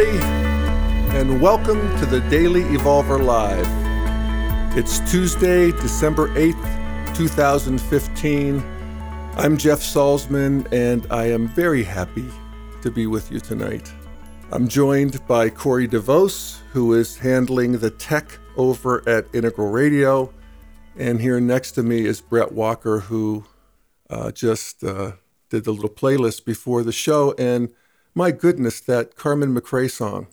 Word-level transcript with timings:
Everybody, 0.00 1.18
and 1.18 1.42
welcome 1.42 1.80
to 1.98 2.06
the 2.06 2.20
Daily 2.30 2.62
Evolver 2.62 3.22
Live. 3.22 3.66
It's 4.74 4.98
Tuesday, 5.10 5.72
December 5.72 6.28
8th, 6.28 7.14
2015. 7.14 8.60
I'm 9.36 9.58
Jeff 9.58 9.80
Salzman, 9.80 10.66
and 10.72 11.06
I 11.10 11.26
am 11.26 11.48
very 11.48 11.82
happy 11.82 12.24
to 12.80 12.90
be 12.90 13.06
with 13.06 13.30
you 13.30 13.40
tonight. 13.40 13.92
I'm 14.52 14.68
joined 14.68 15.26
by 15.26 15.50
Corey 15.50 15.86
DeVos, 15.86 16.60
who 16.72 16.94
is 16.94 17.18
handling 17.18 17.72
the 17.72 17.90
tech 17.90 18.38
over 18.56 19.06
at 19.06 19.26
Integral 19.34 19.68
Radio. 19.68 20.32
And 20.96 21.20
here 21.20 21.40
next 21.40 21.72
to 21.72 21.82
me 21.82 22.06
is 22.06 22.22
Brett 22.22 22.52
Walker, 22.52 23.00
who 23.00 23.44
uh, 24.08 24.30
just 24.30 24.82
uh, 24.82 25.12
did 25.50 25.64
the 25.64 25.72
little 25.72 25.90
playlist 25.90 26.46
before 26.46 26.82
the 26.84 26.92
show. 26.92 27.34
And 27.36 27.68
my 28.14 28.30
goodness, 28.30 28.80
that 28.80 29.16
Carmen 29.16 29.54
McRae 29.54 29.90
song. 29.90 30.28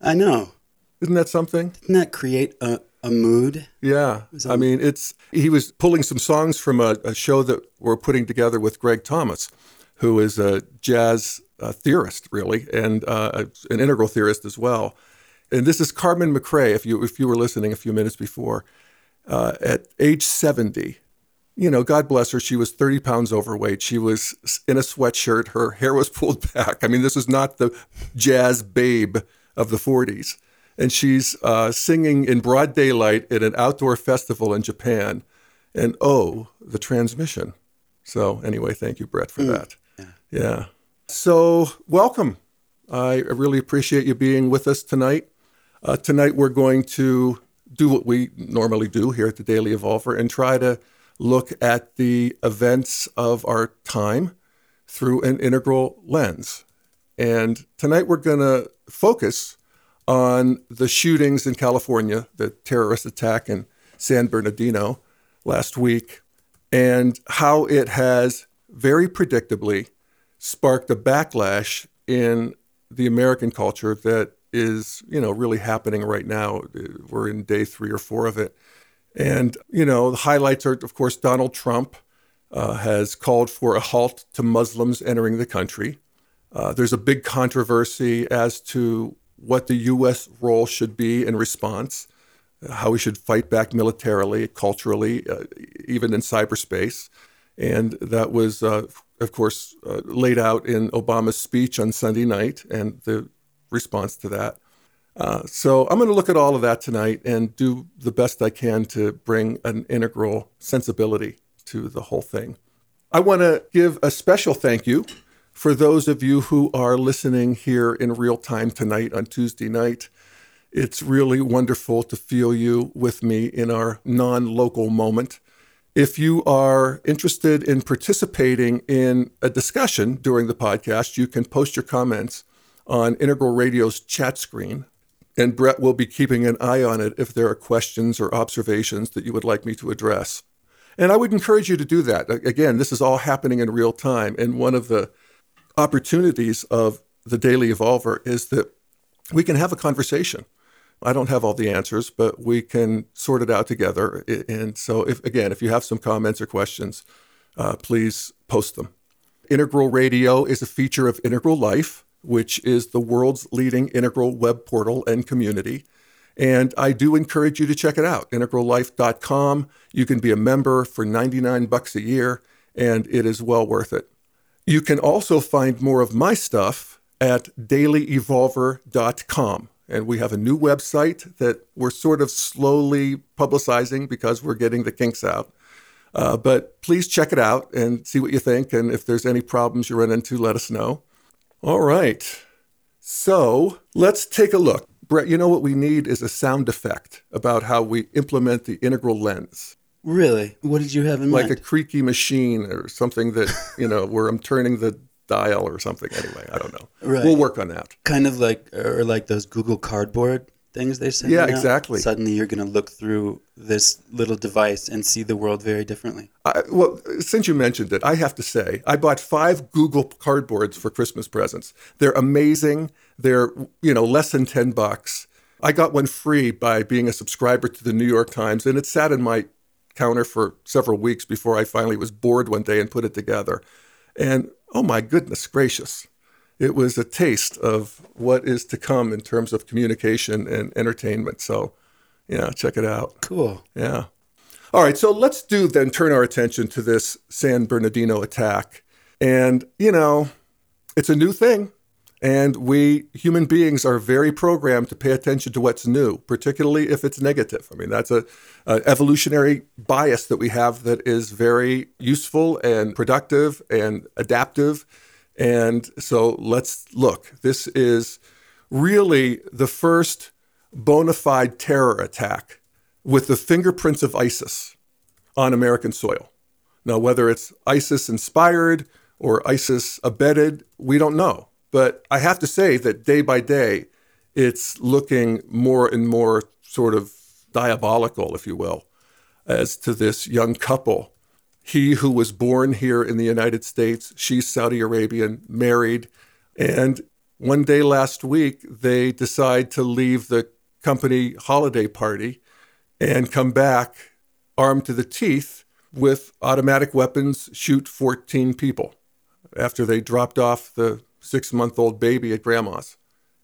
I 0.00 0.14
know. 0.14 0.52
Isn't 1.00 1.14
that 1.14 1.28
something? 1.28 1.70
Didn't 1.80 1.94
that 1.94 2.12
create 2.12 2.54
a, 2.60 2.80
a 3.02 3.10
mood? 3.10 3.68
Yeah. 3.80 4.22
I 4.48 4.56
mean, 4.56 4.80
it's 4.80 5.14
he 5.32 5.48
was 5.48 5.72
pulling 5.72 6.02
some 6.02 6.18
songs 6.18 6.58
from 6.58 6.80
a, 6.80 6.96
a, 7.04 7.14
show 7.14 7.42
that 7.42 7.60
we're 7.80 7.96
putting 7.96 8.24
together 8.24 8.60
with 8.60 8.78
Greg 8.78 9.02
Thomas, 9.02 9.50
who 9.96 10.20
is 10.20 10.38
a 10.38 10.62
jazz 10.80 11.40
uh, 11.60 11.72
theorist, 11.72 12.28
really, 12.30 12.66
and 12.72 13.04
uh, 13.08 13.46
an 13.70 13.80
integral 13.80 14.08
theorist 14.08 14.44
as 14.44 14.56
well. 14.56 14.96
And 15.50 15.66
this 15.66 15.80
is 15.80 15.92
Carmen 15.92 16.34
McRae. 16.34 16.74
If 16.74 16.86
you 16.86 17.02
if 17.02 17.18
you 17.18 17.26
were 17.26 17.36
listening 17.36 17.72
a 17.72 17.76
few 17.76 17.92
minutes 17.92 18.16
before, 18.16 18.64
uh, 19.26 19.54
at 19.60 19.88
age 19.98 20.22
seventy, 20.22 20.98
you 21.56 21.70
know, 21.70 21.82
God 21.82 22.08
bless 22.08 22.30
her, 22.30 22.40
she 22.40 22.56
was 22.56 22.72
30 22.72 23.00
pounds 23.00 23.32
overweight. 23.32 23.82
She 23.82 23.98
was 23.98 24.34
in 24.66 24.76
a 24.76 24.80
sweatshirt. 24.80 25.48
Her 25.48 25.72
hair 25.72 25.94
was 25.94 26.08
pulled 26.08 26.52
back. 26.54 26.82
I 26.82 26.88
mean, 26.88 27.02
this 27.02 27.16
is 27.16 27.28
not 27.28 27.58
the 27.58 27.76
jazz 28.16 28.62
babe 28.62 29.18
of 29.56 29.70
the 29.70 29.76
40s. 29.76 30.38
And 30.78 30.90
she's 30.90 31.36
uh, 31.42 31.70
singing 31.70 32.24
in 32.24 32.40
broad 32.40 32.74
daylight 32.74 33.30
at 33.30 33.42
an 33.42 33.54
outdoor 33.58 33.96
festival 33.96 34.54
in 34.54 34.62
Japan. 34.62 35.22
And 35.74 35.96
oh, 36.00 36.48
the 36.60 36.78
transmission. 36.78 37.52
So, 38.04 38.40
anyway, 38.40 38.74
thank 38.74 38.98
you, 38.98 39.06
Brett, 39.06 39.30
for 39.30 39.42
mm. 39.42 39.48
that. 39.48 39.76
Yeah. 39.98 40.04
yeah. 40.30 40.64
So, 41.08 41.68
welcome. 41.86 42.38
I 42.90 43.16
really 43.20 43.58
appreciate 43.58 44.06
you 44.06 44.14
being 44.14 44.50
with 44.50 44.66
us 44.66 44.82
tonight. 44.82 45.28
Uh, 45.82 45.96
tonight, 45.96 46.36
we're 46.36 46.48
going 46.48 46.84
to 46.84 47.40
do 47.72 47.88
what 47.88 48.06
we 48.06 48.30
normally 48.36 48.88
do 48.88 49.10
here 49.10 49.26
at 49.26 49.36
the 49.36 49.42
Daily 49.42 49.72
Evolver 49.72 50.18
and 50.18 50.28
try 50.28 50.58
to 50.58 50.78
look 51.22 51.52
at 51.62 51.96
the 51.96 52.36
events 52.42 53.06
of 53.16 53.46
our 53.46 53.74
time 53.84 54.34
through 54.88 55.22
an 55.22 55.38
integral 55.38 56.02
lens. 56.04 56.64
And 57.16 57.64
tonight 57.78 58.08
we're 58.08 58.16
going 58.16 58.40
to 58.40 58.68
focus 58.90 59.56
on 60.08 60.62
the 60.68 60.88
shootings 60.88 61.46
in 61.46 61.54
California, 61.54 62.26
the 62.36 62.50
terrorist 62.50 63.06
attack 63.06 63.48
in 63.48 63.66
San 63.96 64.26
Bernardino 64.26 64.98
last 65.44 65.76
week, 65.76 66.22
and 66.72 67.20
how 67.28 67.66
it 67.66 67.90
has 67.90 68.48
very 68.68 69.08
predictably 69.08 69.90
sparked 70.38 70.90
a 70.90 70.96
backlash 70.96 71.86
in 72.08 72.54
the 72.90 73.06
American 73.06 73.52
culture 73.52 73.94
that 73.94 74.32
is, 74.52 75.04
you 75.08 75.20
know, 75.20 75.30
really 75.30 75.58
happening 75.58 76.02
right 76.02 76.26
now. 76.26 76.62
We're 77.08 77.28
in 77.28 77.44
day 77.44 77.64
three 77.64 77.90
or 77.90 77.98
four 77.98 78.26
of 78.26 78.38
it. 78.38 78.56
And, 79.14 79.56
you 79.70 79.84
know, 79.84 80.10
the 80.10 80.18
highlights 80.18 80.64
are, 80.66 80.72
of 80.72 80.94
course, 80.94 81.16
Donald 81.16 81.52
Trump 81.52 81.96
uh, 82.50 82.74
has 82.74 83.14
called 83.14 83.50
for 83.50 83.76
a 83.76 83.80
halt 83.80 84.24
to 84.34 84.42
Muslims 84.42 85.02
entering 85.02 85.38
the 85.38 85.46
country. 85.46 85.98
Uh, 86.52 86.72
there's 86.72 86.92
a 86.92 86.98
big 86.98 87.24
controversy 87.24 88.30
as 88.30 88.60
to 88.60 89.16
what 89.36 89.66
the 89.66 89.74
U.S. 89.74 90.28
role 90.40 90.66
should 90.66 90.96
be 90.96 91.26
in 91.26 91.36
response, 91.36 92.06
how 92.70 92.90
we 92.90 92.98
should 92.98 93.18
fight 93.18 93.50
back 93.50 93.74
militarily, 93.74 94.48
culturally, 94.48 95.26
uh, 95.28 95.44
even 95.86 96.14
in 96.14 96.20
cyberspace. 96.20 97.08
And 97.58 97.92
that 98.00 98.32
was, 98.32 98.62
uh, 98.62 98.86
of 99.20 99.32
course, 99.32 99.74
uh, 99.86 100.02
laid 100.04 100.38
out 100.38 100.66
in 100.66 100.90
Obama's 100.90 101.36
speech 101.36 101.78
on 101.78 101.92
Sunday 101.92 102.24
night 102.24 102.64
and 102.70 103.00
the 103.04 103.28
response 103.70 104.16
to 104.18 104.28
that. 104.30 104.58
Uh, 105.16 105.42
so 105.46 105.86
I'm 105.88 105.98
going 105.98 106.08
to 106.08 106.14
look 106.14 106.28
at 106.28 106.36
all 106.36 106.54
of 106.54 106.62
that 106.62 106.80
tonight 106.80 107.20
and 107.24 107.54
do 107.54 107.86
the 107.98 108.12
best 108.12 108.40
I 108.40 108.50
can 108.50 108.84
to 108.86 109.12
bring 109.12 109.58
an 109.64 109.84
integral 109.88 110.50
sensibility 110.58 111.38
to 111.66 111.88
the 111.88 112.02
whole 112.02 112.22
thing. 112.22 112.56
I 113.12 113.20
want 113.20 113.42
to 113.42 113.64
give 113.72 113.98
a 114.02 114.10
special 114.10 114.54
thank 114.54 114.86
you 114.86 115.04
for 115.52 115.74
those 115.74 116.08
of 116.08 116.22
you 116.22 116.42
who 116.42 116.70
are 116.72 116.96
listening 116.96 117.54
here 117.54 117.92
in 117.92 118.14
real 118.14 118.38
time 118.38 118.70
tonight 118.70 119.12
on 119.12 119.26
Tuesday 119.26 119.68
night. 119.68 120.08
It's 120.72 121.02
really 121.02 121.42
wonderful 121.42 122.02
to 122.04 122.16
feel 122.16 122.54
you 122.54 122.90
with 122.94 123.22
me 123.22 123.46
in 123.46 123.70
our 123.70 124.00
non 124.06 124.46
local 124.54 124.88
moment. 124.88 125.40
If 125.94 126.18
you 126.18 126.42
are 126.44 127.02
interested 127.04 127.62
in 127.62 127.82
participating 127.82 128.78
in 128.88 129.30
a 129.42 129.50
discussion 129.50 130.14
during 130.14 130.46
the 130.46 130.54
podcast, 130.54 131.18
you 131.18 131.26
can 131.26 131.44
post 131.44 131.76
your 131.76 131.82
comments 131.82 132.44
on 132.86 133.16
Integral 133.16 133.54
Radio's 133.54 134.00
chat 134.00 134.38
screen 134.38 134.86
and 135.36 135.56
Brett 135.56 135.80
will 135.80 135.94
be 135.94 136.06
keeping 136.06 136.46
an 136.46 136.56
eye 136.60 136.82
on 136.82 137.00
it 137.00 137.14
if 137.16 137.32
there 137.32 137.48
are 137.48 137.54
questions 137.54 138.20
or 138.20 138.34
observations 138.34 139.10
that 139.10 139.24
you 139.24 139.32
would 139.32 139.44
like 139.44 139.64
me 139.64 139.74
to 139.76 139.90
address. 139.90 140.42
And 140.98 141.10
I 141.10 141.16
would 141.16 141.32
encourage 141.32 141.68
you 141.70 141.76
to 141.76 141.84
do 141.84 142.02
that. 142.02 142.30
Again, 142.30 142.76
this 142.76 142.92
is 142.92 143.00
all 143.00 143.18
happening 143.18 143.60
in 143.60 143.70
real 143.70 143.92
time. 143.92 144.36
And 144.38 144.58
one 144.58 144.74
of 144.74 144.88
the 144.88 145.10
opportunities 145.78 146.64
of 146.64 147.00
the 147.24 147.38
Daily 147.38 147.70
Evolver 147.70 148.26
is 148.26 148.48
that 148.48 148.72
we 149.32 149.42
can 149.42 149.56
have 149.56 149.72
a 149.72 149.76
conversation. 149.76 150.44
I 151.02 151.12
don't 151.12 151.30
have 151.30 151.44
all 151.44 151.54
the 151.54 151.70
answers, 151.70 152.10
but 152.10 152.40
we 152.40 152.62
can 152.62 153.06
sort 153.14 153.42
it 153.42 153.50
out 153.50 153.66
together. 153.66 154.24
And 154.48 154.76
so, 154.76 155.02
if 155.02 155.24
again, 155.24 155.50
if 155.50 155.62
you 155.62 155.70
have 155.70 155.82
some 155.82 155.98
comments 155.98 156.40
or 156.40 156.46
questions, 156.46 157.04
uh, 157.56 157.76
please 157.76 158.32
post 158.46 158.76
them. 158.76 158.90
Integral 159.50 159.90
Radio 159.90 160.44
is 160.44 160.62
a 160.62 160.66
feature 160.66 161.08
of 161.08 161.20
Integral 161.24 161.56
Life 161.56 162.04
which 162.22 162.64
is 162.64 162.88
the 162.88 163.00
world's 163.00 163.46
leading 163.52 163.88
integral 163.88 164.34
web 164.34 164.66
portal 164.66 165.04
and 165.06 165.26
community. 165.26 165.84
And 166.36 166.74
I 166.78 166.92
do 166.92 167.14
encourage 167.14 167.60
you 167.60 167.66
to 167.66 167.74
check 167.74 167.98
it 167.98 168.04
out, 168.04 168.30
integrallife.com. 168.30 169.68
You 169.92 170.06
can 170.06 170.18
be 170.18 170.30
a 170.30 170.36
member 170.36 170.84
for 170.84 171.04
99 171.04 171.66
bucks 171.66 171.94
a 171.94 172.00
year, 172.00 172.42
and 172.74 173.06
it 173.10 173.26
is 173.26 173.42
well 173.42 173.66
worth 173.66 173.92
it. 173.92 174.08
You 174.66 174.80
can 174.80 174.98
also 174.98 175.40
find 175.40 175.82
more 175.82 176.00
of 176.00 176.14
my 176.14 176.34
stuff 176.34 177.00
at 177.20 177.48
dailyevolver.com. 177.60 179.68
And 179.88 180.06
we 180.06 180.18
have 180.18 180.32
a 180.32 180.38
new 180.38 180.58
website 180.58 181.36
that 181.36 181.66
we're 181.76 181.90
sort 181.90 182.22
of 182.22 182.30
slowly 182.30 183.16
publicizing 183.36 184.08
because 184.08 184.42
we're 184.42 184.54
getting 184.54 184.84
the 184.84 184.92
kinks 184.92 185.22
out. 185.22 185.52
Uh, 186.14 186.36
but 186.36 186.80
please 186.82 187.08
check 187.08 187.32
it 187.32 187.38
out 187.38 187.72
and 187.74 188.06
see 188.06 188.20
what 188.20 188.32
you 188.32 188.38
think. 188.38 188.72
And 188.72 188.90
if 188.90 189.04
there's 189.04 189.26
any 189.26 189.40
problems 189.40 189.90
you 189.90 189.96
run 189.96 190.10
into, 190.10 190.38
let 190.38 190.56
us 190.56 190.70
know. 190.70 191.02
All 191.64 191.80
right. 191.80 192.42
So 192.98 193.78
let's 193.94 194.26
take 194.26 194.52
a 194.52 194.58
look. 194.58 194.88
Brett, 195.06 195.28
you 195.28 195.38
know 195.38 195.48
what 195.48 195.62
we 195.62 195.74
need 195.74 196.08
is 196.08 196.20
a 196.20 196.28
sound 196.28 196.68
effect 196.68 197.22
about 197.30 197.62
how 197.64 197.82
we 197.82 198.08
implement 198.14 198.64
the 198.64 198.80
integral 198.82 199.20
lens. 199.20 199.76
Really? 200.02 200.56
What 200.62 200.80
did 200.80 200.92
you 200.92 201.04
have 201.04 201.20
in 201.20 201.30
like 201.30 201.42
mind? 201.42 201.50
Like 201.50 201.58
a 201.60 201.62
creaky 201.62 202.02
machine 202.02 202.62
or 202.62 202.88
something 202.88 203.32
that, 203.32 203.52
you 203.78 203.86
know, 203.86 204.06
where 204.06 204.26
I'm 204.26 204.40
turning 204.40 204.80
the 204.80 204.98
dial 205.28 205.62
or 205.62 205.78
something 205.78 206.10
anyway. 206.12 206.48
I 206.52 206.58
don't 206.58 206.72
know. 206.72 206.88
Right. 207.00 207.24
We'll 207.24 207.36
work 207.36 207.58
on 207.58 207.68
that. 207.68 207.94
Kind 208.04 208.26
of 208.26 208.40
like 208.40 208.68
or 208.74 209.04
like 209.04 209.28
those 209.28 209.46
Google 209.46 209.78
Cardboard 209.78 210.50
things 210.72 210.98
they 210.98 211.10
say. 211.10 211.28
Yeah, 211.28 211.46
exactly. 211.46 212.00
Suddenly 212.00 212.32
you're 212.32 212.46
going 212.46 212.64
to 212.64 212.70
look 212.70 212.90
through 212.90 213.40
this 213.56 214.02
little 214.10 214.36
device 214.36 214.88
and 214.88 215.04
see 215.04 215.22
the 215.22 215.36
world 215.36 215.62
very 215.62 215.84
differently. 215.84 216.30
I, 216.44 216.62
well, 216.70 217.00
since 217.20 217.46
you 217.46 217.54
mentioned 217.54 217.92
it, 217.92 218.02
I 218.04 218.14
have 218.14 218.34
to 218.36 218.42
say 218.42 218.82
I 218.86 218.96
bought 218.96 219.20
five 219.20 219.70
Google 219.70 220.04
cardboards 220.04 220.74
for 220.74 220.90
Christmas 220.90 221.28
presents. 221.28 221.74
They're 221.98 222.12
amazing. 222.12 222.90
They're 223.18 223.50
you 223.82 223.94
know 223.94 224.04
less 224.04 224.32
than 224.32 224.46
ten 224.46 224.72
bucks. 224.72 225.26
I 225.62 225.72
got 225.72 225.92
one 225.92 226.06
free 226.06 226.50
by 226.50 226.82
being 226.82 227.08
a 227.08 227.12
subscriber 227.12 227.68
to 227.68 227.84
the 227.84 227.92
New 227.92 228.06
York 228.06 228.30
Times, 228.30 228.66
and 228.66 228.76
it 228.76 228.86
sat 228.86 229.12
in 229.12 229.22
my 229.22 229.44
counter 229.94 230.24
for 230.24 230.56
several 230.64 230.98
weeks 230.98 231.24
before 231.24 231.56
I 231.56 231.64
finally 231.64 231.96
was 231.96 232.10
bored 232.10 232.48
one 232.48 232.62
day 232.62 232.80
and 232.80 232.90
put 232.90 233.04
it 233.04 233.14
together. 233.14 233.60
And 234.16 234.50
oh 234.74 234.82
my 234.82 235.00
goodness 235.00 235.46
gracious, 235.46 236.06
it 236.62 236.76
was 236.76 236.96
a 236.96 237.04
taste 237.04 237.58
of 237.58 238.00
what 238.14 238.46
is 238.46 238.64
to 238.66 238.76
come 238.76 239.12
in 239.12 239.20
terms 239.20 239.52
of 239.52 239.66
communication 239.66 240.46
and 240.46 240.72
entertainment. 240.76 241.40
So, 241.40 241.72
yeah, 242.28 242.50
check 242.50 242.76
it 242.76 242.84
out. 242.84 243.20
Cool. 243.20 243.64
Yeah. 243.74 244.04
All 244.72 244.82
right, 244.82 244.96
so 244.96 245.10
let's 245.10 245.42
do 245.42 245.66
then 245.66 245.90
turn 245.90 246.12
our 246.12 246.22
attention 246.22 246.68
to 246.68 246.80
this 246.80 247.18
San 247.28 247.66
Bernardino 247.66 248.22
attack. 248.22 248.84
And, 249.20 249.64
you 249.78 249.90
know, 249.90 250.28
it's 250.96 251.10
a 251.10 251.16
new 251.16 251.32
thing. 251.32 251.72
And 252.22 252.54
we 252.56 253.06
human 253.12 253.46
beings 253.46 253.84
are 253.84 253.98
very 253.98 254.30
programmed 254.30 254.88
to 254.90 254.94
pay 254.94 255.10
attention 255.10 255.52
to 255.54 255.60
what's 255.60 255.88
new, 255.88 256.18
particularly 256.18 256.88
if 256.88 257.04
it's 257.04 257.20
negative. 257.20 257.68
I 257.72 257.74
mean, 257.74 257.90
that's 257.90 258.12
a, 258.12 258.24
a, 258.64 258.80
evolutionary 258.86 259.62
bias 259.76 260.26
that 260.28 260.36
we 260.36 260.48
have 260.50 260.84
that 260.84 261.04
is 261.04 261.32
very 261.32 261.88
useful 261.98 262.60
and 262.62 262.94
productive 262.94 263.60
and 263.68 264.06
adaptive 264.16 264.86
And 265.38 265.88
so 265.98 266.36
let's 266.38 266.86
look. 266.94 267.32
This 267.42 267.66
is 267.68 268.18
really 268.70 269.40
the 269.52 269.66
first 269.66 270.30
bona 270.72 271.12
fide 271.12 271.58
terror 271.58 271.96
attack 271.96 272.60
with 273.04 273.26
the 273.26 273.36
fingerprints 273.36 274.02
of 274.02 274.14
ISIS 274.14 274.76
on 275.36 275.52
American 275.52 275.92
soil. 275.92 276.30
Now, 276.84 276.98
whether 276.98 277.28
it's 277.28 277.52
ISIS 277.66 278.08
inspired 278.08 278.86
or 279.18 279.46
ISIS 279.48 280.00
abetted, 280.02 280.64
we 280.78 280.98
don't 280.98 281.16
know. 281.16 281.48
But 281.70 282.04
I 282.10 282.18
have 282.18 282.38
to 282.40 282.46
say 282.46 282.76
that 282.78 283.04
day 283.04 283.22
by 283.22 283.40
day, 283.40 283.86
it's 284.34 284.80
looking 284.80 285.42
more 285.48 285.86
and 285.86 286.08
more 286.08 286.42
sort 286.62 286.94
of 286.94 287.12
diabolical, 287.52 288.34
if 288.34 288.46
you 288.46 288.56
will, 288.56 288.86
as 289.46 289.76
to 289.78 289.94
this 289.94 290.26
young 290.26 290.54
couple. 290.54 291.11
He 291.62 291.94
who 291.94 292.10
was 292.10 292.32
born 292.32 292.72
here 292.72 293.02
in 293.02 293.16
the 293.16 293.24
United 293.24 293.64
States, 293.64 294.12
she's 294.16 294.48
Saudi 294.48 294.80
Arabian, 294.80 295.42
married. 295.48 296.08
And 296.58 297.00
one 297.38 297.62
day 297.62 297.82
last 297.82 298.24
week, 298.24 298.64
they 298.68 299.12
decide 299.12 299.70
to 299.72 299.82
leave 299.82 300.28
the 300.28 300.48
company 300.82 301.34
holiday 301.34 301.86
party 301.86 302.40
and 303.00 303.30
come 303.30 303.52
back 303.52 303.96
armed 304.58 304.84
to 304.86 304.92
the 304.92 305.04
teeth 305.04 305.64
with 305.92 306.32
automatic 306.42 306.94
weapons, 306.94 307.48
shoot 307.52 307.88
14 307.88 308.54
people 308.54 308.94
after 309.56 309.84
they 309.84 310.00
dropped 310.00 310.38
off 310.38 310.72
the 310.74 311.00
six 311.20 311.52
month 311.52 311.78
old 311.78 312.00
baby 312.00 312.32
at 312.32 312.42
grandma's. 312.42 312.96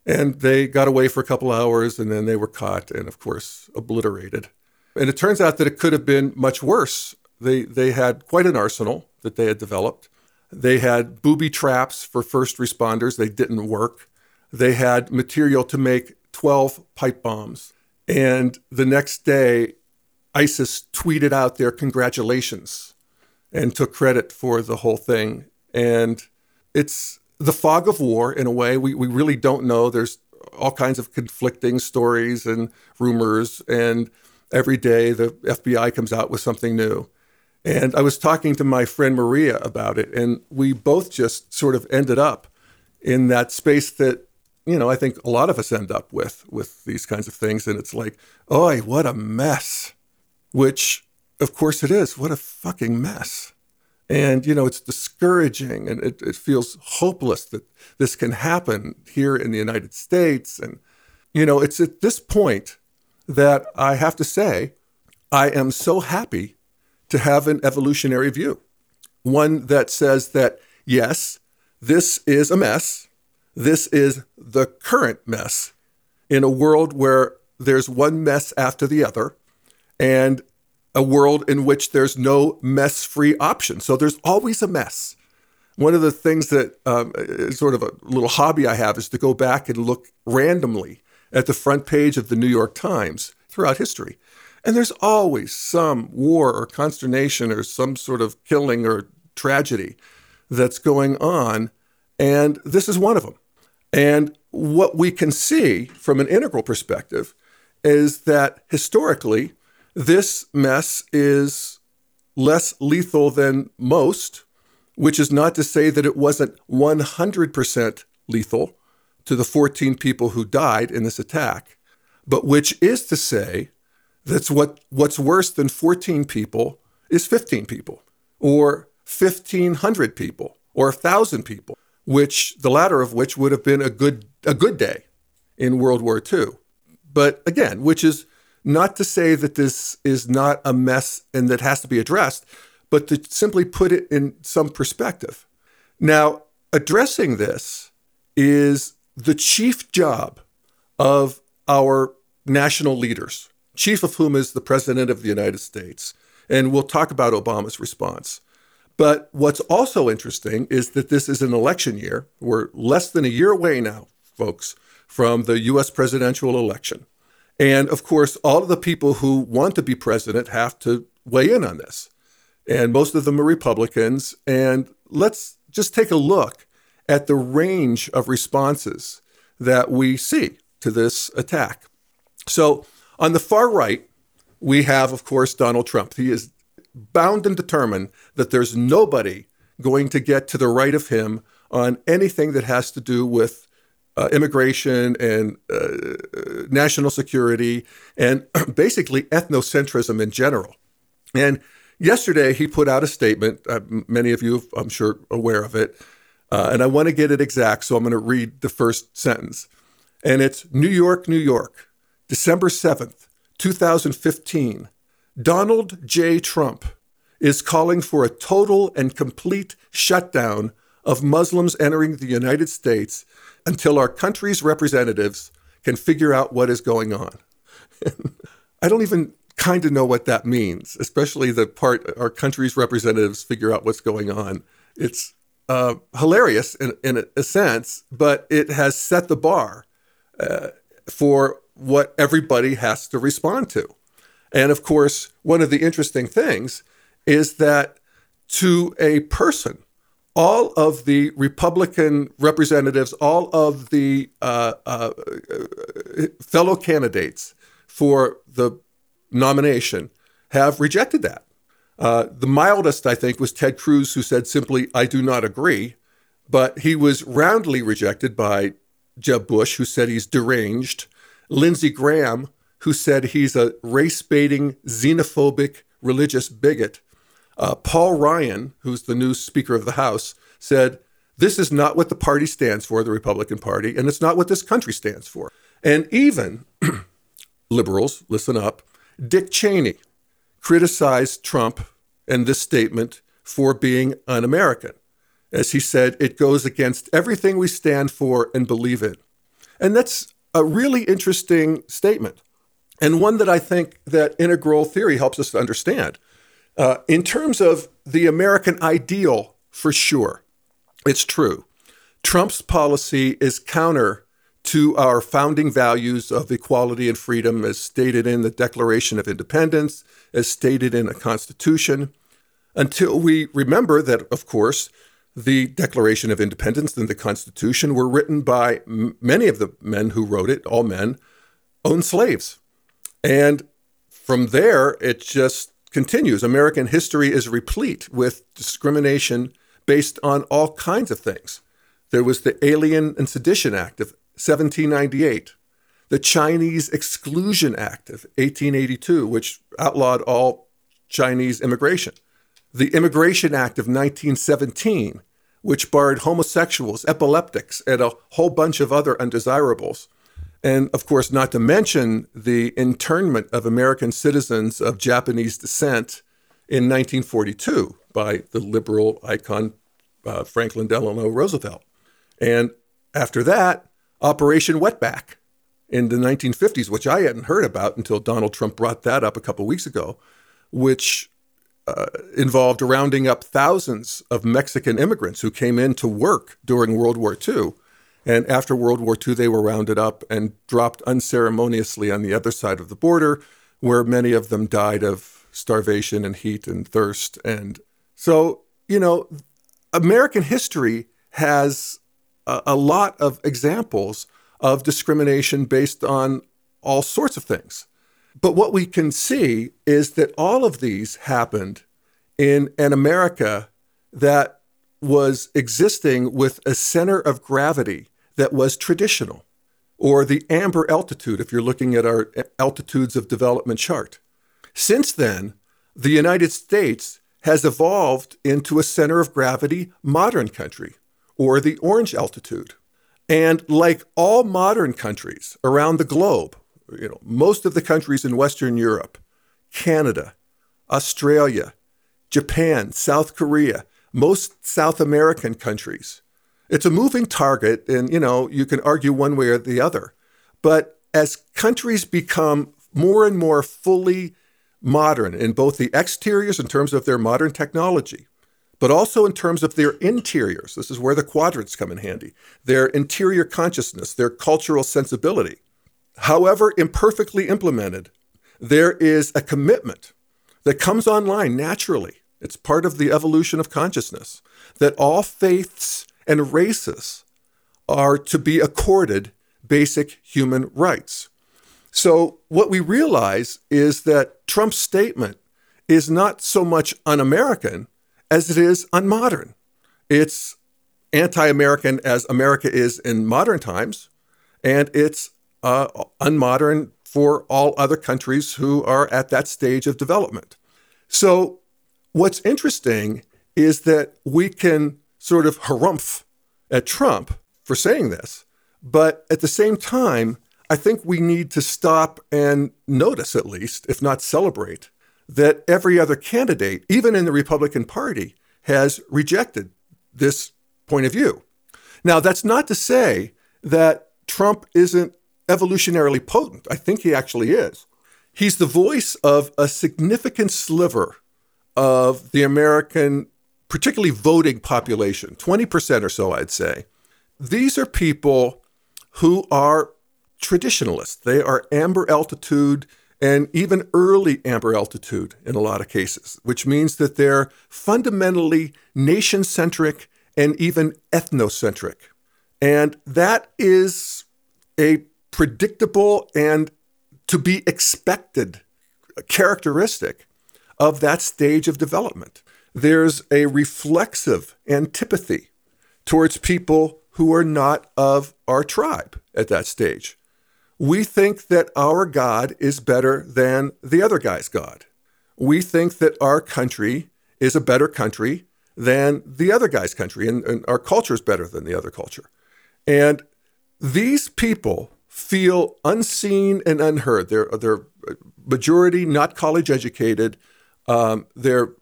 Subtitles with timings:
[0.06, 3.18] And they got away for a couple hours and then they were caught and, of
[3.18, 4.48] course, obliterated.
[4.96, 7.14] And it turns out that it could have been much worse.
[7.40, 10.08] They, they had quite an arsenal that they had developed.
[10.50, 14.08] They had booby traps for first responders, they didn't work.
[14.52, 17.74] They had material to make 12 pipe bombs.
[18.06, 19.74] And the next day,
[20.34, 22.94] ISIS tweeted out their congratulations
[23.52, 25.44] and took credit for the whole thing.
[25.74, 26.22] And
[26.74, 28.76] it's the fog of war in a way.
[28.76, 29.90] We, we really don't know.
[29.90, 30.18] There's
[30.56, 33.60] all kinds of conflicting stories and rumors.
[33.68, 34.10] And
[34.52, 37.08] every day the FBI comes out with something new.
[37.68, 41.74] And I was talking to my friend Maria about it, and we both just sort
[41.74, 42.46] of ended up
[43.02, 44.26] in that space that
[44.64, 47.34] you know I think a lot of us end up with with these kinds of
[47.34, 48.16] things, and it's like,
[48.48, 49.92] oh, what a mess!
[50.52, 51.04] Which,
[51.40, 52.16] of course, it is.
[52.16, 53.52] What a fucking mess!
[54.08, 57.64] And, you know, it's discouraging and it, it feels hopeless that
[57.98, 60.58] this can happen here in the United States.
[60.58, 60.78] And,
[61.34, 62.78] you know, it's at this point
[63.26, 64.72] that I have to say,
[65.30, 66.56] I am so happy
[67.08, 68.60] to have an evolutionary view.
[69.22, 71.38] One that says that, yes,
[71.80, 73.08] this is a mess.
[73.54, 75.72] This is the current mess
[76.30, 79.36] in a world where there's one mess after the other.
[79.98, 80.42] And
[80.94, 83.80] a world in which there's no mess free option.
[83.80, 85.16] So there's always a mess.
[85.76, 89.08] One of the things that um, is sort of a little hobby I have is
[89.10, 91.00] to go back and look randomly
[91.32, 94.18] at the front page of the New York Times throughout history.
[94.68, 99.96] And there's always some war or consternation or some sort of killing or tragedy
[100.50, 101.70] that's going on.
[102.18, 103.36] And this is one of them.
[103.94, 107.32] And what we can see from an integral perspective
[107.82, 109.54] is that historically,
[109.94, 111.80] this mess is
[112.36, 114.44] less lethal than most,
[114.96, 118.76] which is not to say that it wasn't 100% lethal
[119.24, 121.78] to the 14 people who died in this attack,
[122.26, 123.70] but which is to say
[124.28, 126.78] that's what, what's worse than 14 people
[127.10, 128.02] is 15 people,
[128.38, 133.90] or 1,500 people, or 1,000 people, which the latter of which would have been a
[133.90, 135.04] good, a good day
[135.56, 136.46] in World War II.
[137.12, 138.26] But again, which is
[138.64, 142.44] not to say that this is not a mess and that has to be addressed,
[142.90, 145.46] but to simply put it in some perspective.
[146.00, 146.42] Now,
[146.72, 147.90] addressing this
[148.36, 150.40] is the chief job
[150.98, 152.14] of our
[152.46, 156.12] national leaders, chief of whom is the President of the United States.
[156.50, 158.40] And we'll talk about Obama's response.
[158.96, 162.26] But what's also interesting is that this is an election year.
[162.40, 164.74] We're less than a year away now, folks,
[165.06, 167.06] from the US presidential election.
[167.60, 171.52] And of course, all of the people who want to be president have to weigh
[171.52, 172.10] in on this.
[172.68, 174.34] And most of them are Republicans.
[174.46, 176.66] And let's just take a look
[177.08, 179.22] at the range of responses
[179.60, 181.84] that we see to this attack.
[182.46, 182.84] So,
[183.18, 184.08] on the far right,
[184.60, 186.14] we have, of course, Donald Trump.
[186.14, 186.50] He is
[186.94, 189.46] bound and determined that there's nobody
[189.80, 193.66] going to get to the right of him on anything that has to do with
[194.16, 200.74] uh, immigration and uh, national security and basically ethnocentrism in general.
[201.34, 201.60] And
[201.98, 203.60] yesterday he put out a statement.
[203.68, 206.00] Uh, many of you, I'm sure, are aware of it.
[206.50, 209.16] Uh, and I want to get it exact, so I'm going to read the first
[209.16, 209.68] sentence.
[210.24, 211.87] And it's New York, New York,
[212.28, 213.26] December 7th,
[213.58, 214.88] 2015.
[215.40, 216.38] Donald J.
[216.38, 216.84] Trump
[217.40, 220.72] is calling for a total and complete shutdown
[221.04, 223.24] of Muslims entering the United States
[223.64, 225.50] until our country's representatives
[225.82, 227.38] can figure out what is going on.
[228.82, 233.42] I don't even kind of know what that means, especially the part our country's representatives
[233.42, 234.62] figure out what's going on.
[234.96, 235.34] It's
[235.68, 239.84] uh, hilarious in, in, a sense, but it has set the bar
[240.40, 240.68] uh,
[241.08, 243.88] for what everybody has to respond to.
[244.52, 246.82] And of course, one of the interesting things
[247.26, 247.98] is that
[248.48, 249.78] to a person,
[250.34, 255.10] all of the Republican representatives, all of the uh, uh,
[256.40, 257.54] fellow candidates
[257.86, 258.80] for the
[259.30, 260.10] nomination
[260.50, 261.44] have rejected that.
[261.98, 265.96] Uh, the mildest, I think, was Ted Cruz, who said simply, I do not agree.
[266.48, 268.74] But he was roundly rejected by
[269.18, 271.06] Jeb Bush, who said he's deranged,
[271.48, 272.48] Lindsey Graham,
[272.80, 277.00] who said he's a race baiting, xenophobic, religious bigot.
[277.56, 280.98] Uh, Paul Ryan, who's the new Speaker of the House, said,
[281.36, 284.48] This is not what the party stands for, the Republican Party, and it's not what
[284.48, 285.52] this country stands for.
[285.82, 286.64] And even
[287.70, 288.82] liberals, listen up,
[289.26, 289.94] Dick Cheney
[290.60, 291.80] criticized Trump
[292.28, 294.92] and this statement for being un American.
[295.50, 299.16] As he said, it goes against everything we stand for and believe in.
[299.80, 302.42] And that's a really interesting statement
[303.00, 306.18] and one that I think that integral theory helps us to understand.
[306.76, 310.42] Uh, in terms of the American ideal, for sure,
[311.06, 311.64] it's true.
[312.22, 314.24] Trump's policy is counter
[314.64, 320.04] to our founding values of equality and freedom, as stated in the Declaration of Independence,
[320.34, 322.12] as stated in the Constitution,
[322.74, 324.90] until we remember that, of course,
[325.44, 330.10] the Declaration of Independence and the Constitution were written by m- many of the men
[330.10, 331.16] who wrote it, all men,
[331.84, 332.58] owned slaves.
[333.22, 333.62] And
[334.10, 336.42] from there, it just continues.
[336.42, 339.52] American history is replete with discrimination
[339.86, 341.60] based on all kinds of things.
[342.10, 345.52] There was the Alien and Sedition Act of 1798,
[346.08, 350.68] the Chinese Exclusion Act of 1882, which outlawed all
[351.08, 352.14] Chinese immigration,
[352.74, 355.22] the Immigration Act of 1917,
[355.62, 360.08] which barred homosexuals, epileptics, and a whole bunch of other undesirables.
[360.62, 366.22] And of course, not to mention the internment of American citizens of Japanese descent
[366.68, 369.74] in 1942 by the liberal icon
[370.26, 371.82] uh, Franklin Delano Roosevelt.
[372.40, 372.70] And
[373.14, 373.86] after that,
[374.20, 375.36] Operation Wetback
[375.88, 379.40] in the 1950s, which I hadn't heard about until Donald Trump brought that up a
[379.40, 380.18] couple weeks ago,
[380.70, 381.30] which
[381.88, 387.16] uh, involved rounding up thousands of Mexican immigrants who came in to work during World
[387.16, 387.72] War II.
[388.26, 392.50] And after World War II, they were rounded up and dropped unceremoniously on the other
[392.50, 393.42] side of the border,
[393.80, 397.38] where many of them died of starvation and heat and thirst.
[397.44, 397.80] And
[398.14, 399.28] so, you know,
[399.92, 402.00] American history has
[402.46, 404.26] a, a lot of examples
[404.60, 406.42] of discrimination based on
[406.82, 407.86] all sorts of things.
[408.40, 411.82] But what we can see is that all of these happened
[412.36, 413.68] in an America
[414.12, 414.60] that
[415.00, 419.44] was existing with a center of gravity that was traditional,
[419.96, 424.20] or the amber altitude, if you're looking at our altitudes of development chart.
[424.74, 425.54] Since then,
[425.96, 430.94] the United States has evolved into a center of gravity modern country,
[431.36, 432.74] or the orange altitude.
[433.28, 436.56] And like all modern countries around the globe,
[436.96, 439.18] you know, most of the countries in Western Europe,
[439.72, 440.34] Canada,
[440.90, 441.74] Australia,
[442.30, 446.22] Japan, South Korea, most South American countries.
[446.68, 450.14] It's a moving target, and you know, you can argue one way or the other.
[450.62, 454.34] But as countries become more and more fully
[454.80, 458.26] modern in both the exteriors in terms of their modern technology,
[458.78, 462.32] but also in terms of their interiors, this is where the quadrants come in handy,
[462.64, 465.56] their interior consciousness, their cultural sensibility
[466.18, 468.10] however imperfectly implemented,
[468.60, 470.12] there is a commitment
[470.64, 472.16] that comes online naturally.
[472.40, 474.42] It's part of the evolution of consciousness
[474.78, 477.24] that all faiths and races
[477.88, 479.32] are to be accorded
[479.66, 481.28] basic human rights.
[481.90, 485.38] So, what we realize is that Trump's statement
[485.88, 487.88] is not so much un American
[488.30, 489.54] as it is unmodern.
[490.10, 490.56] It's
[491.12, 494.10] anti American as America is in modern times,
[494.62, 495.30] and it's
[495.62, 495.88] uh,
[496.20, 500.56] unmodern for all other countries who are at that stage of development.
[501.08, 501.60] So,
[502.12, 503.22] what's interesting
[503.56, 506.24] is that we can sort of harumph
[506.70, 508.44] at Trump for saying this,
[508.82, 510.36] but at the same time,
[510.70, 514.90] I think we need to stop and notice, at least, if not celebrate,
[515.28, 519.70] that every other candidate, even in the Republican Party, has rejected
[520.12, 520.52] this
[520.86, 521.42] point of view.
[522.04, 525.14] Now, that's not to say that Trump isn't
[525.48, 526.66] evolutionarily potent.
[526.70, 527.86] I think he actually is.
[528.32, 531.16] He's the voice of a significant sliver
[531.76, 533.26] of the American,
[533.68, 536.86] particularly voting population, 20% or so, I'd say.
[537.40, 538.62] These are people
[539.12, 539.90] who are
[540.40, 541.16] traditionalists.
[541.16, 542.86] They are amber altitude
[543.20, 548.72] and even early amber altitude in a lot of cases, which means that they're fundamentally
[548.94, 551.96] nation centric and even ethnocentric.
[552.62, 554.24] And that is
[554.78, 555.04] a
[555.38, 556.68] predictable and
[557.28, 558.60] to be expected
[559.28, 560.26] characteristic
[560.80, 562.42] of that stage of development.
[562.74, 565.50] There's a reflexive antipathy
[566.04, 570.18] towards people who are not of our tribe at that stage.
[570.76, 574.86] We think that our God is better than the other guy's God.
[575.36, 580.42] We think that our country is a better country than the other guy's country, and,
[580.44, 582.24] and our culture is better than the other culture.
[582.88, 583.22] And
[583.80, 587.28] these people feel unseen and unheard.
[587.28, 587.86] They're, they're
[588.46, 590.36] majority not college educated.
[590.86, 591.74] Um, they're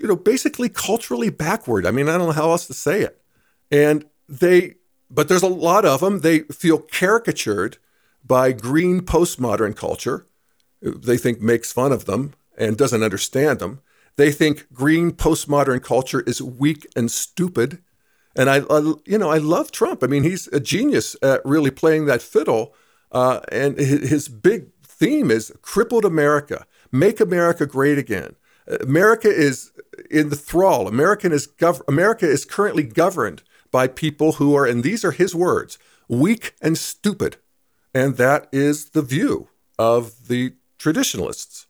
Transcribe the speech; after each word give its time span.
you 0.00 0.06
know 0.06 0.16
basically 0.16 0.68
culturally 0.68 1.30
backward. 1.30 1.86
I 1.86 1.90
mean, 1.90 2.08
I 2.08 2.18
don't 2.18 2.28
know 2.28 2.32
how 2.32 2.50
else 2.50 2.66
to 2.66 2.74
say 2.74 3.00
it. 3.00 3.20
And 3.70 4.04
they, 4.28 4.76
but 5.10 5.28
there's 5.28 5.42
a 5.42 5.48
lot 5.48 5.84
of 5.84 6.00
them. 6.00 6.20
They 6.20 6.40
feel 6.40 6.78
caricatured 6.78 7.78
by 8.24 8.52
green 8.52 9.00
postmodern 9.00 9.74
culture. 9.74 10.26
They 10.80 11.16
think 11.16 11.40
makes 11.40 11.72
fun 11.72 11.90
of 11.90 12.04
them 12.04 12.34
and 12.56 12.76
doesn't 12.76 13.02
understand 13.02 13.58
them. 13.58 13.80
They 14.16 14.30
think 14.30 14.72
green 14.72 15.10
postmodern 15.10 15.82
culture 15.82 16.20
is 16.20 16.40
weak 16.40 16.86
and 16.94 17.10
stupid. 17.10 17.82
And 18.36 18.50
I, 18.50 18.62
I, 18.70 18.94
you 19.06 19.18
know, 19.18 19.30
I 19.30 19.38
love 19.38 19.70
Trump. 19.70 20.02
I 20.02 20.06
mean, 20.06 20.24
he's 20.24 20.48
a 20.48 20.60
genius 20.60 21.16
at 21.22 21.44
really 21.44 21.70
playing 21.70 22.06
that 22.06 22.22
fiddle. 22.22 22.74
Uh, 23.12 23.40
and 23.52 23.78
his 23.78 24.28
big 24.28 24.66
theme 24.82 25.30
is 25.30 25.52
crippled 25.62 26.04
America, 26.04 26.66
make 26.90 27.20
America 27.20 27.66
great 27.66 27.98
again. 27.98 28.34
America 28.80 29.28
is 29.28 29.72
in 30.10 30.30
the 30.30 30.36
thrall. 30.36 30.88
American 30.88 31.32
is 31.32 31.46
gov- 31.46 31.82
America 31.86 32.28
is 32.28 32.44
currently 32.44 32.82
governed 32.82 33.42
by 33.70 33.86
people 33.86 34.32
who 34.32 34.54
are, 34.54 34.66
and 34.66 34.82
these 34.82 35.04
are 35.04 35.10
his 35.12 35.34
words, 35.34 35.78
weak 36.08 36.54
and 36.60 36.78
stupid. 36.78 37.36
And 37.94 38.16
that 38.16 38.48
is 38.52 38.90
the 38.90 39.02
view 39.02 39.48
of 39.78 40.28
the 40.28 40.54
traditionalists. 40.78 41.66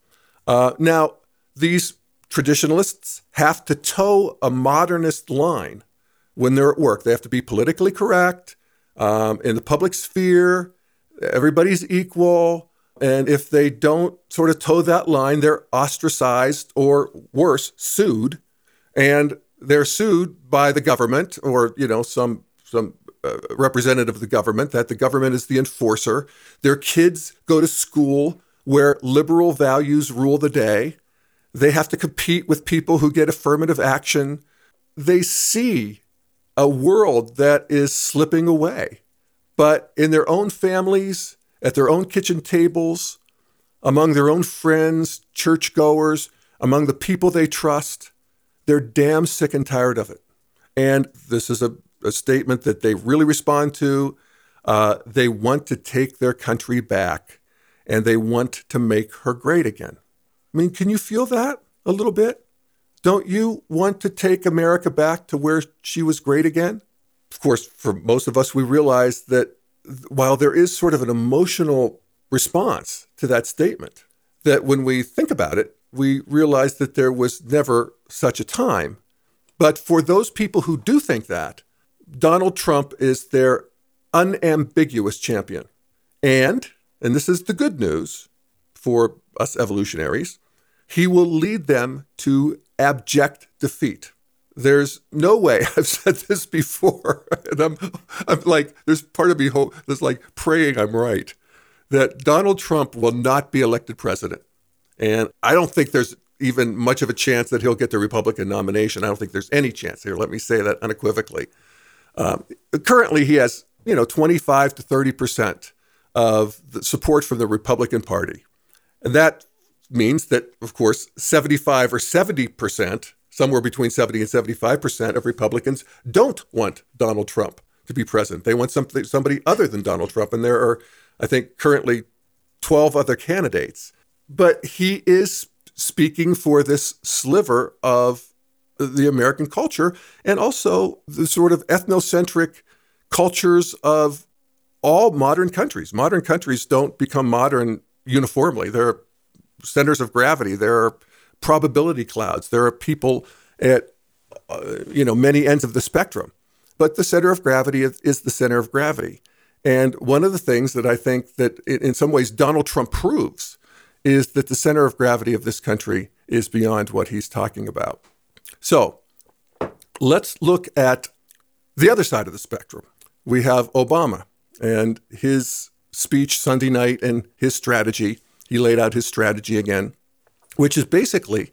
Uh, 0.47 0.73
now, 0.79 1.17
these 1.57 1.95
traditionalists 2.29 3.23
have 3.33 3.65
to 3.67 3.75
toe 3.75 4.39
a 4.43 4.51
modernist 4.51 5.31
line 5.31 5.85
when 6.35 6.55
they're 6.55 6.73
at 6.73 6.79
work. 6.79 7.03
They 7.03 7.11
have 7.11 7.23
to 7.23 7.29
be 7.29 7.41
politically 7.41 7.91
correct 7.91 8.57
um, 8.97 9.41
in 9.45 9.55
the 9.57 9.63
public 9.63 9.95
sphere. 9.95 10.75
Everybody's 11.23 11.89
equal. 11.91 12.71
And 13.01 13.29
if 13.29 13.51
they 13.51 13.71
don't 13.71 14.19
sort 14.31 14.51
of 14.51 14.59
toe 14.59 14.83
that 14.83 15.09
line, 15.09 15.41
they're 15.41 15.65
ostracized 15.73 16.73
or 16.77 17.11
worse, 17.33 17.73
sued. 17.77 18.41
And 18.97 19.39
they're 19.61 19.85
sued 19.85 20.49
by 20.49 20.73
the 20.73 20.81
government 20.81 21.39
or, 21.43 21.75
you 21.77 21.89
know, 21.89 22.03
some 22.03 22.45
some 22.63 22.95
uh, 23.25 23.39
representative 23.51 24.17
of 24.17 24.21
the 24.21 24.27
government 24.27 24.71
that 24.73 24.89
the 24.89 24.95
government 24.95 25.35
is 25.35 25.47
the 25.47 25.59
enforcer. 25.59 26.27
Their 26.63 26.77
kids 26.77 27.33
go 27.47 27.61
to 27.61 27.67
school 27.67 28.41
where 28.65 28.99
liberal 29.03 29.53
values 29.53 30.11
rule 30.11 30.39
the 30.39 30.51
day. 30.51 30.97
They 31.53 31.71
have 31.71 31.89
to 31.91 31.97
compete 31.97 32.49
with 32.49 32.65
people 32.65 32.99
who 32.99 33.13
get 33.13 33.29
affirmative 33.29 33.79
action. 33.79 34.43
They 34.97 35.23
see 35.23 36.01
a 36.57 36.69
world 36.69 37.37
that 37.37 37.67
is 37.69 37.95
slipping 37.95 38.47
away. 38.47 39.01
But 39.57 39.93
in 39.97 40.11
their 40.11 40.29
own 40.29 40.51
families, 40.51 41.37
at 41.63 41.75
their 41.75 41.89
own 41.89 42.07
kitchen 42.07 42.41
tables, 42.41 43.19
among 43.83 44.13
their 44.13 44.31
own 44.31 44.43
friends, 44.43 45.21
churchgoers, 45.33 46.31
among 46.61 46.87
the 46.87 46.95
people 46.95 47.31
they 47.31 47.47
trust, 47.47 48.13
they're 48.67 48.81
damn 48.81 49.27
sick 49.27 49.55
and 49.55 49.67
tired 49.67 49.99
of 49.99 50.11
it. 50.11 50.23
And 50.77 51.09
this 51.29 51.51
is 51.51 51.63
a, 51.63 51.77
a 52.03 52.13
statement 52.13 52.63
that 52.63 52.81
they 52.81 52.95
really 52.95 53.25
respond 53.25 53.75
to. 53.75 54.17
Uh, 54.65 54.99
they 55.07 55.29
want 55.29 55.67
to 55.67 55.77
take 55.77 56.19
their 56.19 56.33
country 56.33 56.81
back 56.81 57.41
and 57.87 58.05
they 58.05 58.17
want 58.17 58.53
to 58.69 58.79
make 58.79 59.15
her 59.17 59.35
great 59.35 59.67
again. 59.67 59.99
I 60.55 60.59
mean, 60.59 60.71
can 60.71 60.89
you 60.89 60.99
feel 60.99 61.27
that 61.27 61.61
a 61.85 61.93
little 61.93 62.13
bit? 62.13 62.44
Don't 63.05 63.27
you 63.27 63.63
want 63.69 64.01
to 64.01 64.09
take 64.09 64.47
America 64.47 64.91
back 64.91 65.27
to 65.27 65.37
where 65.37 65.63
she 65.83 66.03
was 66.03 66.21
great 66.21 66.47
again? 66.47 66.81
Of 67.31 67.39
course, 67.39 67.67
for 67.67 67.93
most 67.93 68.27
of 68.27 68.39
us, 68.39 68.55
we 68.55 68.63
realize 68.63 69.25
that 69.25 69.59
while 70.09 70.39
there 70.39 70.55
is 70.55 70.75
sort 70.75 70.95
of 70.95 71.03
an 71.03 71.11
emotional 71.11 72.01
response 72.31 73.07
to 73.19 73.27
that 73.27 73.47
statement, 73.47 74.05
that 74.45 74.65
when 74.65 74.85
we 74.85 75.03
think 75.03 75.31
about 75.31 75.59
it, 75.59 75.77
we 75.93 76.23
realize 76.27 76.79
that 76.79 76.95
there 76.95 77.13
was 77.13 77.45
never 77.45 77.93
such 78.09 78.41
a 78.41 78.45
time. 78.45 78.97
But 79.59 79.77
for 79.77 80.01
those 80.01 80.31
people 80.31 80.63
who 80.63 80.79
do 80.79 80.99
think 80.99 81.27
that, 81.27 81.63
Donald 82.11 82.57
Trump 82.57 82.95
is 82.99 83.29
their 83.29 83.67
unambiguous 84.15 85.19
champion. 85.19 85.67
And, 86.23 86.67
and 87.03 87.15
this 87.15 87.29
is 87.29 87.43
the 87.43 87.53
good 87.53 87.79
news 87.79 88.31
for 88.75 89.17
us 89.39 89.59
evolutionaries, 89.59 90.39
he 90.87 91.07
will 91.07 91.27
lead 91.27 91.67
them 91.67 92.07
to 92.19 92.61
abject 92.79 93.49
defeat. 93.59 94.13
There's 94.57 95.01
no 95.11 95.37
way 95.37 95.61
I've 95.77 95.87
said 95.87 96.17
this 96.17 96.47
before, 96.47 97.27
and 97.51 97.61
I'm, 97.61 97.77
I'm 98.29 98.41
like, 98.43 98.75
there's 98.87 99.03
part 99.03 99.31
of 99.31 99.39
me 99.39 99.49
hope 99.49 99.75
that's 99.87 100.03
like 100.03 100.23
praying 100.35 100.79
I'm 100.79 100.95
right 100.95 101.33
that 101.91 102.19
Donald 102.19 102.59
Trump 102.59 102.97
will 102.97 103.13
not 103.13 103.53
be 103.53 103.61
elected 103.61 103.99
president, 103.99 104.43
and 104.99 105.29
I 105.43 105.53
don't 105.53 105.71
think 105.71 105.91
there's 105.91 106.15
even 106.41 106.77
much 106.77 107.03
of 107.03 107.11
a 107.11 107.15
chance 107.15 107.51
that 107.51 107.63
he'll 107.63 107.75
get 107.75 107.91
the 107.91 107.99
Republican 107.99 108.49
nomination. 108.49 109.05
I 109.05 109.07
don't 109.07 109.19
think 109.19 109.33
there's 109.33 109.51
any 109.53 109.71
chance 109.71 110.03
here. 110.03 110.17
Let 110.17 110.31
me 110.31 110.39
say 110.39 110.61
that 110.61 110.83
unequivocally. 110.83 111.47
Um, 112.17 112.45
currently, 112.85 113.25
he 113.25 113.35
has 113.35 113.65
you 113.85 113.95
know 113.95 114.05
25 114.05 114.75
to 114.77 114.83
30 114.83 115.13
percent 115.13 115.73
of 116.15 116.61
the 116.71 116.83
support 116.83 117.25
from 117.25 117.39
the 117.39 117.47
Republican 117.47 118.03
Party, 118.03 118.45
and 119.03 119.15
that 119.15 119.47
means 119.95 120.27
that, 120.27 120.55
of 120.61 120.75
course, 120.75 121.09
75 121.17 121.93
or 121.93 121.99
70 121.99 122.49
percent 122.49 123.15
somewhere 123.35 123.61
between 123.61 123.91
70 123.91 124.21
and 124.21 124.29
75% 124.29 125.17
of 125.17 125.27
Republicans 125.27 125.85
don't 126.09 126.45
want 126.53 126.85
Donald 126.97 127.27
Trump 127.27 127.61
to 127.87 127.93
be 127.93 128.05
president. 128.05 128.45
They 128.45 128.55
want 128.55 128.71
something, 128.71 129.03
somebody 129.05 129.41
other 129.45 129.67
than 129.67 129.83
Donald 129.83 130.11
Trump. 130.11 130.33
And 130.33 130.45
there 130.45 130.61
are, 130.61 130.81
I 131.19 131.27
think, 131.27 131.59
currently 131.59 132.05
12 132.61 132.95
other 132.97 133.17
candidates. 133.17 133.93
But 134.29 134.65
he 134.65 135.03
is 135.07 135.49
speaking 135.75 136.37
for 136.37 136.63
this 136.63 136.95
sliver 137.03 137.75
of 137.83 138.29
the 138.79 139.09
American 139.09 139.47
culture 139.47 139.97
and 140.25 140.39
also 140.39 141.01
the 141.07 141.27
sort 141.27 141.53
of 141.53 141.67
ethnocentric 141.67 142.63
cultures 143.11 143.75
of 143.83 144.27
all 144.81 145.11
modern 145.11 145.51
countries. 145.51 145.93
Modern 145.93 146.21
countries 146.21 146.67
don't 146.67 146.99
become 146.99 147.29
modern 147.29 147.81
uniformly. 148.07 148.71
There 148.71 148.89
are 148.89 149.01
centers 149.65 150.01
of 150.01 150.13
gravity. 150.13 150.55
There 150.55 150.77
are 150.85 150.97
probability 151.41 152.05
clouds. 152.05 152.49
There 152.49 152.65
are 152.65 152.73
people 152.73 153.27
at 153.59 153.91
uh, 154.49 154.79
you 154.89 155.05
know 155.05 155.15
many 155.15 155.47
ends 155.47 155.65
of 155.65 155.75
the 155.75 155.81
spectrum, 155.81 156.33
but 156.79 156.97
the 156.97 157.05
center 157.05 157.31
of 157.31 157.43
gravity 157.43 157.83
is, 157.83 158.01
is, 158.01 158.23
the 158.23 158.31
center 158.31 158.59
of 158.59 158.71
gravity. 158.71 159.21
And 159.65 159.95
one 159.95 160.25
of 160.25 160.33
the 160.33 160.39
things 160.39 160.75
that 160.75 160.85
I 160.85 160.97
think 160.97 161.37
that 161.37 161.59
in 161.67 161.95
some 161.95 162.13
ways 162.13 162.31
Donald 162.31 162.67
Trump 162.67 162.91
proves 162.91 163.59
is 164.05 164.29
that 164.29 164.49
the 164.49 164.55
center 164.55 164.85
of 164.85 164.99
gravity 164.99 165.33
of 165.33 165.45
this 165.45 165.61
country 165.61 166.11
is 166.29 166.49
beyond 166.49 166.91
what 166.91 167.09
he's 167.09 167.29
talking 167.29 167.67
about. 167.67 168.05
So 168.61 169.01
let's 170.01 170.41
look 170.43 170.69
at 170.77 171.09
the 171.77 171.91
other 171.91 172.05
side 172.05 172.27
of 172.27 172.33
the 172.33 172.39
spectrum. 172.39 172.85
We 173.25 173.43
have 173.45 173.73
Obama 173.73 174.25
and 174.61 175.01
his 175.11 175.71
speech 175.93 176.39
Sunday 176.39 176.71
night 176.71 177.03
and 177.03 177.27
his 177.37 177.55
strategy. 177.55 178.19
He 178.49 178.59
laid 178.59 178.79
out 178.79 178.95
his 178.95 179.07
strategy 179.07 179.57
again 179.57 179.95
which 180.57 180.77
is 180.77 180.85
basically 180.85 181.51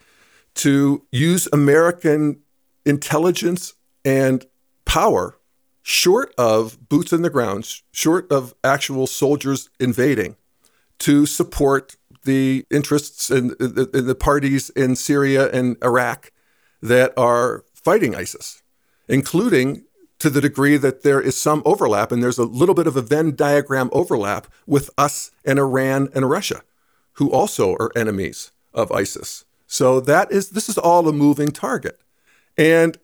to 0.55 1.05
use 1.11 1.47
American 1.51 2.39
intelligence 2.85 3.73
and 4.03 4.45
power 4.85 5.37
short 5.83 6.33
of 6.37 6.89
boots 6.89 7.11
in 7.11 7.21
the 7.21 7.29
ground, 7.29 7.67
short 7.91 8.31
of 8.31 8.53
actual 8.63 9.07
soldiers 9.07 9.69
invading, 9.79 10.35
to 10.99 11.25
support 11.25 11.95
the 12.23 12.65
interests 12.69 13.31
in, 13.31 13.55
in, 13.59 14.05
the 14.05 14.17
parties 14.17 14.69
in 14.71 14.95
Syria 14.95 15.49
and 15.51 15.75
Iraq 15.83 16.31
that 16.81 17.13
are 17.17 17.63
fighting 17.73 18.15
ISIS, 18.15 18.61
including 19.07 19.85
to 20.19 20.29
the 20.29 20.41
degree 20.41 20.77
that 20.77 21.01
there 21.01 21.19
is 21.19 21.35
some 21.35 21.63
overlap, 21.65 22.11
and 22.11 22.21
there's 22.21 22.37
a 22.37 22.43
little 22.43 22.75
bit 22.75 22.85
of 22.85 22.95
a 22.95 23.01
Venn 23.01 23.35
diagram 23.35 23.89
overlap 23.91 24.45
with 24.67 24.91
us 24.99 25.31
and 25.43 25.57
Iran 25.57 26.09
and 26.13 26.29
Russia, 26.29 26.61
who 27.13 27.31
also 27.31 27.73
are 27.73 27.91
enemies 27.95 28.51
of 28.73 28.91
ISIS. 28.91 29.45
So 29.67 29.99
that 30.01 30.31
is 30.31 30.49
this 30.49 30.69
is 30.69 30.77
all 30.77 31.07
a 31.07 31.13
moving 31.13 31.49
target. 31.49 31.99
And 32.57 32.97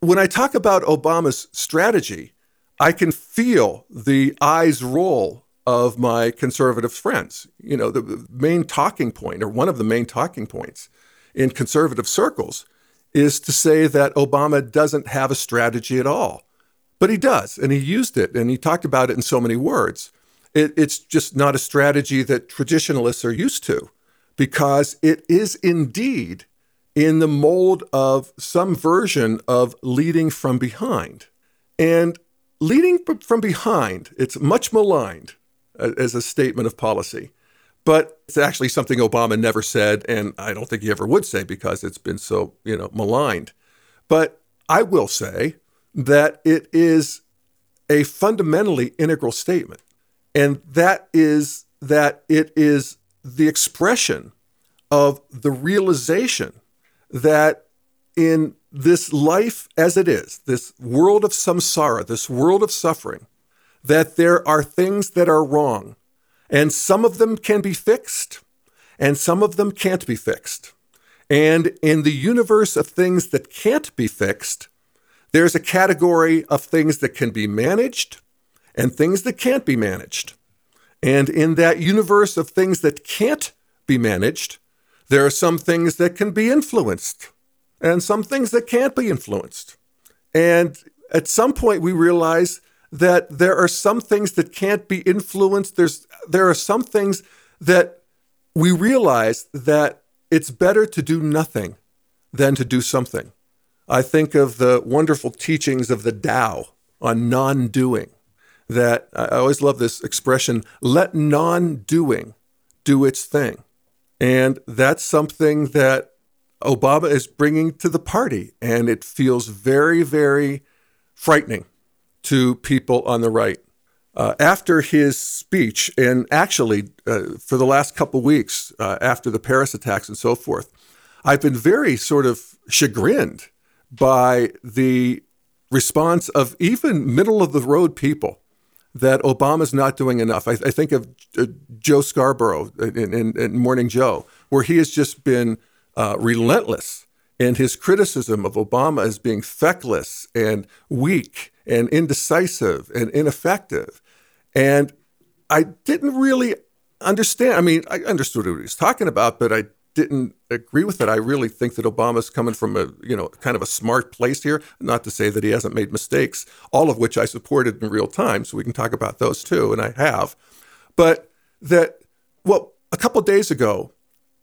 when 0.00 0.18
I 0.18 0.26
talk 0.26 0.54
about 0.54 0.82
Obama's 0.82 1.48
strategy, 1.52 2.32
I 2.80 2.92
can 2.92 3.12
feel 3.12 3.84
the 3.90 4.36
eyes 4.40 4.82
roll 4.82 5.44
of 5.66 5.98
my 5.98 6.30
conservative 6.30 6.92
friends. 6.92 7.46
You 7.62 7.76
know, 7.76 7.90
the 7.90 8.26
main 8.30 8.64
talking 8.64 9.12
point, 9.12 9.42
or 9.42 9.48
one 9.48 9.68
of 9.68 9.78
the 9.78 9.84
main 9.84 10.06
talking 10.06 10.46
points 10.46 10.88
in 11.34 11.50
conservative 11.50 12.08
circles, 12.08 12.64
is 13.12 13.40
to 13.40 13.52
say 13.52 13.86
that 13.86 14.14
Obama 14.14 14.70
doesn't 14.70 15.08
have 15.08 15.30
a 15.30 15.34
strategy 15.34 15.98
at 15.98 16.06
all. 16.06 16.42
But 16.98 17.10
he 17.10 17.16
does, 17.16 17.58
and 17.58 17.70
he 17.70 17.78
used 17.78 18.16
it, 18.16 18.34
and 18.34 18.50
he 18.50 18.56
talked 18.56 18.84
about 18.84 19.10
it 19.10 19.14
in 19.14 19.22
so 19.22 19.40
many 19.40 19.56
words. 19.56 20.10
It, 20.58 20.72
it's 20.76 20.98
just 20.98 21.36
not 21.36 21.54
a 21.54 21.58
strategy 21.58 22.24
that 22.24 22.48
traditionalists 22.48 23.24
are 23.24 23.32
used 23.32 23.62
to 23.64 23.90
because 24.34 24.96
it 25.02 25.24
is 25.28 25.54
indeed 25.56 26.46
in 26.96 27.20
the 27.20 27.28
mold 27.28 27.84
of 27.92 28.32
some 28.40 28.74
version 28.74 29.40
of 29.46 29.76
leading 29.84 30.30
from 30.30 30.58
behind. 30.58 31.26
And 31.78 32.18
leading 32.58 32.98
from 33.20 33.40
behind, 33.40 34.10
it's 34.18 34.40
much 34.40 34.72
maligned 34.72 35.34
uh, 35.78 35.92
as 35.96 36.16
a 36.16 36.22
statement 36.22 36.66
of 36.66 36.76
policy. 36.76 37.30
But 37.84 38.20
it's 38.26 38.36
actually 38.36 38.68
something 38.68 38.98
Obama 38.98 39.38
never 39.38 39.62
said, 39.62 40.04
and 40.08 40.34
I 40.38 40.54
don't 40.54 40.68
think 40.68 40.82
he 40.82 40.90
ever 40.90 41.06
would 41.06 41.24
say 41.24 41.44
because 41.44 41.84
it's 41.84 41.98
been 41.98 42.18
so, 42.18 42.54
you 42.64 42.76
know, 42.76 42.90
maligned. 42.92 43.52
But 44.08 44.42
I 44.68 44.82
will 44.82 45.06
say 45.06 45.54
that 45.94 46.40
it 46.44 46.68
is 46.72 47.20
a 47.88 48.02
fundamentally 48.02 48.88
integral 48.98 49.30
statement. 49.30 49.82
And 50.38 50.62
that 50.70 51.08
is 51.12 51.64
that 51.82 52.22
it 52.28 52.52
is 52.54 52.96
the 53.24 53.48
expression 53.48 54.30
of 54.88 55.20
the 55.32 55.50
realization 55.50 56.60
that 57.10 57.66
in 58.16 58.54
this 58.70 59.12
life 59.12 59.68
as 59.76 59.96
it 59.96 60.06
is, 60.06 60.38
this 60.46 60.72
world 60.78 61.24
of 61.24 61.32
samsara, 61.32 62.06
this 62.06 62.30
world 62.30 62.62
of 62.62 62.70
suffering, 62.70 63.26
that 63.82 64.14
there 64.14 64.46
are 64.46 64.62
things 64.62 65.10
that 65.10 65.28
are 65.28 65.44
wrong, 65.44 65.96
and 66.48 66.72
some 66.72 67.04
of 67.04 67.18
them 67.18 67.36
can 67.36 67.60
be 67.60 67.74
fixed, 67.74 68.38
and 68.96 69.18
some 69.18 69.42
of 69.42 69.56
them 69.56 69.72
can't 69.72 70.06
be 70.06 70.14
fixed. 70.14 70.72
And 71.28 71.76
in 71.82 72.04
the 72.04 72.12
universe 72.12 72.76
of 72.76 72.86
things 72.86 73.30
that 73.30 73.50
can't 73.50 73.94
be 73.96 74.06
fixed, 74.06 74.68
there's 75.32 75.56
a 75.56 75.60
category 75.60 76.44
of 76.44 76.62
things 76.62 76.98
that 76.98 77.16
can 77.16 77.30
be 77.30 77.48
managed 77.48 78.20
and 78.78 78.94
things 78.94 79.22
that 79.22 79.36
can't 79.36 79.66
be 79.66 79.76
managed. 79.76 80.34
And 81.02 81.28
in 81.28 81.56
that 81.56 81.80
universe 81.80 82.36
of 82.36 82.48
things 82.48 82.80
that 82.80 83.04
can't 83.04 83.52
be 83.86 83.98
managed, 83.98 84.58
there 85.08 85.26
are 85.26 85.30
some 85.30 85.58
things 85.58 85.96
that 85.96 86.16
can 86.16 86.30
be 86.30 86.50
influenced 86.50 87.30
and 87.80 88.02
some 88.02 88.22
things 88.22 88.50
that 88.52 88.66
can't 88.66 88.94
be 88.94 89.08
influenced. 89.08 89.76
And 90.32 90.76
at 91.12 91.28
some 91.28 91.52
point, 91.52 91.82
we 91.82 91.92
realize 91.92 92.60
that 92.90 93.38
there 93.38 93.56
are 93.56 93.68
some 93.68 94.00
things 94.00 94.32
that 94.32 94.52
can't 94.52 94.88
be 94.88 95.00
influenced. 95.02 95.76
There's 95.76 96.06
there 96.28 96.48
are 96.48 96.54
some 96.54 96.82
things 96.82 97.22
that 97.60 98.02
we 98.54 98.72
realize 98.72 99.46
that 99.52 100.02
it's 100.30 100.50
better 100.50 100.86
to 100.86 101.02
do 101.02 101.22
nothing 101.22 101.76
than 102.32 102.54
to 102.54 102.64
do 102.64 102.80
something. 102.80 103.32
I 103.88 104.02
think 104.02 104.34
of 104.34 104.58
the 104.58 104.82
wonderful 104.84 105.30
teachings 105.30 105.90
of 105.90 106.02
the 106.02 106.12
Tao 106.12 106.66
on 107.00 107.28
non-doing. 107.28 108.10
That 108.68 109.08
I 109.14 109.26
always 109.36 109.62
love 109.62 109.78
this 109.78 110.02
expression, 110.02 110.62
let 110.82 111.14
non-doing 111.14 112.34
do 112.84 113.04
its 113.04 113.24
thing. 113.24 113.64
And 114.20 114.58
that's 114.66 115.02
something 115.02 115.66
that 115.66 116.10
Obama 116.62 117.10
is 117.10 117.26
bringing 117.26 117.72
to 117.74 117.88
the 117.88 117.98
party. 117.98 118.52
And 118.60 118.88
it 118.88 119.04
feels 119.04 119.48
very, 119.48 120.02
very 120.02 120.64
frightening 121.14 121.64
to 122.24 122.56
people 122.56 123.02
on 123.02 123.20
the 123.20 123.30
right. 123.30 123.58
Uh, 124.14 124.34
after 124.40 124.80
his 124.80 125.18
speech, 125.18 125.90
and 125.96 126.26
actually 126.30 126.88
uh, 127.06 127.38
for 127.38 127.56
the 127.56 127.64
last 127.64 127.94
couple 127.94 128.20
weeks 128.20 128.72
uh, 128.80 128.98
after 129.00 129.30
the 129.30 129.38
Paris 129.38 129.74
attacks 129.74 130.08
and 130.08 130.18
so 130.18 130.34
forth, 130.34 130.72
I've 131.24 131.40
been 131.40 131.54
very 131.54 131.96
sort 131.96 132.26
of 132.26 132.58
chagrined 132.68 133.46
by 133.92 134.50
the 134.64 135.22
response 135.70 136.28
of 136.30 136.56
even 136.58 137.14
middle 137.14 137.42
of 137.42 137.52
the 137.52 137.60
road 137.60 137.94
people 137.94 138.40
that 139.00 139.20
Obama's 139.22 139.74
not 139.74 139.96
doing 139.96 140.20
enough. 140.20 140.48
I, 140.48 140.52
I 140.52 140.70
think 140.70 140.92
of 140.92 141.08
uh, 141.36 141.46
Joe 141.78 142.00
Scarborough 142.00 142.70
in, 142.78 143.14
in, 143.14 143.38
in, 143.38 143.58
Morning 143.58 143.88
Joe, 143.88 144.26
where 144.48 144.62
he 144.62 144.78
has 144.78 144.90
just 144.90 145.24
been 145.24 145.58
uh, 145.96 146.16
relentless 146.18 147.06
in 147.38 147.54
his 147.54 147.76
criticism 147.76 148.44
of 148.44 148.54
Obama 148.54 149.04
as 149.04 149.18
being 149.18 149.42
feckless 149.42 150.26
and 150.34 150.66
weak 150.88 151.52
and 151.66 151.88
indecisive 151.90 152.90
and 152.94 153.10
ineffective. 153.10 154.00
And 154.54 154.92
I 155.50 155.62
didn't 155.62 156.16
really 156.16 156.56
understand. 157.00 157.54
I 157.54 157.60
mean, 157.60 157.84
I 157.90 157.98
understood 158.00 158.46
what 158.46 158.56
he 158.56 158.62
was 158.62 158.76
talking 158.76 159.08
about, 159.08 159.38
but 159.38 159.52
I 159.52 159.64
didn't 159.98 160.34
agree 160.48 160.84
with 160.84 161.00
it. 161.00 161.08
I 161.08 161.16
really 161.16 161.48
think 161.48 161.74
that 161.74 161.84
Obama's 161.84 162.30
coming 162.30 162.54
from 162.54 162.76
a, 162.76 162.88
you 163.02 163.16
know, 163.16 163.28
kind 163.28 163.56
of 163.56 163.62
a 163.62 163.66
smart 163.66 164.12
place 164.12 164.42
here. 164.42 164.62
Not 164.80 165.02
to 165.04 165.10
say 165.10 165.28
that 165.28 165.42
he 165.42 165.50
hasn't 165.50 165.74
made 165.74 165.90
mistakes, 165.90 166.46
all 166.70 166.88
of 166.88 166.98
which 166.98 167.18
I 167.18 167.24
supported 167.24 167.82
in 167.82 167.88
real 167.88 168.06
time. 168.06 168.44
So 168.44 168.56
we 168.56 168.64
can 168.64 168.72
talk 168.72 168.92
about 168.92 169.18
those 169.18 169.42
too, 169.42 169.72
and 169.72 169.82
I 169.82 169.92
have. 169.96 170.36
But 170.94 171.30
that, 171.60 171.98
well, 172.44 172.74
a 172.92 172.96
couple 172.96 173.20
days 173.22 173.50
ago, 173.50 173.92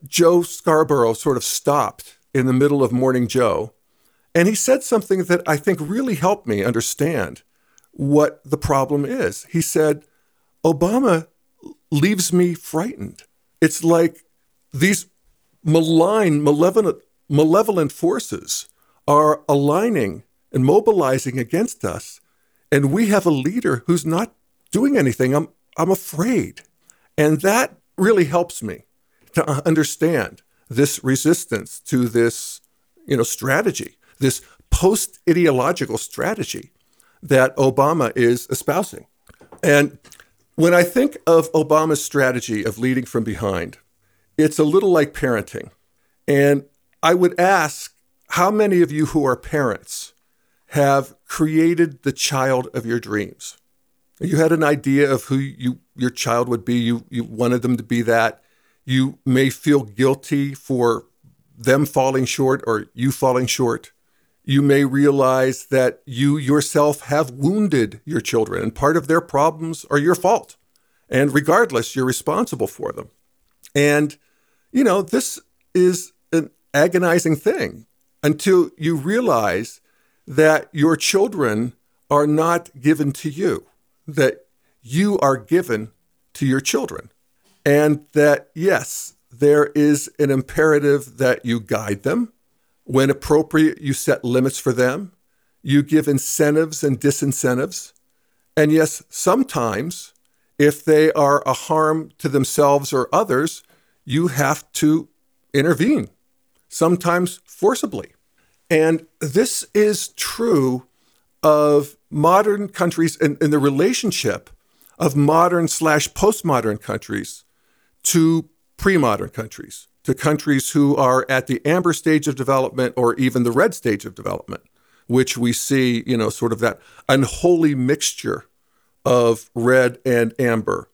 Joe 0.06 0.42
Scarborough 0.42 1.14
sort 1.14 1.38
of 1.38 1.44
stopped 1.44 2.18
in 2.34 2.48
the 2.48 2.54
middle 2.54 2.84
of 2.84 2.92
Morning 2.92 3.28
Joe 3.28 3.74
and 4.36 4.50
he 4.50 4.56
said 4.56 4.84
something 4.84 5.24
that 5.24 5.42
I 5.48 5.56
think 5.56 5.80
really 5.82 6.16
helped 6.16 6.46
me 6.46 6.62
understand 6.62 7.44
what 7.92 8.42
the 8.44 8.58
problem 8.58 9.06
is. 9.06 9.46
He 9.50 9.62
said, 9.62 10.04
Obama 10.66 11.28
leaves 11.90 12.34
me 12.34 12.54
frightened. 12.54 13.24
It's 13.62 13.82
like 13.82 14.26
these 14.74 15.08
malign, 15.66 16.42
malevolent, 16.42 17.02
malevolent 17.28 17.92
forces 17.92 18.70
are 19.08 19.42
aligning 19.50 20.24
and 20.54 20.64
mobilizing 20.64 21.38
against 21.38 21.84
us, 21.84 22.22
and 22.72 22.94
we 22.94 23.08
have 23.08 23.26
a 23.26 23.32
leader 23.32 23.84
who's 23.88 24.06
not 24.06 24.34
doing 24.72 24.98
anything. 24.98 25.36
I'm, 25.36 25.50
I'm 25.78 25.92
afraid. 25.92 26.62
And 27.18 27.42
that 27.42 27.78
really 27.98 28.26
helps 28.26 28.64
me 28.64 28.84
to 29.34 29.68
understand 29.68 30.42
this 30.70 31.04
resistance 31.04 31.80
to 31.80 32.08
this 32.08 32.62
you 33.06 33.18
know, 33.18 33.24
strategy 33.24 33.98
this 34.20 34.42
post 34.70 35.20
ideological 35.30 35.98
strategy 35.98 36.72
that 37.22 37.56
Obama 37.58 38.12
is 38.16 38.48
espousing. 38.50 39.08
And 39.64 39.98
when 40.56 40.74
I 40.74 40.84
think 40.84 41.18
of 41.28 41.52
Obama's 41.54 42.04
strategy 42.04 42.64
of 42.64 42.78
leading 42.78 43.06
from 43.06 43.24
behind, 43.24 43.78
it's 44.38 44.60
a 44.60 44.64
little 44.64 44.92
like 44.92 45.14
parenting. 45.14 45.70
And 46.28 46.66
I 47.02 47.14
would 47.14 47.40
ask 47.40 47.94
how 48.30 48.52
many 48.52 48.82
of 48.82 48.92
you 48.92 49.08
who 49.08 49.26
are 49.26 49.38
parents 49.38 50.14
have 50.70 51.16
created 51.26 52.04
the 52.04 52.12
child 52.12 52.68
of 52.74 52.86
your 52.86 53.00
dreams? 53.00 53.58
You 54.20 54.38
had 54.38 54.52
an 54.52 54.64
idea 54.64 55.12
of 55.12 55.26
who 55.26 55.38
you, 55.38 55.80
your 55.96 56.10
child 56.10 56.48
would 56.50 56.66
be, 56.66 56.76
you, 56.76 57.06
you 57.10 57.24
wanted 57.24 57.62
them 57.62 57.78
to 57.78 57.84
be 57.84 58.02
that. 58.04 58.42
You 58.86 59.20
may 59.26 59.50
feel 59.50 59.84
guilty 59.84 60.54
for 60.54 61.06
them 61.58 61.86
falling 61.86 62.26
short 62.26 62.64
or 62.66 62.88
you 62.94 63.12
falling 63.12 63.46
short 63.46 63.92
you 64.46 64.62
may 64.62 64.86
realize 64.86 65.66
that 65.66 66.02
you 66.06 66.38
yourself 66.38 67.02
have 67.02 67.32
wounded 67.32 68.00
your 68.06 68.22
children, 68.22 68.62
and 68.62 68.76
part 68.76 68.96
of 68.96 69.08
their 69.08 69.22
problems 69.22 69.86
are 69.90 69.98
your 69.98 70.16
fault. 70.16 70.56
And 71.10 71.34
regardless, 71.34 71.96
you're 71.96 72.06
responsible 72.06 72.68
for 72.68 72.92
them. 72.92 73.10
And, 73.74 74.18
you 74.76 74.84
know, 74.84 75.02
this 75.02 75.40
is 75.74 76.12
an 76.34 76.50
agonizing 76.74 77.38
thing 77.38 77.86
until 78.22 78.70
you 78.78 78.98
realize 78.98 79.80
that 80.28 80.68
your 80.74 80.98
children 80.98 81.72
are 82.10 82.28
not 82.28 82.70
given 82.82 83.14
to 83.14 83.30
you, 83.30 83.66
that 84.06 84.48
you 84.82 85.18
are 85.20 85.38
given 85.38 85.92
to 86.34 86.46
your 86.46 86.60
children. 86.60 87.10
And 87.66 88.06
that, 88.12 88.50
yes, 88.54 89.14
there 89.32 89.68
is 89.68 90.12
an 90.20 90.30
imperative 90.30 91.20
that 91.20 91.46
you 91.46 91.62
guide 91.62 92.04
them, 92.04 92.34
when 92.84 93.10
appropriate, 93.10 93.80
you 93.82 93.94
set 93.94 94.26
limits 94.26 94.60
for 94.60 94.74
them. 94.74 95.14
You 95.64 95.84
give 95.84 96.10
incentives 96.10 96.84
and 96.84 97.00
disincentives. 97.00 97.94
And 98.58 98.74
yes, 98.74 99.04
sometimes, 99.10 100.14
if 100.60 100.84
they 100.84 101.14
are 101.14 101.42
a 101.46 101.54
harm 101.54 102.12
to 102.18 102.28
themselves 102.28 102.92
or 102.92 103.08
others, 103.14 103.64
you 104.06 104.28
have 104.28 104.72
to 104.74 105.10
intervene, 105.54 106.10
sometimes 106.70 107.42
forcibly. 107.46 108.14
And 108.70 109.06
this 109.20 109.66
is 109.74 110.10
true 110.10 110.88
of 111.44 111.98
modern 112.10 112.70
countries 112.70 113.18
and, 113.20 113.42
and 113.42 113.52
the 113.52 113.60
relationship 113.60 114.50
of 114.98 115.16
modern 115.16 115.68
slash 115.68 116.10
postmodern 116.14 116.82
countries 116.82 117.44
to 118.04 118.50
pre 118.78 118.98
modern 118.98 119.30
countries 119.30 119.88
to 120.04 120.14
countries 120.14 120.72
who 120.72 120.96
are 120.96 121.26
at 121.30 121.48
the 121.48 121.64
amber 121.66 121.92
stage 121.92 122.28
of 122.28 122.36
development 122.36 122.94
or 122.96 123.16
even 123.16 123.44
the 123.44 123.52
red 123.52 123.74
stage 123.74 124.06
of 124.06 124.16
development. 124.16 124.62
which 125.08 125.38
we 125.38 125.54
see, 125.54 126.04
you 126.08 126.18
know, 126.18 126.30
sort 126.30 126.52
of 126.52 126.60
that 126.60 126.80
unholy 127.08 127.76
mixture 127.76 128.46
of 129.06 129.50
red 129.54 130.00
and 130.06 130.34
amber 130.40 130.90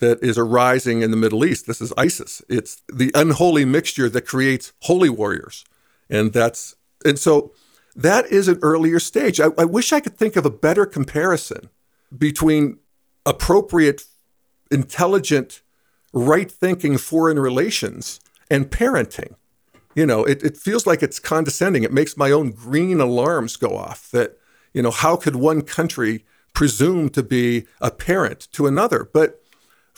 that 0.00 0.22
is 0.22 0.36
arising 0.36 1.02
in 1.02 1.10
the 1.10 1.16
Middle 1.16 1.44
East. 1.44 1.66
This 1.66 1.80
is 1.80 1.92
ISIS. 1.96 2.42
It's 2.48 2.82
the 2.92 3.10
unholy 3.14 3.64
mixture 3.64 4.08
that 4.08 4.26
creates 4.26 4.72
holy 4.80 5.08
warriors. 5.08 5.64
And 6.08 6.32
that's, 6.32 6.74
and 7.04 7.18
so 7.18 7.52
that 7.94 8.26
is 8.26 8.48
an 8.48 8.58
earlier 8.62 8.98
stage. 8.98 9.40
I, 9.40 9.48
I 9.56 9.64
wish 9.64 9.92
I 9.92 10.00
could 10.00 10.16
think 10.16 10.36
of 10.36 10.44
a 10.44 10.50
better 10.50 10.86
comparison 10.86 11.70
between 12.16 12.78
appropriate, 13.24 14.04
intelligent, 14.70 15.62
right 16.12 16.50
thinking 16.50 16.98
foreign 16.98 17.38
relations 17.38 18.20
and 18.50 18.70
parenting. 18.70 19.34
You 19.94 20.06
know, 20.06 20.24
it, 20.24 20.42
it 20.42 20.56
feels 20.56 20.86
like 20.86 21.02
it's 21.02 21.18
condescending. 21.18 21.82
It 21.82 21.92
makes 21.92 22.16
my 22.16 22.30
own 22.30 22.52
green 22.52 23.00
alarms 23.00 23.56
go 23.56 23.76
off 23.76 24.10
that, 24.12 24.38
you 24.72 24.82
know, 24.82 24.90
how 24.90 25.16
could 25.16 25.36
one 25.36 25.62
country 25.62 26.24
presume 26.54 27.10
to 27.10 27.22
be 27.22 27.66
a 27.80 27.90
parent 27.90 28.48
to 28.52 28.66
another? 28.66 29.08
But 29.12 29.39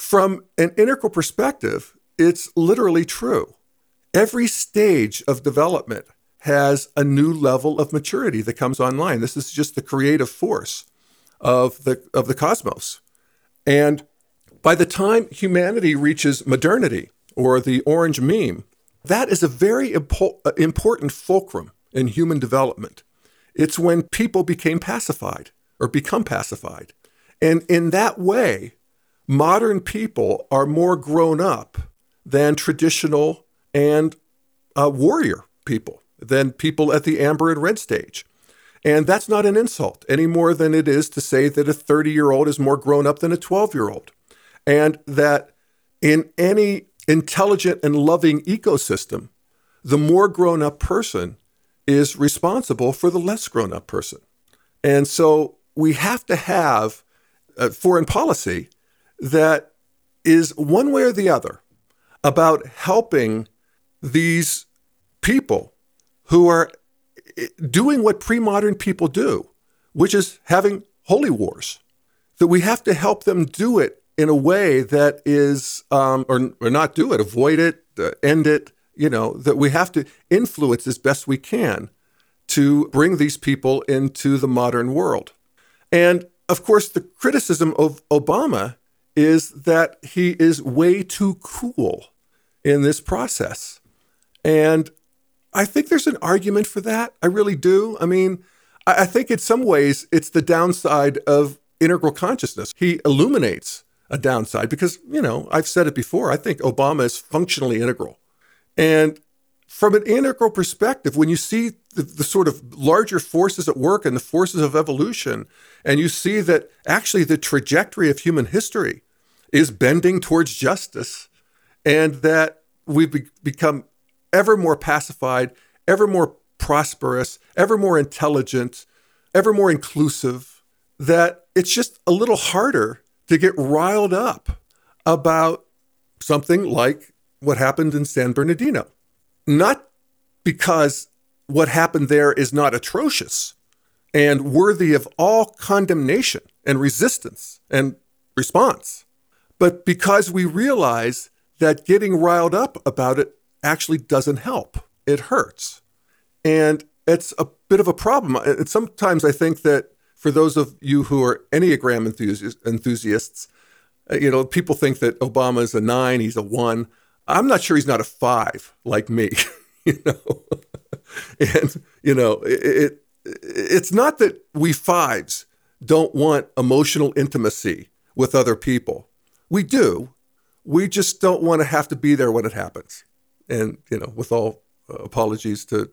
from 0.03 0.45
an 0.59 0.73
integral 0.77 1.11
perspective, 1.11 1.97
it's 2.19 2.51
literally 2.57 3.05
true. 3.05 3.55
Every 4.13 4.49
stage 4.49 5.23
of 5.29 5.45
development 5.45 6.07
has 6.41 6.89
a 6.97 7.05
new 7.05 7.33
level 7.33 7.79
of 7.79 7.93
maturity 7.93 8.43
that 8.43 8.55
comes 8.55 8.81
online. 8.81 9.21
This 9.21 9.37
is 9.37 9.53
just 9.53 9.77
the 9.77 9.81
creative 9.81 10.29
force 10.29 10.87
of 11.41 11.85
the 11.85 12.03
of 12.13 12.27
the 12.27 12.35
cosmos. 12.35 13.01
And 13.65 14.05
by 14.61 14.75
the 14.75 14.87
time 14.87 15.29
humanity 15.31 15.95
reaches 15.95 16.47
modernity 16.49 17.11
or 17.37 17.61
the 17.61 17.81
orange 17.83 18.21
meme, 18.21 18.65
that 19.05 19.29
is 19.29 19.45
a 19.45 19.49
very 19.49 19.93
impo- 19.93 20.41
important 20.59 21.13
fulcrum 21.13 21.71
in 21.93 22.09
human 22.09 22.41
development. 22.41 23.05
It's 23.55 23.79
when 23.79 24.03
people 24.03 24.43
became 24.43 24.81
pacified 24.81 25.53
or 25.79 25.87
become 25.87 26.25
pacified. 26.25 26.93
And 27.41 27.63
in 27.69 27.91
that 27.91 28.19
way, 28.19 28.75
modern 29.27 29.81
people 29.81 30.47
are 30.51 30.67
more 30.67 30.97
grown 30.97 31.41
up 31.41 31.79
than 32.25 32.55
traditional 32.55 33.47
and 33.75 34.17
uh, 34.77 34.91
warrior 34.93 35.45
people, 35.65 36.03
than 36.19 36.53
people 36.53 36.93
at 36.93 37.05
the 37.05 37.21
amber 37.21 37.51
and 37.51 37.63
red 37.63 37.79
stage. 37.79 38.25
And 38.85 39.07
that's 39.07 39.29
not 39.29 39.47
an 39.47 39.57
insult 39.57 40.05
any 40.09 40.27
more 40.27 40.55
than 40.55 40.75
it 40.75 40.89
is 40.89 41.09
to 41.11 41.21
say 41.21 41.49
that 41.49 41.69
a 41.69 41.73
30 41.73 42.11
year 42.11 42.31
old 42.31 42.49
is 42.49 42.59
more 42.59 42.77
grown 42.77 43.07
up 43.07 43.21
than 43.21 43.33
a 43.33 43.37
12 43.37 43.75
year 43.75 43.89
old. 43.89 44.11
And 44.67 44.99
that 45.07 45.51
in 46.01 46.31
any 46.37 46.87
intelligent 47.07 47.81
and 47.83 47.97
loving 47.97 48.43
ecosystem, 48.43 49.29
the 49.85 49.99
more 49.99 50.29
grown 50.29 50.63
up 50.63 50.79
person 50.79 51.37
is 51.87 52.17
responsible 52.17 52.93
for 52.93 53.11
the 53.11 53.19
less 53.19 53.49
grown 53.49 53.73
up 53.73 53.87
person. 53.87 54.21
And 54.85 55.07
so 55.07 55.59
we 55.75 55.95
have 55.95 56.25
to 56.27 56.37
have 56.37 57.03
a 57.57 57.71
foreign 57.71 58.05
policy 58.05 58.69
that 59.23 59.73
is 60.25 60.55
one 60.57 60.91
way 60.93 61.03
or 61.03 61.13
the 61.13 61.29
other 61.29 61.61
about 62.25 62.67
helping 62.67 63.49
these 64.03 64.67
people 65.21 65.73
who 66.25 66.49
are 66.49 66.71
doing 67.71 68.03
what 68.03 68.21
pre 68.21 68.41
modern 68.41 68.75
people 68.75 69.07
do, 69.07 69.49
which 69.93 70.13
is 70.13 70.41
having 70.45 70.83
holy 71.05 71.31
wars. 71.31 71.79
That 72.39 72.49
we 72.49 72.61
have 72.63 72.83
to 72.85 72.95
help 72.95 73.23
them 73.23 73.45
do 73.45 73.79
it 73.79 74.03
in 74.19 74.29
a 74.29 74.35
way 74.35 74.83
that 74.83 75.21
is, 75.25 75.85
um, 75.93 76.27
or, 76.29 76.53
or 76.61 76.71
not 76.71 76.95
do 76.95 77.13
it, 77.13 77.21
avoid 77.21 77.61
it, 77.61 77.85
uh, 77.99 78.11
end 78.23 78.49
it, 78.49 78.73
you 78.97 79.09
know, 79.09 79.35
that 79.35 79.57
we 79.57 79.71
have 79.71 79.93
to 79.93 80.05
influence 80.31 80.87
as 80.87 80.99
best 80.99 81.29
we 81.29 81.39
can 81.39 81.91
to 82.49 82.89
bring 82.89 83.17
these 83.17 83.37
people 83.37 83.83
into 83.83 84.37
the 84.37 84.49
modern 84.49 84.93
world. 84.93 85.33
And 85.93 86.27
of 86.49 86.65
course, 86.65 86.89
the 86.89 87.01
criticism 87.01 87.75
of 87.79 88.07
Obama 88.09 88.77
is 89.15 89.51
that 89.51 89.97
he 90.03 90.31
is 90.39 90.63
way 90.63 91.03
too 91.03 91.37
cool 91.43 92.07
in 92.65 92.83
this 92.83 93.01
process. 93.01 93.81
And 94.45 94.91
I 95.53 95.65
think 95.65 95.89
there's 95.89 96.07
an 96.07 96.17
argument 96.23 96.67
for 96.67 96.81
that. 96.81 97.15
I 97.23 97.27
really 97.27 97.57
do. 97.57 97.97
I 98.01 98.07
mean, 98.07 98.45
I 98.87 99.05
think 99.07 99.31
in 99.31 99.39
some 99.39 99.63
ways 99.63 100.07
it's 100.11 100.31
the 100.31 100.43
downside 100.43 101.19
of 101.19 101.59
integral 101.79 102.13
consciousness. 102.13 102.73
He 102.77 103.01
illuminates 103.05 103.85
a 104.09 104.19
downside 104.19 104.69
because, 104.69 104.99
you 105.09 105.23
know, 105.23 105.49
I've 105.51 105.69
said 105.69 105.87
it 105.87 105.95
before, 105.95 106.31
I 106.31 106.37
think 106.37 106.61
Obama 106.61 107.05
is 107.05 107.19
functionally 107.19 107.81
integral. 107.81 108.19
And 108.77 109.21
from 109.73 109.95
an 109.95 110.03
integral 110.03 110.51
perspective, 110.51 111.17
when 111.17 111.31
you 111.31 111.35
see 111.35 111.71
the, 111.95 112.03
the, 112.03 112.25
sort 112.25 112.47
of 112.47 112.77
larger 112.77 113.19
forces 113.19 113.71
at 113.71 113.77
work 113.77 114.05
and 114.05 114.15
the 114.15 114.21
forces 114.21 114.61
of 114.61 114.77
evolution, 114.77 115.47
and 115.83 115.99
you 115.99 116.11
see 116.11 116.43
that 116.43 116.71
actually 116.87 117.25
the 117.25 117.39
trajectory 117.39 118.11
of 118.11 118.19
human 118.19 118.45
history 118.45 119.01
is 119.51 119.71
bending 119.71 120.21
towards 120.21 120.55
justice, 120.55 121.31
and 121.87 122.17
that 122.17 122.65
we've 122.85 123.11
be- 123.11 123.25
become 123.43 123.85
ever 124.31 124.59
more 124.59 124.77
pacified, 124.77 125.53
ever 125.89 126.07
more 126.07 126.37
prosperous, 126.59 127.39
ever 127.57 127.79
more 127.79 127.99
intelligent, 127.99 128.85
ever 129.35 129.55
more 129.55 129.71
inclusive, 129.71 130.63
that 130.99 131.47
it's 131.55 131.73
just 131.73 131.99
a 132.07 132.13
little 132.13 132.37
harder 132.37 133.01
to 133.27 133.39
get 133.39 133.55
riled 133.57 134.13
up 134.13 134.61
about 135.07 135.65
something 136.21 136.63
like 136.63 137.15
what 137.41 137.57
happened 137.57 137.95
in 137.95 138.05
San 138.05 138.33
Bernardino. 138.33 138.87
Not 139.47 139.89
because 140.45 141.09
what 141.47 141.69
happened 141.69 142.09
there 142.09 142.33
is 142.33 142.53
not 142.53 142.75
atrocious 142.75 143.55
and 144.15 144.53
worthy 144.53 144.95
of 144.95 145.09
all 145.19 145.47
condemnation 145.47 146.43
and 146.65 146.81
resistance 146.81 147.61
and 147.71 147.97
response, 148.37 149.05
but 149.59 149.85
because 149.85 150.31
we 150.31 150.45
realize 150.45 151.31
that 151.59 151.87
getting 151.87 152.17
riled 152.17 152.55
up 152.55 152.77
about 152.87 153.19
it 153.19 153.35
actually 153.63 153.99
doesn't 153.99 154.39
help. 154.39 154.79
It 155.07 155.21
hurts. 155.21 155.83
And 156.45 156.85
it's 157.07 157.33
a 157.39 157.47
bit 157.69 157.81
of 157.81 157.89
a 157.89 157.95
problem. 157.95 158.37
And 158.37 158.69
sometimes 158.69 159.25
I 159.25 159.33
think 159.33 159.63
that 159.63 159.93
for 160.15 160.31
those 160.31 160.57
of 160.57 160.77
you 160.81 161.05
who 161.05 161.23
are 161.25 161.45
Enneagram 161.53 162.07
enthusiasts, 162.67 163.49
uh, 164.11 164.17
you 164.17 164.31
know, 164.31 164.45
people 164.45 164.75
think 164.75 164.99
that 165.01 165.19
Obama 165.21 165.63
is 165.63 165.75
a 165.75 165.81
nine, 165.81 166.21
he's 166.21 166.37
a 166.37 166.43
one. 166.43 166.89
I'm 167.27 167.47
not 167.47 167.63
sure 167.63 167.77
he's 167.77 167.87
not 167.87 168.01
a 168.01 168.05
five 168.05 168.75
like 168.85 169.09
me, 169.09 169.31
you 169.85 170.03
know. 170.05 170.43
and 171.39 171.83
you 172.03 172.15
know, 172.15 172.33
it, 172.43 172.61
it 172.63 173.03
it's 173.25 173.93
not 173.93 174.19
that 174.19 174.45
we 174.55 174.73
fives 174.73 175.47
don't 175.85 176.15
want 176.15 176.47
emotional 176.57 177.13
intimacy 177.17 177.89
with 178.15 178.35
other 178.35 178.57
people. 178.57 179.09
We 179.49 179.63
do. 179.63 180.15
We 180.65 180.89
just 180.89 181.21
don't 181.21 181.43
want 181.43 181.61
to 181.61 181.67
have 181.67 181.89
to 181.89 181.97
be 181.97 182.15
there 182.15 182.31
when 182.31 182.45
it 182.45 182.53
happens. 182.53 183.05
And, 183.49 183.79
you 183.91 183.99
know, 183.99 184.13
with 184.15 184.33
all 184.33 184.63
uh, 184.89 184.95
apologies 184.95 185.65
to 185.67 185.91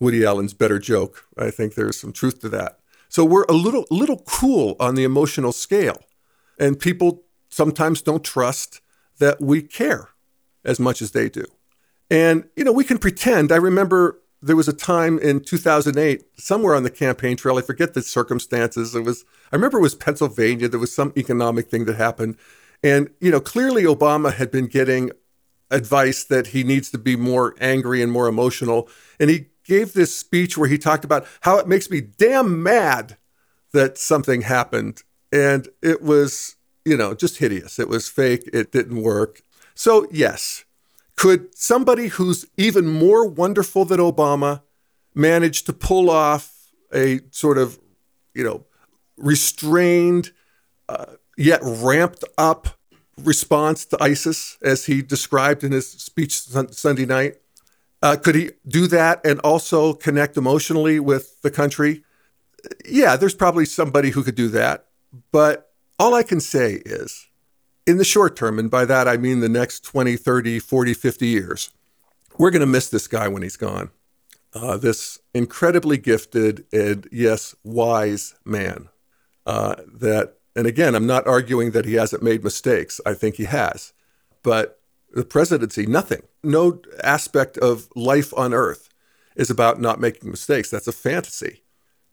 Woody 0.00 0.24
Allen's 0.24 0.54
better 0.54 0.78
joke, 0.78 1.26
I 1.36 1.50
think 1.50 1.74
there's 1.74 2.00
some 2.00 2.12
truth 2.12 2.40
to 2.40 2.48
that. 2.50 2.78
So 3.08 3.24
we're 3.24 3.44
a 3.44 3.52
little 3.52 3.86
little 3.90 4.22
cool 4.26 4.76
on 4.80 4.94
the 4.94 5.04
emotional 5.04 5.52
scale. 5.52 6.02
And 6.58 6.78
people 6.78 7.22
sometimes 7.48 8.02
don't 8.02 8.24
trust 8.24 8.80
that 9.18 9.40
we 9.40 9.62
care 9.62 10.10
as 10.64 10.80
much 10.80 11.02
as 11.02 11.12
they 11.12 11.28
do. 11.28 11.44
And, 12.10 12.48
you 12.56 12.64
know, 12.64 12.72
we 12.72 12.84
can 12.84 12.98
pretend. 12.98 13.50
I 13.50 13.56
remember 13.56 14.20
there 14.42 14.56
was 14.56 14.68
a 14.68 14.74
time 14.74 15.18
in 15.18 15.40
2008, 15.40 16.22
somewhere 16.36 16.74
on 16.74 16.82
the 16.82 16.90
campaign 16.90 17.36
trail, 17.36 17.56
I 17.56 17.62
forget 17.62 17.94
the 17.94 18.02
circumstances. 18.02 18.94
It 18.94 19.02
was, 19.02 19.24
I 19.50 19.56
remember 19.56 19.78
it 19.78 19.82
was 19.82 19.94
Pennsylvania. 19.94 20.68
There 20.68 20.80
was 20.80 20.94
some 20.94 21.12
economic 21.16 21.70
thing 21.70 21.86
that 21.86 21.96
happened. 21.96 22.36
And, 22.82 23.08
you 23.20 23.30
know, 23.30 23.40
clearly 23.40 23.84
Obama 23.84 24.34
had 24.34 24.50
been 24.50 24.66
getting 24.66 25.10
advice 25.70 26.24
that 26.24 26.48
he 26.48 26.62
needs 26.62 26.90
to 26.90 26.98
be 26.98 27.16
more 27.16 27.54
angry 27.58 28.02
and 28.02 28.12
more 28.12 28.28
emotional. 28.28 28.88
And 29.18 29.30
he 29.30 29.46
gave 29.64 29.94
this 29.94 30.14
speech 30.14 30.58
where 30.58 30.68
he 30.68 30.76
talked 30.76 31.04
about 31.04 31.26
how 31.40 31.58
it 31.58 31.66
makes 31.66 31.90
me 31.90 32.02
damn 32.02 32.62
mad 32.62 33.16
that 33.72 33.96
something 33.96 34.42
happened. 34.42 35.02
And 35.32 35.68
it 35.82 36.02
was, 36.02 36.56
you 36.84 36.96
know, 36.98 37.14
just 37.14 37.38
hideous. 37.38 37.78
It 37.78 37.88
was 37.88 38.08
fake. 38.08 38.48
It 38.52 38.70
didn't 38.70 39.02
work. 39.02 39.40
So, 39.74 40.06
yes, 40.10 40.64
could 41.16 41.56
somebody 41.56 42.08
who's 42.08 42.46
even 42.56 42.86
more 42.86 43.26
wonderful 43.26 43.84
than 43.84 44.00
Obama 44.00 44.62
manage 45.14 45.64
to 45.64 45.72
pull 45.72 46.10
off 46.10 46.72
a 46.92 47.20
sort 47.30 47.58
of, 47.58 47.78
you 48.34 48.44
know, 48.44 48.64
restrained, 49.16 50.32
uh, 50.88 51.06
yet 51.36 51.60
ramped 51.62 52.24
up 52.36 52.68
response 53.22 53.84
to 53.86 54.02
ISIS, 54.02 54.58
as 54.62 54.86
he 54.86 55.02
described 55.02 55.62
in 55.62 55.72
his 55.72 55.88
speech 55.88 56.40
Sunday 56.40 57.06
night? 57.06 57.36
Uh, 58.02 58.16
could 58.16 58.34
he 58.34 58.50
do 58.68 58.86
that 58.88 59.24
and 59.24 59.40
also 59.40 59.94
connect 59.94 60.36
emotionally 60.36 61.00
with 61.00 61.40
the 61.42 61.50
country? 61.50 62.04
Yeah, 62.84 63.16
there's 63.16 63.34
probably 63.34 63.64
somebody 63.64 64.10
who 64.10 64.22
could 64.22 64.34
do 64.34 64.48
that. 64.48 64.86
But 65.32 65.72
all 65.98 66.14
I 66.14 66.22
can 66.22 66.40
say 66.40 66.82
is, 66.84 67.28
in 67.86 67.98
the 67.98 68.04
short 68.04 68.36
term, 68.36 68.58
and 68.58 68.70
by 68.70 68.84
that 68.84 69.06
I 69.08 69.16
mean 69.16 69.40
the 69.40 69.48
next 69.48 69.84
20, 69.84 70.16
30, 70.16 70.58
40, 70.58 70.94
50 70.94 71.26
years, 71.26 71.70
we're 72.38 72.50
going 72.50 72.60
to 72.60 72.66
miss 72.66 72.88
this 72.88 73.06
guy 73.06 73.28
when 73.28 73.42
he's 73.42 73.56
gone. 73.56 73.90
uh, 74.54 74.76
this 74.76 75.18
incredibly 75.34 75.98
gifted 75.98 76.64
and, 76.72 77.08
yes, 77.10 77.54
wise 77.64 78.34
man. 78.44 78.88
Uh, 79.46 79.74
that, 79.92 80.34
and 80.56 80.66
again, 80.66 80.94
I'm 80.94 81.06
not 81.06 81.26
arguing 81.26 81.72
that 81.72 81.84
he 81.84 81.94
hasn't 81.94 82.22
made 82.22 82.44
mistakes. 82.44 83.00
I 83.04 83.14
think 83.14 83.34
he 83.36 83.44
has. 83.44 83.92
But 84.42 84.80
the 85.12 85.24
presidency, 85.24 85.86
nothing, 85.86 86.22
no 86.42 86.80
aspect 87.02 87.58
of 87.58 87.88
life 87.96 88.32
on 88.36 88.54
earth 88.54 88.88
is 89.36 89.50
about 89.50 89.80
not 89.80 90.00
making 90.00 90.30
mistakes. 90.30 90.70
That's 90.70 90.88
a 90.88 90.92
fantasy. 90.92 91.62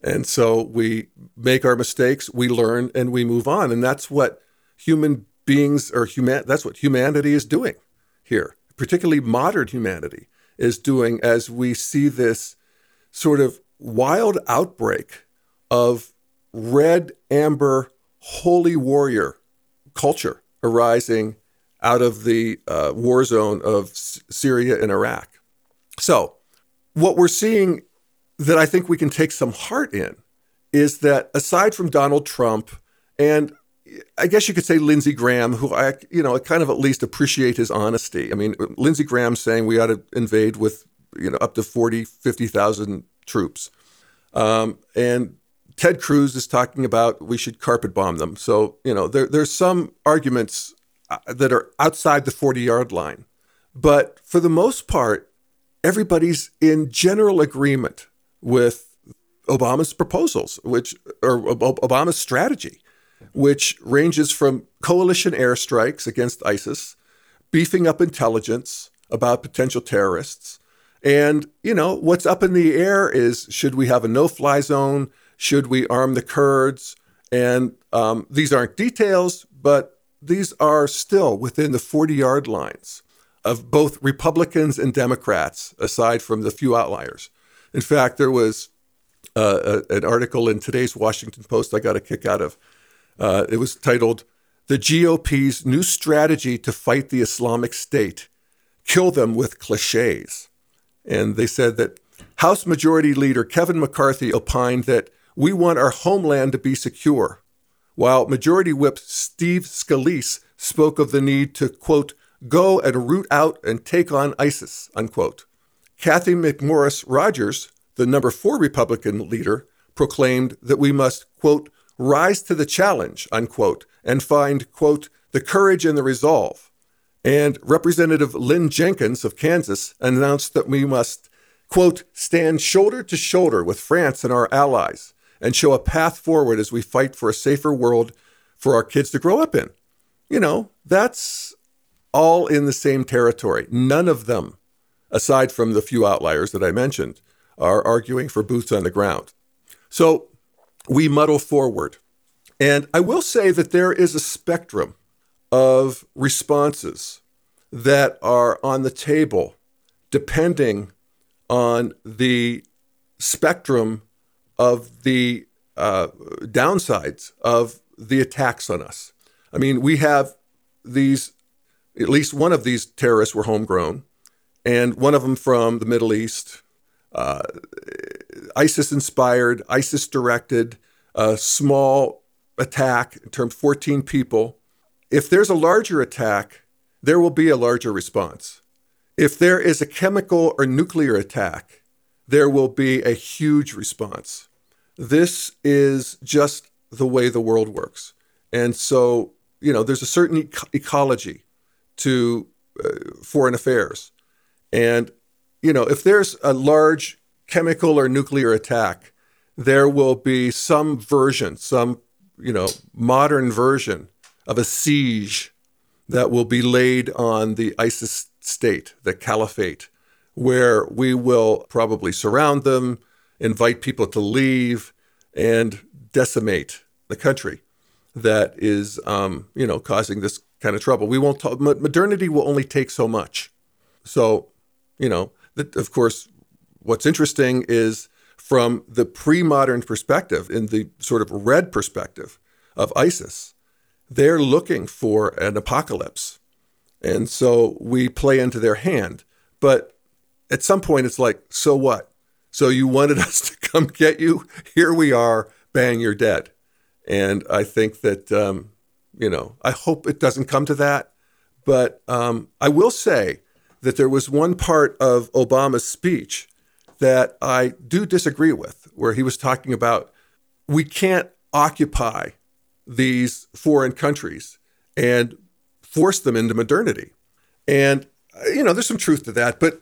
And 0.03 0.25
so 0.25 0.63
we 0.63 1.09
make 1.37 1.63
our 1.63 1.75
mistakes, 1.75 2.33
we 2.33 2.49
learn, 2.49 2.89
and 2.95 3.11
we 3.11 3.23
move 3.23 3.47
on. 3.47 3.71
And 3.71 3.83
that's 3.83 4.09
what 4.09 4.41
human 4.75 5.27
beings 5.51 5.91
or 5.91 6.05
human 6.05 6.43
that's 6.47 6.63
what 6.63 6.77
humanity 6.77 7.33
is 7.33 7.45
doing 7.45 7.75
here, 8.23 8.55
particularly 8.77 9.19
modern 9.19 9.67
humanity 9.67 10.27
is 10.57 10.77
doing 10.77 11.19
as 11.21 11.49
we 11.49 11.73
see 11.73 12.07
this 12.07 12.55
sort 13.11 13.39
of 13.41 13.59
wild 13.77 14.37
outbreak 14.47 15.25
of 15.69 16.13
red 16.53 17.11
amber 17.29 17.91
holy 18.19 18.75
warrior 18.75 19.35
culture 19.93 20.41
arising 20.63 21.35
out 21.81 22.01
of 22.01 22.23
the 22.23 22.59
uh, 22.67 22.93
war 22.95 23.25
zone 23.25 23.61
of 23.65 23.89
S- 23.89 24.21
Syria 24.29 24.81
and 24.81 24.91
Iraq. 24.91 25.27
So, 25.99 26.35
what 26.93 27.17
we're 27.17 27.27
seeing 27.27 27.81
that 28.37 28.57
I 28.57 28.65
think 28.65 28.87
we 28.87 28.97
can 28.97 29.09
take 29.09 29.31
some 29.31 29.51
heart 29.51 29.93
in 29.93 30.15
is 30.71 30.99
that 30.99 31.29
aside 31.33 31.75
from 31.75 31.89
Donald 31.89 32.25
Trump 32.25 32.69
and 33.19 33.53
I 34.17 34.27
guess 34.27 34.47
you 34.47 34.53
could 34.53 34.65
say 34.65 34.77
Lindsey 34.77 35.13
Graham, 35.13 35.53
who 35.53 35.73
I, 35.73 35.93
you 36.09 36.23
know, 36.23 36.35
I 36.35 36.39
kind 36.39 36.63
of 36.63 36.69
at 36.69 36.79
least 36.79 37.03
appreciate 37.03 37.57
his 37.57 37.71
honesty. 37.71 38.31
I 38.31 38.35
mean, 38.35 38.55
Lindsey 38.77 39.03
Graham 39.03 39.35
saying 39.35 39.65
we 39.65 39.79
ought 39.79 39.87
to 39.87 40.01
invade 40.13 40.55
with, 40.57 40.85
you 41.17 41.29
know, 41.29 41.37
up 41.37 41.55
to 41.55 41.63
40, 41.63 42.05
50,000 42.05 43.03
troops. 43.25 43.69
Um, 44.33 44.79
and 44.95 45.35
Ted 45.75 45.99
Cruz 46.01 46.35
is 46.35 46.47
talking 46.47 46.85
about 46.85 47.21
we 47.21 47.37
should 47.37 47.59
carpet 47.59 47.93
bomb 47.93 48.17
them. 48.17 48.35
So, 48.35 48.77
you 48.83 48.93
know, 48.93 49.07
there, 49.07 49.27
there's 49.27 49.51
some 49.51 49.93
arguments 50.05 50.73
uh, 51.09 51.17
that 51.27 51.51
are 51.51 51.71
outside 51.79 52.25
the 52.25 52.31
40 52.31 52.61
yard 52.61 52.91
line. 52.91 53.25
But 53.73 54.19
for 54.23 54.39
the 54.39 54.49
most 54.49 54.87
part, 54.87 55.31
everybody's 55.83 56.51
in 56.59 56.91
general 56.91 57.41
agreement 57.41 58.07
with 58.41 58.95
Obama's 59.47 59.93
proposals, 59.93 60.59
which 60.63 60.95
or 61.21 61.39
Obama's 61.41 62.17
strategy, 62.17 62.79
which 63.33 63.77
ranges 63.81 64.31
from 64.31 64.67
coalition 64.81 65.33
airstrikes 65.33 66.07
against 66.07 66.45
ISIS, 66.45 66.95
beefing 67.51 67.87
up 67.87 68.01
intelligence 68.01 68.89
about 69.09 69.43
potential 69.43 69.81
terrorists, 69.81 70.59
and 71.03 71.47
you 71.63 71.73
know 71.73 71.95
what's 71.95 72.25
up 72.25 72.43
in 72.43 72.53
the 72.53 72.75
air 72.75 73.09
is 73.09 73.47
should 73.49 73.75
we 73.75 73.87
have 73.87 74.05
a 74.05 74.07
no-fly 74.07 74.61
zone? 74.61 75.09
Should 75.35 75.67
we 75.67 75.87
arm 75.87 76.13
the 76.13 76.21
Kurds? 76.21 76.95
And 77.31 77.73
um, 77.91 78.27
these 78.29 78.53
aren't 78.53 78.77
details, 78.77 79.45
but 79.61 79.99
these 80.21 80.53
are 80.59 80.87
still 80.87 81.37
within 81.37 81.71
the 81.71 81.77
40-yard 81.79 82.47
lines 82.47 83.01
of 83.43 83.71
both 83.71 84.01
Republicans 84.03 84.77
and 84.77 84.93
Democrats, 84.93 85.73
aside 85.79 86.21
from 86.21 86.41
the 86.41 86.51
few 86.51 86.75
outliers. 86.75 87.31
In 87.73 87.81
fact, 87.81 88.17
there 88.17 88.29
was 88.29 88.69
uh, 89.35 89.81
a, 89.89 89.95
an 89.95 90.05
article 90.05 90.47
in 90.47 90.59
today's 90.59 90.95
Washington 90.95 91.43
Post 91.43 91.73
I 91.73 91.79
got 91.79 91.95
a 91.95 92.01
kick 92.01 92.25
out 92.25 92.41
of. 92.41 92.57
Uh, 93.19 93.45
it 93.49 93.57
was 93.57 93.75
titled 93.75 94.23
The 94.67 94.77
GOP's 94.77 95.65
New 95.65 95.83
Strategy 95.83 96.57
to 96.59 96.71
Fight 96.71 97.09
the 97.09 97.21
Islamic 97.21 97.73
State 97.73 98.27
Kill 98.85 99.11
Them 99.11 99.35
with 99.35 99.59
Cliches. 99.59 100.49
And 101.05 101.35
they 101.35 101.47
said 101.47 101.77
that 101.77 101.99
House 102.37 102.65
Majority 102.65 103.13
Leader 103.13 103.43
Kevin 103.43 103.79
McCarthy 103.79 104.33
opined 104.33 104.85
that 104.85 105.09
we 105.35 105.53
want 105.53 105.79
our 105.79 105.91
homeland 105.91 106.51
to 106.51 106.57
be 106.57 106.75
secure, 106.75 107.41
while 107.95 108.27
Majority 108.27 108.73
Whip 108.73 108.99
Steve 108.99 109.63
Scalise 109.63 110.39
spoke 110.57 110.99
of 110.99 111.11
the 111.11 111.21
need 111.21 111.55
to, 111.55 111.69
quote, 111.69 112.13
go 112.47 112.79
and 112.79 113.09
root 113.09 113.27
out 113.31 113.59
and 113.63 113.85
take 113.85 114.11
on 114.11 114.35
ISIS, 114.39 114.89
unquote. 114.95 115.45
Cathy 115.97 116.33
McMorris 116.33 117.03
Rodgers, 117.07 117.71
the 117.95 118.05
number 118.05 118.31
four 118.31 118.59
Republican 118.59 119.29
leader, 119.29 119.67
proclaimed 119.95 120.57
that 120.61 120.79
we 120.79 120.91
must, 120.91 121.25
quote, 121.39 121.69
rise 122.01 122.41
to 122.43 122.55
the 122.55 122.65
challenge, 122.65 123.27
unquote, 123.31 123.85
and 124.03 124.23
find, 124.23 124.71
quote, 124.71 125.09
the 125.31 125.41
courage 125.41 125.85
and 125.85 125.97
the 125.97 126.03
resolve. 126.03 126.71
And 127.23 127.59
Representative 127.61 128.33
Lynn 128.33 128.69
Jenkins 128.69 129.23
of 129.23 129.37
Kansas 129.37 129.93
announced 129.99 130.53
that 130.53 130.67
we 130.67 130.85
must, 130.85 131.29
quote, 131.69 132.03
stand 132.13 132.61
shoulder 132.61 133.03
to 133.03 133.15
shoulder 133.15 133.63
with 133.63 133.79
France 133.79 134.23
and 134.23 134.33
our 134.33 134.49
allies 134.51 135.13
and 135.39 135.55
show 135.55 135.73
a 135.73 135.79
path 135.79 136.17
forward 136.17 136.59
as 136.59 136.71
we 136.71 136.81
fight 136.81 137.15
for 137.15 137.29
a 137.29 137.33
safer 137.33 137.73
world 137.73 138.11
for 138.57 138.75
our 138.75 138.83
kids 138.83 139.11
to 139.11 139.19
grow 139.19 139.39
up 139.39 139.55
in. 139.55 139.69
You 140.29 140.39
know, 140.39 140.71
that's 140.85 141.53
all 142.13 142.47
in 142.47 142.65
the 142.65 142.73
same 142.73 143.03
territory. 143.03 143.67
None 143.69 144.07
of 144.07 144.25
them, 144.25 144.57
aside 145.11 145.51
from 145.51 145.73
the 145.73 145.81
few 145.81 146.05
outliers 146.05 146.51
that 146.51 146.63
I 146.63 146.71
mentioned, 146.71 147.21
are 147.57 147.85
arguing 147.85 148.29
for 148.29 148.43
boots 148.43 148.71
on 148.71 148.83
the 148.83 148.91
ground. 148.91 149.33
So 149.89 150.29
we 150.87 151.07
muddle 151.07 151.39
forward. 151.39 151.97
And 152.59 152.87
I 152.93 152.99
will 152.99 153.21
say 153.21 153.51
that 153.51 153.71
there 153.71 153.91
is 153.91 154.13
a 154.13 154.19
spectrum 154.19 154.95
of 155.51 156.05
responses 156.15 157.21
that 157.71 158.17
are 158.21 158.59
on 158.63 158.83
the 158.83 158.91
table 158.91 159.55
depending 160.09 160.91
on 161.49 161.93
the 162.03 162.63
spectrum 163.17 164.03
of 164.59 165.03
the 165.03 165.47
uh, 165.77 166.07
downsides 166.41 167.31
of 167.41 167.79
the 167.97 168.21
attacks 168.21 168.69
on 168.69 168.81
us. 168.81 169.13
I 169.53 169.57
mean, 169.57 169.81
we 169.81 169.97
have 169.97 170.35
these 170.83 171.33
at 171.99 172.09
least 172.09 172.33
one 172.33 172.53
of 172.53 172.63
these 172.63 172.85
terrorists 172.85 173.35
were 173.35 173.43
homegrown, 173.43 174.03
and 174.65 174.95
one 174.95 175.13
of 175.13 175.23
them 175.23 175.35
from 175.35 175.79
the 175.79 175.85
Middle 175.85 176.13
East, 176.13 176.61
uh, 177.13 177.41
ISIS 178.55 178.91
inspired, 178.91 179.61
ISIS 179.69 180.07
directed, 180.07 180.77
a 181.15 181.37
small 181.37 182.23
attack 182.57 183.17
in 183.23 183.29
terms 183.29 183.53
of 183.53 183.59
14 183.59 184.01
people. 184.03 184.57
If 185.09 185.29
there's 185.29 185.49
a 185.49 185.55
larger 185.55 186.01
attack, 186.01 186.61
there 187.03 187.19
will 187.19 187.31
be 187.31 187.49
a 187.49 187.57
larger 187.57 187.91
response. 187.91 188.61
If 189.17 189.37
there 189.37 189.59
is 189.59 189.81
a 189.81 189.85
chemical 189.85 190.55
or 190.57 190.65
nuclear 190.65 191.15
attack, 191.15 191.81
there 192.27 192.49
will 192.49 192.69
be 192.69 193.01
a 193.01 193.11
huge 193.11 193.73
response. 193.73 194.47
This 194.97 195.51
is 195.63 196.17
just 196.23 196.67
the 196.91 197.07
way 197.07 197.29
the 197.29 197.41
world 197.41 197.69
works. 197.69 198.13
And 198.53 198.75
so, 198.75 199.33
you 199.59 199.73
know, 199.73 199.83
there's 199.83 200.01
a 200.01 200.07
certain 200.07 200.49
ecology 200.73 201.43
to 201.97 202.47
uh, 202.83 202.89
foreign 203.23 203.53
affairs. 203.53 204.11
And, 204.71 205.11
you 205.61 205.73
know, 205.73 205.83
if 205.83 206.03
there's 206.03 206.35
a 206.43 206.53
large 206.53 207.20
chemical 207.51 207.99
or 207.99 208.09
nuclear 208.09 208.53
attack, 208.53 209.11
there 209.55 209.87
will 209.87 210.15
be 210.15 210.49
some 210.49 210.97
version, 210.97 211.57
some, 211.57 211.99
you 212.39 212.53
know, 212.53 212.67
modern 212.95 213.51
version 213.51 214.07
of 214.47 214.57
a 214.57 214.63
siege 214.63 215.53
that 216.09 216.31
will 216.31 216.45
be 216.45 216.61
laid 216.61 217.11
on 217.11 217.55
the 217.55 217.75
ISIS 217.77 218.27
state, 218.39 218.95
the 219.03 219.13
caliphate, 219.13 219.89
where 220.33 220.85
we 220.85 221.13
will 221.13 221.65
probably 221.69 222.11
surround 222.11 222.63
them, 222.63 222.97
invite 223.39 223.81
people 223.81 224.07
to 224.07 224.19
leave, 224.19 224.93
and 225.35 225.81
decimate 226.13 226.83
the 227.09 227.15
country 227.15 227.61
that 228.15 228.53
is, 228.57 228.99
um, 229.05 229.47
you 229.55 229.67
know, 229.67 229.79
causing 229.79 230.21
this 230.21 230.39
kind 230.61 230.75
of 230.75 230.81
trouble. 230.81 231.07
We 231.07 231.17
won't 231.17 231.39
talk, 231.39 231.59
modernity 231.59 232.29
will 232.29 232.47
only 232.47 232.63
take 232.63 232.89
so 232.89 233.07
much. 233.07 233.51
So, 234.03 234.47
you 234.97 235.09
know, 235.09 235.31
that, 235.55 235.75
of 235.75 235.91
course, 235.91 236.29
what's 236.81 237.05
interesting 237.05 237.65
is 237.67 238.09
from 238.37 238.83
the 238.87 239.05
pre 239.05 239.43
modern 239.43 239.81
perspective, 239.81 240.49
in 240.49 240.67
the 240.67 240.89
sort 240.99 241.21
of 241.21 241.31
red 241.31 241.71
perspective 241.71 242.39
of 242.75 242.91
ISIS, 242.95 243.53
they're 244.09 244.41
looking 244.41 244.87
for 244.87 245.29
an 245.41 245.55
apocalypse. 245.57 246.39
And 247.01 247.29
so 247.29 247.77
we 247.79 248.09
play 248.09 248.39
into 248.39 248.59
their 248.59 248.75
hand. 248.75 249.23
But 249.59 249.97
at 250.49 250.63
some 250.63 250.81
point, 250.81 251.05
it's 251.05 251.19
like, 251.19 251.41
so 251.49 251.75
what? 251.75 252.11
So 252.51 252.69
you 252.69 252.87
wanted 252.87 253.19
us 253.27 253.41
to 253.49 253.57
come 253.69 253.87
get 253.87 254.19
you? 254.19 254.47
Here 254.75 254.93
we 254.93 255.11
are, 255.11 255.49
bang, 255.73 255.99
you're 255.99 256.15
dead. 256.15 256.51
And 257.07 257.43
I 257.49 257.63
think 257.63 258.01
that 258.01 258.31
um, 258.31 258.71
you 259.17 259.29
know, 259.29 259.55
I 259.61 259.71
hope 259.71 260.07
it 260.07 260.19
doesn't 260.19 260.45
come 260.45 260.65
to 260.65 260.75
that. 260.75 261.13
But 261.65 262.01
um, 262.07 262.49
I 262.59 262.69
will 262.69 262.91
say 262.91 263.41
that 263.81 263.97
there 263.97 264.09
was 264.09 264.29
one 264.29 264.55
part 264.55 264.97
of 264.99 265.31
Obama's 265.33 265.87
speech 265.87 266.47
that 267.01 267.37
I 267.41 267.73
do 267.87 268.05
disagree 268.05 268.53
with, 268.53 268.87
where 268.95 269.13
he 269.13 269.23
was 269.23 269.35
talking 269.35 269.73
about 269.73 270.11
we 270.67 270.83
can't 270.83 271.29
occupy 271.51 272.29
these 272.87 273.47
foreign 273.55 273.91
countries 273.91 274.59
and 274.95 275.37
force 275.81 276.19
them 276.19 276.35
into 276.35 276.53
modernity. 276.53 277.11
And, 277.67 278.07
you 278.53 278.63
know, 278.63 278.71
there's 278.71 278.87
some 278.87 278.97
truth 278.97 279.23
to 279.23 279.31
that, 279.33 279.59
but 279.59 279.81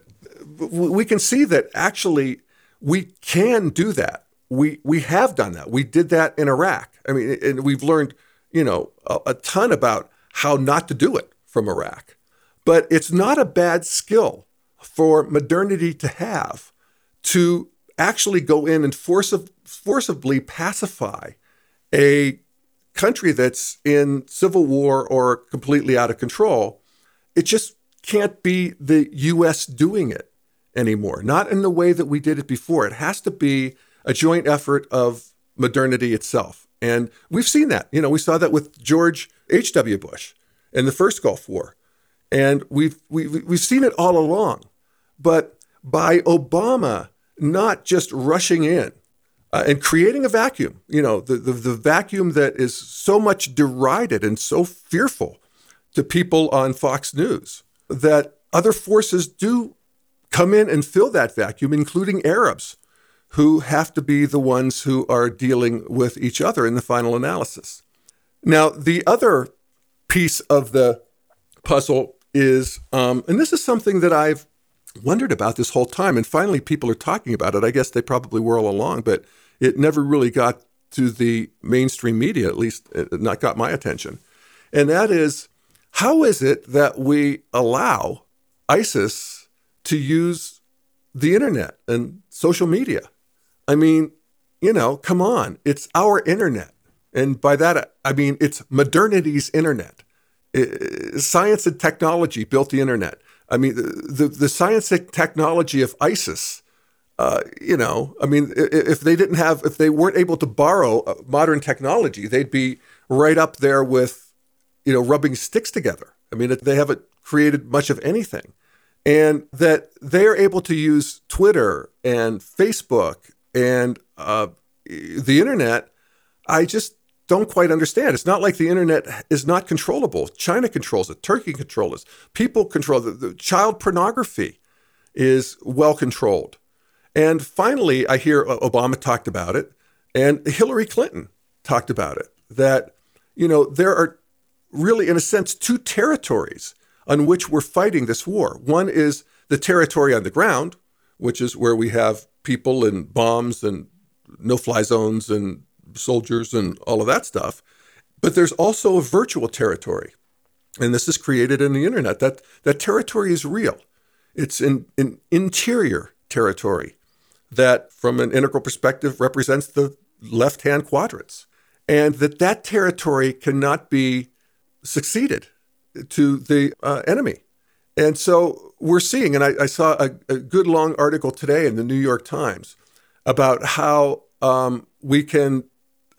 we 0.58 1.04
can 1.04 1.18
see 1.18 1.44
that 1.44 1.68
actually 1.74 2.40
we 2.80 3.12
can 3.20 3.68
do 3.68 3.92
that. 3.92 4.24
We 4.48 4.80
we 4.82 5.00
have 5.00 5.34
done 5.34 5.52
that. 5.52 5.70
We 5.70 5.84
did 5.84 6.08
that 6.08 6.36
in 6.38 6.48
Iraq. 6.48 6.88
I 7.08 7.12
mean, 7.12 7.38
and 7.42 7.62
we've 7.62 7.84
learned, 7.84 8.14
you 8.50 8.64
know, 8.64 8.90
a, 9.06 9.18
a 9.26 9.34
ton 9.34 9.70
about 9.70 10.10
how 10.32 10.56
not 10.56 10.88
to 10.88 10.94
do 10.94 11.16
it 11.16 11.32
from 11.46 11.68
Iraq. 11.68 12.16
But 12.64 12.86
it's 12.90 13.12
not 13.12 13.38
a 13.38 13.44
bad 13.44 13.84
skill 13.84 14.46
for 14.80 15.22
modernity 15.22 15.94
to 15.94 16.08
have 16.08 16.72
to 17.22 17.68
actually 17.98 18.40
go 18.40 18.66
in 18.66 18.82
and 18.84 18.94
forcibly 18.94 20.40
pacify 20.40 21.30
a 21.94 22.40
country 22.94 23.32
that's 23.32 23.78
in 23.84 24.26
civil 24.26 24.66
war 24.66 25.06
or 25.06 25.36
completely 25.36 25.96
out 25.96 26.10
of 26.10 26.18
control. 26.18 26.82
It 27.36 27.42
just 27.42 27.76
can't 28.02 28.42
be 28.42 28.70
the 28.80 29.08
US 29.12 29.66
doing 29.66 30.10
it 30.10 30.32
anymore, 30.74 31.22
not 31.22 31.50
in 31.50 31.62
the 31.62 31.70
way 31.70 31.92
that 31.92 32.06
we 32.06 32.20
did 32.20 32.38
it 32.38 32.48
before. 32.48 32.86
It 32.86 32.94
has 32.94 33.20
to 33.22 33.30
be 33.30 33.74
a 34.04 34.12
joint 34.12 34.46
effort 34.46 34.86
of 34.90 35.26
modernity 35.56 36.14
itself. 36.14 36.66
And 36.80 37.10
we've 37.28 37.48
seen 37.48 37.68
that. 37.68 37.88
You 37.92 38.00
know, 38.00 38.08
we 38.08 38.18
saw 38.18 38.38
that 38.38 38.52
with 38.52 38.80
George 38.82 39.28
H.W. 39.50 39.98
Bush 39.98 40.34
in 40.72 40.86
the 40.86 40.92
first 40.92 41.22
Gulf 41.22 41.48
War. 41.48 41.76
And 42.32 42.64
we've, 42.70 42.96
we've, 43.08 43.44
we've 43.44 43.60
seen 43.60 43.84
it 43.84 43.92
all 43.94 44.16
along. 44.16 44.62
But 45.18 45.59
by 45.82 46.18
Obama 46.18 47.08
not 47.38 47.84
just 47.84 48.12
rushing 48.12 48.64
in 48.64 48.92
uh, 49.52 49.64
and 49.66 49.82
creating 49.82 50.24
a 50.24 50.28
vacuum, 50.28 50.80
you 50.88 51.02
know, 51.02 51.20
the, 51.20 51.36
the, 51.36 51.52
the 51.52 51.74
vacuum 51.74 52.32
that 52.32 52.56
is 52.56 52.74
so 52.76 53.18
much 53.18 53.54
derided 53.54 54.22
and 54.22 54.38
so 54.38 54.64
fearful 54.64 55.38
to 55.94 56.04
people 56.04 56.48
on 56.50 56.72
Fox 56.72 57.14
News, 57.14 57.64
that 57.88 58.38
other 58.52 58.72
forces 58.72 59.26
do 59.26 59.74
come 60.30 60.54
in 60.54 60.70
and 60.70 60.84
fill 60.84 61.10
that 61.10 61.34
vacuum, 61.34 61.72
including 61.72 62.24
Arabs, 62.24 62.76
who 63.34 63.60
have 63.60 63.92
to 63.94 64.02
be 64.02 64.26
the 64.26 64.38
ones 64.38 64.82
who 64.82 65.06
are 65.08 65.30
dealing 65.30 65.84
with 65.88 66.16
each 66.18 66.40
other 66.40 66.66
in 66.66 66.74
the 66.74 66.82
final 66.82 67.16
analysis. 67.16 67.82
Now, 68.44 68.70
the 68.70 69.04
other 69.06 69.48
piece 70.08 70.40
of 70.40 70.72
the 70.72 71.02
puzzle 71.64 72.16
is, 72.32 72.80
um, 72.92 73.24
and 73.28 73.38
this 73.38 73.52
is 73.52 73.64
something 73.64 74.00
that 74.00 74.12
I've 74.12 74.46
wondered 75.02 75.32
about 75.32 75.56
this 75.56 75.70
whole 75.70 75.86
time, 75.86 76.16
and 76.16 76.26
finally 76.26 76.60
people 76.60 76.90
are 76.90 76.94
talking 76.94 77.34
about 77.34 77.54
it. 77.54 77.64
I 77.64 77.70
guess 77.70 77.90
they 77.90 78.02
probably 78.02 78.40
were 78.40 78.58
all 78.58 78.68
along, 78.68 79.02
but 79.02 79.24
it 79.60 79.78
never 79.78 80.02
really 80.02 80.30
got 80.30 80.62
to 80.92 81.10
the 81.10 81.50
mainstream 81.62 82.18
media, 82.18 82.48
at 82.48 82.58
least 82.58 82.88
it 82.92 83.20
not 83.20 83.40
got 83.40 83.56
my 83.56 83.70
attention. 83.70 84.18
And 84.72 84.88
that 84.88 85.10
is, 85.10 85.48
how 85.92 86.24
is 86.24 86.42
it 86.42 86.66
that 86.72 86.98
we 86.98 87.42
allow 87.52 88.24
ISIS 88.68 89.48
to 89.84 89.96
use 89.96 90.60
the 91.14 91.34
internet 91.34 91.78
and 91.86 92.22
social 92.28 92.66
media? 92.66 93.02
I 93.68 93.74
mean, 93.74 94.12
you 94.60 94.72
know, 94.72 94.96
come 94.96 95.22
on, 95.22 95.58
it's 95.64 95.88
our 95.94 96.20
internet. 96.24 96.72
And 97.12 97.40
by 97.40 97.56
that, 97.56 97.94
I 98.04 98.12
mean, 98.12 98.36
it's 98.40 98.62
modernity's 98.70 99.50
internet. 99.50 100.02
Uh, 100.56 101.18
science 101.18 101.66
and 101.66 101.78
technology 101.78 102.44
built 102.44 102.70
the 102.70 102.80
internet. 102.80 103.20
I 103.50 103.56
mean, 103.56 103.74
the, 103.74 104.28
the 104.28 104.48
science 104.48 104.88
technology 104.88 105.82
of 105.82 105.94
ISIS, 106.00 106.62
uh, 107.18 107.40
you 107.60 107.76
know, 107.76 108.14
I 108.22 108.26
mean, 108.26 108.52
if 108.56 109.00
they 109.00 109.16
didn't 109.16 109.36
have, 109.36 109.62
if 109.64 109.76
they 109.76 109.90
weren't 109.90 110.16
able 110.16 110.36
to 110.38 110.46
borrow 110.46 111.00
uh, 111.00 111.14
modern 111.26 111.60
technology, 111.60 112.26
they'd 112.26 112.50
be 112.50 112.78
right 113.08 113.36
up 113.36 113.56
there 113.56 113.82
with, 113.82 114.32
you 114.84 114.92
know, 114.92 115.02
rubbing 115.02 115.34
sticks 115.34 115.70
together. 115.70 116.14
I 116.32 116.36
mean, 116.36 116.56
they 116.62 116.76
haven't 116.76 117.02
created 117.22 117.70
much 117.70 117.90
of 117.90 118.00
anything. 118.02 118.52
And 119.04 119.46
that 119.52 119.90
they're 120.00 120.36
able 120.36 120.60
to 120.62 120.74
use 120.74 121.22
Twitter 121.28 121.90
and 122.04 122.40
Facebook 122.40 123.32
and 123.54 123.98
uh, 124.16 124.48
the 124.86 125.40
internet, 125.40 125.88
I 126.46 126.64
just 126.64 126.94
don't 127.30 127.48
quite 127.48 127.70
understand. 127.70 128.14
It's 128.14 128.26
not 128.26 128.42
like 128.42 128.56
the 128.56 128.68
internet 128.68 129.24
is 129.30 129.46
not 129.46 129.68
controllable. 129.68 130.26
China 130.26 130.68
controls 130.68 131.08
it, 131.08 131.22
Turkey 131.22 131.52
controls 131.52 132.02
it, 132.02 132.08
people 132.34 132.64
control 132.64 133.06
it. 133.06 133.20
The 133.20 133.34
child 133.34 133.78
pornography 133.78 134.58
is 135.14 135.56
well 135.62 135.94
controlled. 135.94 136.58
And 137.14 137.40
finally, 137.40 138.04
I 138.08 138.16
hear 138.16 138.44
Obama 138.44 139.00
talked 139.00 139.28
about 139.28 139.54
it, 139.54 139.70
and 140.12 140.44
Hillary 140.44 140.86
Clinton 140.86 141.28
talked 141.62 141.88
about 141.88 142.16
it. 142.16 142.26
That 142.50 142.96
you 143.36 143.46
know 143.46 143.64
there 143.64 143.94
are 143.94 144.18
really, 144.72 145.08
in 145.08 145.16
a 145.16 145.20
sense, 145.20 145.54
two 145.54 145.78
territories 145.78 146.74
on 147.06 147.26
which 147.26 147.48
we're 147.48 147.60
fighting 147.60 148.06
this 148.06 148.26
war. 148.26 148.58
One 148.64 148.88
is 148.88 149.22
the 149.46 149.58
territory 149.58 150.12
on 150.12 150.24
the 150.24 150.30
ground, 150.30 150.74
which 151.16 151.40
is 151.40 151.56
where 151.56 151.76
we 151.76 151.90
have 151.90 152.26
people 152.42 152.84
and 152.84 153.14
bombs 153.14 153.62
and 153.62 153.86
no-fly 154.40 154.82
zones 154.82 155.30
and 155.30 155.62
soldiers 155.94 156.52
and 156.54 156.78
all 156.80 157.00
of 157.00 157.06
that 157.06 157.26
stuff. 157.26 157.62
But 158.20 158.34
there's 158.34 158.52
also 158.52 158.96
a 158.96 159.02
virtual 159.02 159.48
territory. 159.48 160.14
And 160.78 160.94
this 160.94 161.08
is 161.08 161.18
created 161.18 161.60
in 161.60 161.72
the 161.72 161.84
internet. 161.84 162.20
That, 162.20 162.42
that 162.62 162.78
territory 162.78 163.32
is 163.32 163.44
real. 163.44 163.78
It's 164.34 164.60
an, 164.60 164.86
an 164.96 165.18
interior 165.30 166.14
territory 166.28 166.96
that, 167.50 167.92
from 167.92 168.20
an 168.20 168.30
integral 168.32 168.62
perspective, 168.62 169.20
represents 169.20 169.66
the 169.66 169.96
left 170.22 170.62
hand 170.62 170.86
quadrants. 170.86 171.46
And 171.88 172.14
that 172.16 172.38
that 172.38 172.62
territory 172.62 173.32
cannot 173.32 173.90
be 173.90 174.28
succeeded 174.84 175.48
to 176.10 176.36
the 176.38 176.72
uh, 176.82 177.02
enemy. 177.06 177.40
And 177.96 178.16
so 178.16 178.74
we're 178.78 179.00
seeing, 179.00 179.34
and 179.34 179.42
I, 179.42 179.52
I 179.60 179.66
saw 179.66 179.96
a, 179.98 180.10
a, 180.28 180.38
good 180.38 180.66
long 180.66 180.94
article 180.98 181.30
today 181.32 181.66
in 181.66 181.76
the 181.76 181.84
New 181.84 181.96
York 181.96 182.24
Times 182.24 182.76
about 183.26 183.64
how 183.64 184.22
um, 184.40 184.86
we 185.02 185.22
can 185.22 185.64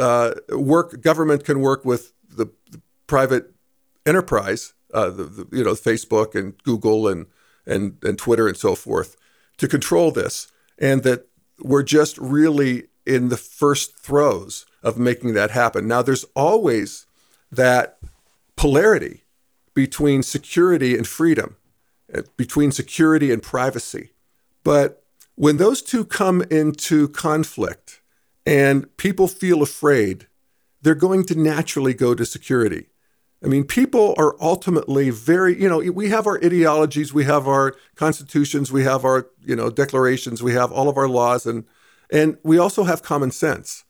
uh, 0.02 0.34
work 0.50 1.02
government 1.02 1.46
can 1.46 1.60
work 1.60 1.86
with 1.86 2.14
the, 2.30 2.48
the 2.72 2.82
private 3.08 3.54
enterprise, 4.06 4.74
uh, 4.94 5.10
the, 5.10 5.24
the, 5.24 5.48
you 5.52 5.64
know 5.64 5.74
Facebook 5.74 6.36
and 6.36 6.62
Google 6.64 7.08
and 7.08 7.28
and 7.66 7.98
and 8.04 8.18
Twitter 8.18 8.48
and 8.48 8.58
so 8.58 8.76
forth 8.76 9.16
to 9.58 9.68
control 9.68 10.12
this, 10.12 10.52
and 10.78 11.04
that 11.04 11.28
we're 11.60 11.84
just 11.84 12.18
really 12.18 12.88
in 13.06 13.30
the 13.30 13.38
first 13.38 13.98
throes 13.98 14.66
of 14.84 14.98
making 14.98 15.34
that 15.34 15.52
happen. 15.52 15.88
Now, 15.88 16.02
there's 16.02 16.26
always 16.36 17.06
that 17.52 17.98
polarity 18.56 19.24
between 19.74 20.24
security 20.24 20.96
and 20.96 21.08
freedom, 21.08 21.56
uh, 22.14 22.22
between 22.38 22.72
security 22.72 23.32
and 23.32 23.42
privacy. 23.42 24.12
But 24.64 25.04
when 25.36 25.58
those 25.58 25.82
two 25.82 26.06
come 26.06 26.42
into 26.44 27.08
conflict, 27.10 28.01
and 28.46 28.96
people 28.98 29.28
feel 29.28 29.62
afraid, 29.62 30.28
they're 30.82 30.96
going 30.96 31.26
to 31.26 31.36
naturally 31.36 31.94
go 31.94 32.16
to 32.16 32.26
security. 32.26 32.88
I 33.44 33.48
mean, 33.48 33.64
people 33.64 34.14
are 34.18 34.36
ultimately 34.40 35.10
very, 35.10 35.60
you 35.60 35.68
know, 35.68 35.80
we 35.92 36.10
have 36.10 36.28
our 36.28 36.38
ideologies, 36.44 37.14
we 37.14 37.24
have 37.24 37.48
our 37.48 37.76
constitutions, 37.96 38.72
we 38.72 38.84
have 38.84 39.04
our, 39.04 39.28
you 39.40 39.56
know, 39.56 39.70
declarations, 39.70 40.44
we 40.44 40.54
have 40.54 40.72
all 40.72 40.90
of 40.90 40.98
our 40.98 41.08
laws, 41.08 41.46
and 41.46 41.66
and 42.12 42.38
we 42.44 42.58
also 42.58 42.84
have 42.84 43.02
common 43.02 43.32
sense. 43.32 43.86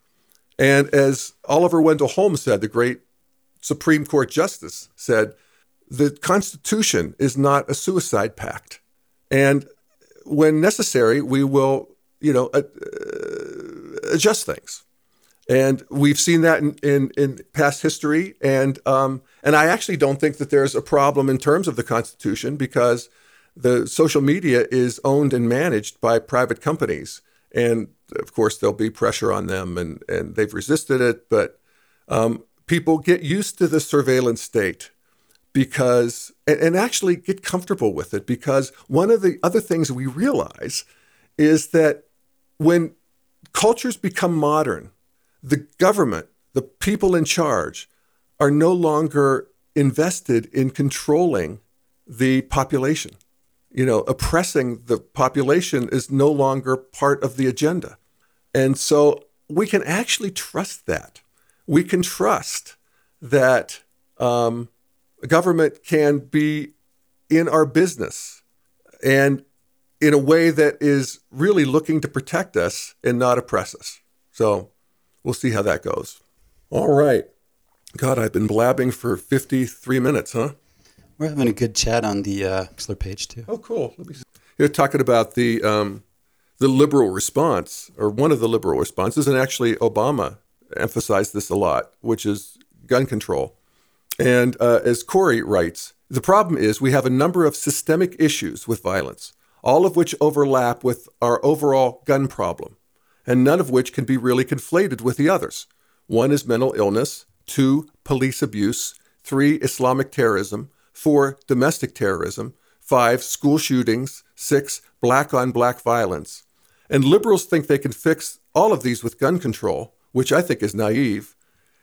And 0.60 0.88
as 0.94 1.34
Oliver 1.46 1.82
Wendell 1.82 2.08
Holmes 2.08 2.42
said, 2.44 2.62
the 2.62 2.68
great 2.68 3.02
Supreme 3.62 4.06
Court 4.06 4.30
justice 4.30 4.90
said, 4.96 5.34
the 5.90 6.12
Constitution 6.12 7.16
is 7.20 7.36
not 7.38 7.70
a 7.70 7.74
suicide 7.74 8.38
pact. 8.38 8.80
And 9.32 9.68
when 10.26 10.62
necessary, 10.62 11.22
we 11.22 11.44
will, 11.44 11.90
you 12.20 12.32
know, 12.32 12.50
uh, 12.54 12.62
adjust 14.12 14.46
things. 14.46 14.84
And 15.50 15.84
we've 15.90 16.20
seen 16.20 16.42
that 16.42 16.60
in, 16.60 16.76
in, 16.84 17.12
in 17.18 17.40
past 17.54 17.82
history. 17.82 18.36
And, 18.42 18.80
um, 18.86 19.22
and 19.44 19.56
I 19.56 19.66
actually 19.66 19.98
don't 19.98 20.20
think 20.20 20.38
that 20.38 20.50
there's 20.50 20.76
a 20.76 20.82
problem 20.82 21.30
in 21.30 21.38
terms 21.38 21.68
of 21.68 21.76
the 21.76 21.84
Constitution 21.84 22.56
because 22.56 23.10
the 23.56 23.88
social 23.88 24.22
media 24.22 24.66
is 24.72 25.00
owned 25.04 25.34
and 25.34 25.50
managed 25.50 26.00
by 26.00 26.20
private 26.20 26.62
companies. 26.62 27.22
And 27.54 27.90
of 28.18 28.34
course, 28.34 28.58
there'll 28.58 28.74
be 28.74 28.90
pressure 28.90 29.34
on 29.34 29.48
them, 29.48 29.78
and, 29.78 30.04
and 30.08 30.36
they've 30.36 30.54
resisted 30.54 31.02
it. 31.02 31.30
But 31.30 31.60
um, 32.08 32.44
people 32.66 33.00
get 33.00 33.22
used 33.22 33.58
to 33.58 33.68
the 33.68 33.80
surveillance 33.80 34.42
state 34.42 34.92
because, 35.54 36.32
and, 36.48 36.60
and 36.60 36.76
actually 36.78 37.18
get 37.18 37.44
comfortable 37.44 37.94
with 37.94 38.14
it 38.14 38.26
because 38.26 38.72
one 38.88 39.12
of 39.12 39.22
the 39.22 39.38
other 39.44 39.60
things 39.60 39.92
we 39.92 40.06
realize 40.06 40.86
is 41.38 41.68
that 41.70 42.06
when 42.58 42.94
cultures 43.54 43.98
become 43.98 44.36
modern, 44.36 44.92
the 45.44 45.68
government, 45.78 46.28
the 46.54 46.62
people 46.62 47.16
in 47.16 47.26
charge, 47.26 47.90
are 48.40 48.52
no 48.52 48.72
longer 48.72 49.48
invested 49.76 50.48
in 50.48 50.70
controlling 50.70 51.60
the 52.08 52.42
population. 52.44 53.12
You 53.72 53.86
know, 53.86 54.00
oppressing 54.02 54.84
the 54.86 54.98
population 54.98 55.88
is 55.92 56.12
no 56.12 56.30
longer 56.30 56.76
part 56.76 57.24
of 57.24 57.38
the 57.38 57.48
agenda. 57.48 57.98
And 58.54 58.78
so 58.78 59.24
we 59.48 59.66
can 59.66 59.84
actually 59.84 60.32
trust 60.32 60.86
that. 60.88 61.22
We 61.68 61.84
can 61.84 62.02
trust 62.02 62.76
that 63.22 63.82
um, 64.18 64.70
government 65.28 65.84
can 65.86 66.20
be 66.20 66.74
in 67.30 67.48
our 67.48 67.66
business 67.66 68.42
and 69.04 69.44
in 70.02 70.14
a 70.14 70.18
way 70.18 70.50
that 70.50 70.78
is 70.82 71.20
really 71.32 71.64
looking 71.64 72.02
to 72.02 72.08
protect 72.08 72.58
us 72.58 72.96
and 73.04 73.20
not 73.20 73.38
oppress 73.38 73.76
us. 73.76 74.00
So 74.32 74.72
we'll 75.24 75.34
see 75.34 75.52
how 75.52 75.62
that 75.62 75.84
goes. 75.84 76.22
All 76.70 76.92
right. 76.92 77.26
God, 77.98 78.18
I've 78.18 78.34
been 78.34 78.48
blabbing 78.48 78.92
for 78.92 79.16
53 79.18 80.00
minutes, 80.00 80.34
huh? 80.34 80.54
We're 81.18 81.30
having 81.30 81.48
a 81.48 81.54
good 81.54 81.76
chat 81.76 82.04
on 82.04 82.24
the 82.24 82.46
uh, 82.46 82.96
page 82.96 83.28
too. 83.28 83.46
Oh, 83.48 83.58
cool. 83.58 83.94
Let 83.98 84.08
me 84.08 84.16
see. 84.16 84.24
You're 84.58 84.70
talking 84.70 85.02
about 85.02 85.36
the 85.36 85.62
um, 85.64 86.04
the 86.58 86.68
liberal 86.68 87.10
response, 87.10 87.92
or 87.98 88.10
one 88.10 88.32
of 88.32 88.40
the 88.40 88.48
liberal 88.48 88.80
responses, 88.80 89.28
and 89.28 89.38
actually 89.38 89.76
Obama 89.76 90.38
emphasized 90.78 91.34
this 91.34 91.50
a 91.50 91.56
lot, 91.56 91.92
which 92.02 92.26
is 92.26 92.58
gun 92.86 93.06
control. 93.06 93.56
And 94.20 94.56
uh, 94.60 94.80
as 94.84 95.04
Corey 95.04 95.42
writes, 95.42 95.94
the 96.10 96.22
problem 96.22 96.58
is 96.58 96.80
we 96.82 96.92
have 96.92 97.06
a 97.06 97.10
number 97.10 97.46
of 97.46 97.56
systemic 97.56 98.16
issues 98.20 98.68
with 98.68 98.84
violence, 98.84 99.34
all 99.64 99.86
of 99.86 99.96
which 99.96 100.16
overlap 100.20 100.84
with 100.84 101.08
our 101.22 101.44
overall 101.46 102.02
gun 102.06 102.28
problem, 102.28 102.78
and 103.26 103.44
none 103.44 103.60
of 103.60 103.70
which 103.70 103.94
can 103.94 104.06
be 104.06 104.18
really 104.18 104.46
conflated 104.46 105.02
with 105.02 105.18
the 105.18 105.30
others. 105.30 105.68
One 106.08 106.32
is 106.32 106.48
mental 106.48 106.74
illness, 106.76 107.26
two, 107.46 107.90
police 108.04 108.42
abuse, 108.42 108.96
three, 109.24 109.56
Islamic 109.56 110.12
terrorism, 110.12 110.70
four, 110.94 111.38
domestic 111.48 111.96
terrorism, 111.96 112.54
five, 112.80 113.24
school 113.24 113.58
shootings, 113.58 114.24
six, 114.36 114.82
black 115.00 115.34
on 115.34 115.52
black 115.52 115.82
violence. 115.82 116.44
And 116.90 117.06
liberals 117.06 117.46
think 117.46 117.68
they 117.68 117.78
can 117.78 117.94
fix 117.94 118.40
all 118.54 118.74
of 118.74 118.84
these 118.84 119.04
with 119.04 119.20
gun 119.20 119.40
control, 119.40 119.96
which 120.12 120.34
I 120.34 120.42
think 120.42 120.62
is 120.62 120.76
naive. 120.76 121.36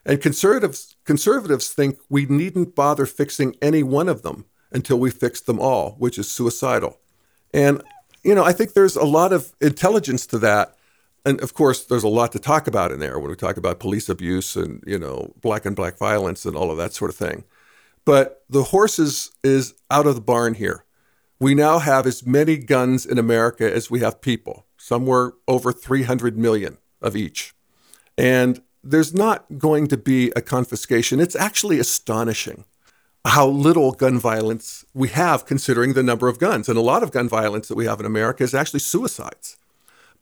And 0.04 0.20
conservatives, 0.20 0.96
conservatives 1.04 1.72
think 1.72 1.98
we 2.08 2.26
needn't 2.26 2.74
bother 2.74 3.06
fixing 3.06 3.56
any 3.62 3.82
one 3.82 4.08
of 4.08 4.22
them 4.22 4.46
until 4.70 4.98
we 4.98 5.10
fix 5.10 5.40
them 5.40 5.58
all, 5.58 5.92
which 5.98 6.18
is 6.18 6.30
suicidal. 6.30 6.98
And, 7.52 7.82
you 8.22 8.34
know, 8.34 8.44
I 8.44 8.52
think 8.52 8.72
there's 8.72 8.96
a 8.96 9.04
lot 9.04 9.32
of 9.32 9.52
intelligence 9.60 10.26
to 10.28 10.38
that. 10.40 10.74
And 11.24 11.40
of 11.40 11.54
course, 11.54 11.84
there's 11.84 12.04
a 12.04 12.08
lot 12.08 12.32
to 12.32 12.38
talk 12.38 12.66
about 12.66 12.92
in 12.92 13.00
there 13.00 13.18
when 13.18 13.30
we 13.30 13.36
talk 13.36 13.56
about 13.56 13.80
police 13.80 14.08
abuse 14.08 14.56
and, 14.56 14.82
you 14.86 14.98
know, 14.98 15.34
black 15.40 15.66
and 15.66 15.76
black 15.76 15.98
violence 15.98 16.44
and 16.44 16.56
all 16.56 16.70
of 16.70 16.78
that 16.78 16.92
sort 16.92 17.10
of 17.10 17.16
thing. 17.16 17.44
But 18.04 18.44
the 18.48 18.64
horse 18.64 18.98
is, 18.98 19.32
is 19.44 19.74
out 19.90 20.06
of 20.06 20.14
the 20.14 20.20
barn 20.20 20.54
here. 20.54 20.84
We 21.40 21.54
now 21.54 21.78
have 21.78 22.06
as 22.06 22.26
many 22.26 22.56
guns 22.56 23.04
in 23.06 23.18
America 23.18 23.72
as 23.72 23.90
we 23.90 24.00
have 24.00 24.20
people, 24.20 24.66
somewhere 24.76 25.32
over 25.46 25.72
300 25.72 26.38
million 26.38 26.78
of 27.00 27.14
each. 27.14 27.54
And 28.16 28.62
there's 28.82 29.14
not 29.14 29.58
going 29.58 29.86
to 29.88 29.96
be 29.96 30.32
a 30.34 30.40
confiscation. 30.40 31.20
It's 31.20 31.36
actually 31.36 31.78
astonishing 31.78 32.64
how 33.24 33.46
little 33.46 33.92
gun 33.92 34.18
violence 34.18 34.84
we 34.94 35.08
have 35.08 35.44
considering 35.44 35.94
the 35.94 36.02
number 36.02 36.28
of 36.28 36.38
guns. 36.38 36.68
And 36.68 36.78
a 36.78 36.82
lot 36.82 37.02
of 37.02 37.10
gun 37.10 37.28
violence 37.28 37.68
that 37.68 37.76
we 37.76 37.86
have 37.86 38.00
in 38.00 38.06
America 38.06 38.42
is 38.42 38.54
actually 38.54 38.80
suicides. 38.80 39.56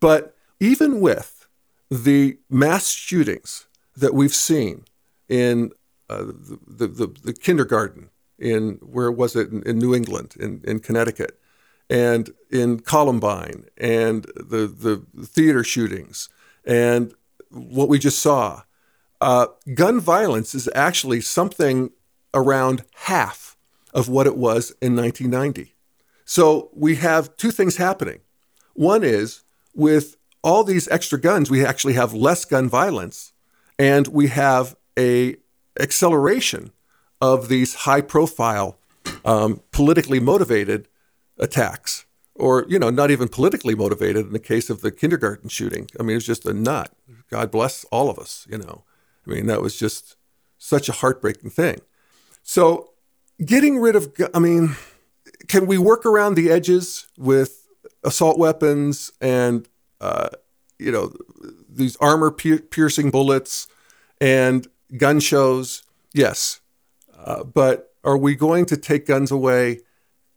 But 0.00 0.36
even 0.60 1.00
with 1.00 1.46
the 1.90 2.38
mass 2.50 2.90
shootings 2.90 3.66
that 3.96 4.14
we've 4.14 4.34
seen 4.34 4.84
in 5.28 5.72
uh, 6.08 6.24
the, 6.24 6.86
the, 6.86 7.06
the, 7.22 7.32
kindergarten, 7.32 8.10
in 8.38 8.78
where 8.82 9.10
was 9.10 9.34
it, 9.34 9.50
in, 9.50 9.62
in 9.64 9.78
New 9.78 9.94
England, 9.94 10.34
in, 10.38 10.60
in 10.64 10.78
Connecticut, 10.78 11.38
and 11.88 12.30
in 12.50 12.80
Columbine, 12.80 13.64
and 13.76 14.24
the, 14.36 14.66
the 14.66 15.04
theater 15.24 15.64
shootings, 15.64 16.28
and 16.64 17.14
what 17.50 17.88
we 17.88 17.98
just 17.98 18.20
saw, 18.20 18.62
uh, 19.20 19.46
gun 19.74 20.00
violence 20.00 20.54
is 20.54 20.68
actually 20.74 21.20
something 21.20 21.90
around 22.36 22.84
half 22.94 23.56
of 23.92 24.08
what 24.08 24.26
it 24.26 24.36
was 24.36 24.70
in 24.82 24.94
1990. 24.94 25.74
So 26.24 26.70
we 26.72 26.96
have 26.96 27.34
two 27.36 27.50
things 27.50 27.78
happening. 27.78 28.20
One 28.74 29.02
is 29.02 29.42
with 29.74 30.16
all 30.44 30.62
these 30.62 30.86
extra 30.88 31.18
guns, 31.18 31.50
we 31.50 31.64
actually 31.64 31.94
have 31.94 32.12
less 32.12 32.44
gun 32.44 32.68
violence, 32.68 33.32
and 33.78 34.06
we 34.08 34.28
have 34.28 34.76
a 34.96 35.36
acceleration 35.80 36.70
of 37.20 37.48
these 37.48 37.74
high-profile, 37.74 38.78
um, 39.24 39.60
politically 39.72 40.20
motivated 40.20 40.88
attacks 41.38 42.06
or 42.34 42.64
you 42.68 42.78
know 42.78 42.90
not 42.90 43.10
even 43.10 43.28
politically 43.28 43.74
motivated 43.74 44.26
in 44.26 44.32
the 44.32 44.38
case 44.38 44.70
of 44.70 44.80
the 44.80 44.90
kindergarten 44.90 45.48
shooting 45.48 45.86
i 45.98 46.02
mean 46.02 46.12
it 46.12 46.14
was 46.14 46.26
just 46.26 46.46
a 46.46 46.52
nut 46.52 46.92
god 47.30 47.50
bless 47.50 47.84
all 47.84 48.08
of 48.08 48.18
us 48.18 48.46
you 48.50 48.56
know 48.56 48.84
i 49.26 49.30
mean 49.30 49.46
that 49.46 49.60
was 49.60 49.78
just 49.78 50.16
such 50.58 50.88
a 50.88 50.92
heartbreaking 50.92 51.50
thing 51.50 51.78
so 52.46 52.92
getting 53.44 53.78
rid 53.78 53.94
of 53.94 54.14
i 54.32 54.38
mean 54.38 54.74
can 55.48 55.66
we 55.66 55.76
work 55.76 56.06
around 56.06 56.34
the 56.34 56.50
edges 56.50 57.06
with 57.18 57.68
assault 58.02 58.38
weapons 58.38 59.12
and 59.20 59.68
uh, 60.00 60.28
you 60.78 60.90
know 60.90 61.12
these 61.68 61.96
armor 61.96 62.30
piercing 62.30 63.10
bullets 63.10 63.66
and 64.20 64.68
gun 64.96 65.20
shows 65.20 65.82
yes 66.14 66.60
uh, 67.18 67.44
but 67.44 67.92
are 68.04 68.16
we 68.16 68.34
going 68.34 68.64
to 68.64 68.76
take 68.76 69.06
guns 69.06 69.30
away 69.30 69.80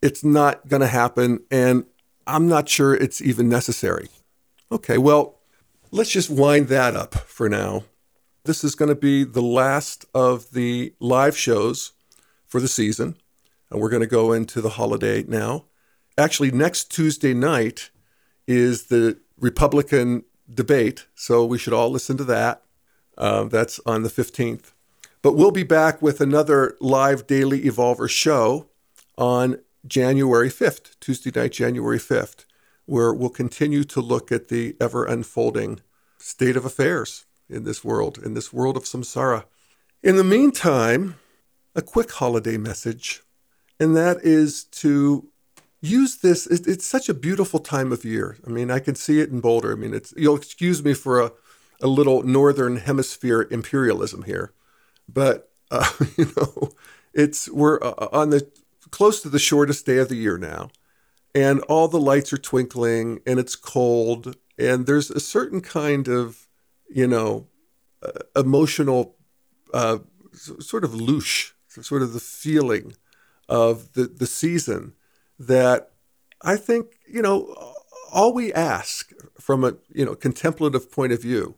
it's 0.02 0.24
not 0.24 0.68
going 0.68 0.82
to 0.82 0.88
happen, 0.88 1.42
and 1.52 1.86
I'm 2.26 2.48
not 2.48 2.70
sure 2.70 2.96
it's 2.96 3.22
even 3.22 3.50
necessary. 3.50 4.08
Okay, 4.72 4.98
well, 4.98 5.40
let's 5.92 6.12
just 6.12 6.30
wind 6.30 6.68
that 6.68 6.96
up 6.96 7.16
for 7.16 7.50
now. 7.50 7.84
This 8.46 8.64
is 8.64 8.76
going 8.76 8.90
to 8.90 8.96
be 8.96 9.24
the 9.24 9.42
last 9.42 10.06
of 10.14 10.52
the 10.52 10.94
live 11.00 11.38
shows 11.38 11.92
for 12.50 12.60
the 12.60 12.68
season, 12.68 13.16
and 13.70 13.80
we're 13.80 13.90
going 13.90 14.02
to 14.02 14.08
go 14.08 14.34
into 14.34 14.60
the 14.60 14.72
holiday 14.72 15.24
now. 15.24 15.66
Actually, 16.18 16.52
next 16.52 16.92
Tuesday 16.92 17.34
night 17.34 17.92
is 18.48 18.88
the 18.88 19.18
Republican 19.40 20.26
debate, 20.54 21.06
so 21.16 21.46
we 21.46 21.58
should 21.58 21.74
all 21.74 21.90
listen 21.90 22.18
to 22.18 22.24
that. 22.26 22.64
Uh, 23.18 23.44
that's 23.44 23.80
on 23.86 24.04
the 24.04 24.10
15th. 24.10 24.72
But 25.22 25.34
we'll 25.34 25.52
be 25.52 25.64
back 25.64 26.02
with 26.02 26.20
another 26.22 26.76
live 26.80 27.28
Daily 27.28 27.62
Evolver 27.62 28.10
show 28.10 28.68
on 29.18 29.60
January 29.86 30.50
5th, 30.50 30.98
Tuesday 31.00 31.32
night, 31.34 31.52
January 31.52 32.00
5th, 32.00 32.46
where 32.86 33.14
we'll 33.14 33.30
continue 33.30 33.84
to 33.84 34.02
look 34.02 34.32
at 34.32 34.48
the 34.48 34.76
ever 34.80 35.06
unfolding 35.06 35.82
state 36.18 36.56
of 36.56 36.66
affairs 36.66 37.26
in 37.50 37.64
this 37.64 37.84
world, 37.84 38.18
in 38.18 38.34
this 38.34 38.54
world 38.54 38.78
of 38.78 38.84
samsara. 38.84 39.44
In 40.02 40.16
the 40.16 40.24
meantime, 40.24 41.16
a 41.76 41.82
quick 41.82 42.12
holiday 42.12 42.58
message, 42.58 43.22
and 43.80 43.96
that 43.96 44.18
is 44.24 44.64
to 44.66 45.28
use 45.82 46.18
this. 46.18 46.48
It's 46.48 46.86
such 46.86 47.10
a 47.10 47.14
beautiful 47.14 47.60
time 47.60 47.92
of 47.92 48.04
year. 48.04 48.38
I 48.46 48.50
mean, 48.50 48.72
I 48.72 48.80
can 48.80 48.96
see 48.96 49.20
it 49.20 49.30
in 49.30 49.40
Boulder. 49.40 49.74
I 49.74 49.76
mean, 49.76 49.94
it's 49.94 50.14
you'll 50.18 50.36
excuse 50.36 50.84
me 50.84 50.94
for 50.94 51.22
a, 51.22 51.32
a 51.82 51.88
little 51.88 52.24
northern 52.24 52.78
hemisphere 52.78 53.48
imperialism 53.50 54.24
here, 54.24 54.54
but 55.08 55.52
uh, 55.72 55.90
you 56.18 56.32
know, 56.36 56.72
it's 57.14 57.50
we're 57.50 57.80
uh, 57.82 58.08
on 58.12 58.30
the 58.30 58.50
close 58.92 59.22
to 59.22 59.30
the 59.30 59.40
shortest 59.40 59.86
day 59.86 59.98
of 59.98 60.10
the 60.10 60.16
year 60.16 60.38
now, 60.38 60.70
and 61.36 61.62
all 61.62 61.88
the 61.88 62.00
lights 62.00 62.34
are 62.34 62.38
twinkling, 62.38 63.20
and 63.26 63.40
it's 63.40 63.56
cold, 63.56 64.36
and 64.58 64.86
there's 64.86 65.10
a 65.12 65.20
certain 65.20 65.62
kind 65.62 66.08
of, 66.08 66.48
you 66.90 67.08
know, 67.08 67.48
uh, 68.02 68.12
emotional, 68.36 69.16
uh, 69.74 70.00
sort 70.34 70.84
of 70.84 70.92
louche, 70.92 71.52
sort 71.70 72.02
of 72.02 72.14
the 72.14 72.20
feeling 72.20 72.94
of 73.48 73.94
the, 73.94 74.06
the 74.06 74.28
season 74.28 74.94
that 75.38 75.92
I 76.42 76.56
think, 76.56 76.98
you 77.08 77.22
know, 77.22 77.56
all 78.12 78.34
we 78.34 78.54
ask 78.54 79.12
from 79.40 79.64
a, 79.64 79.74
you 79.94 80.06
know, 80.06 80.16
contemplative 80.16 80.92
point 80.92 81.14
of 81.14 81.22
view 81.22 81.56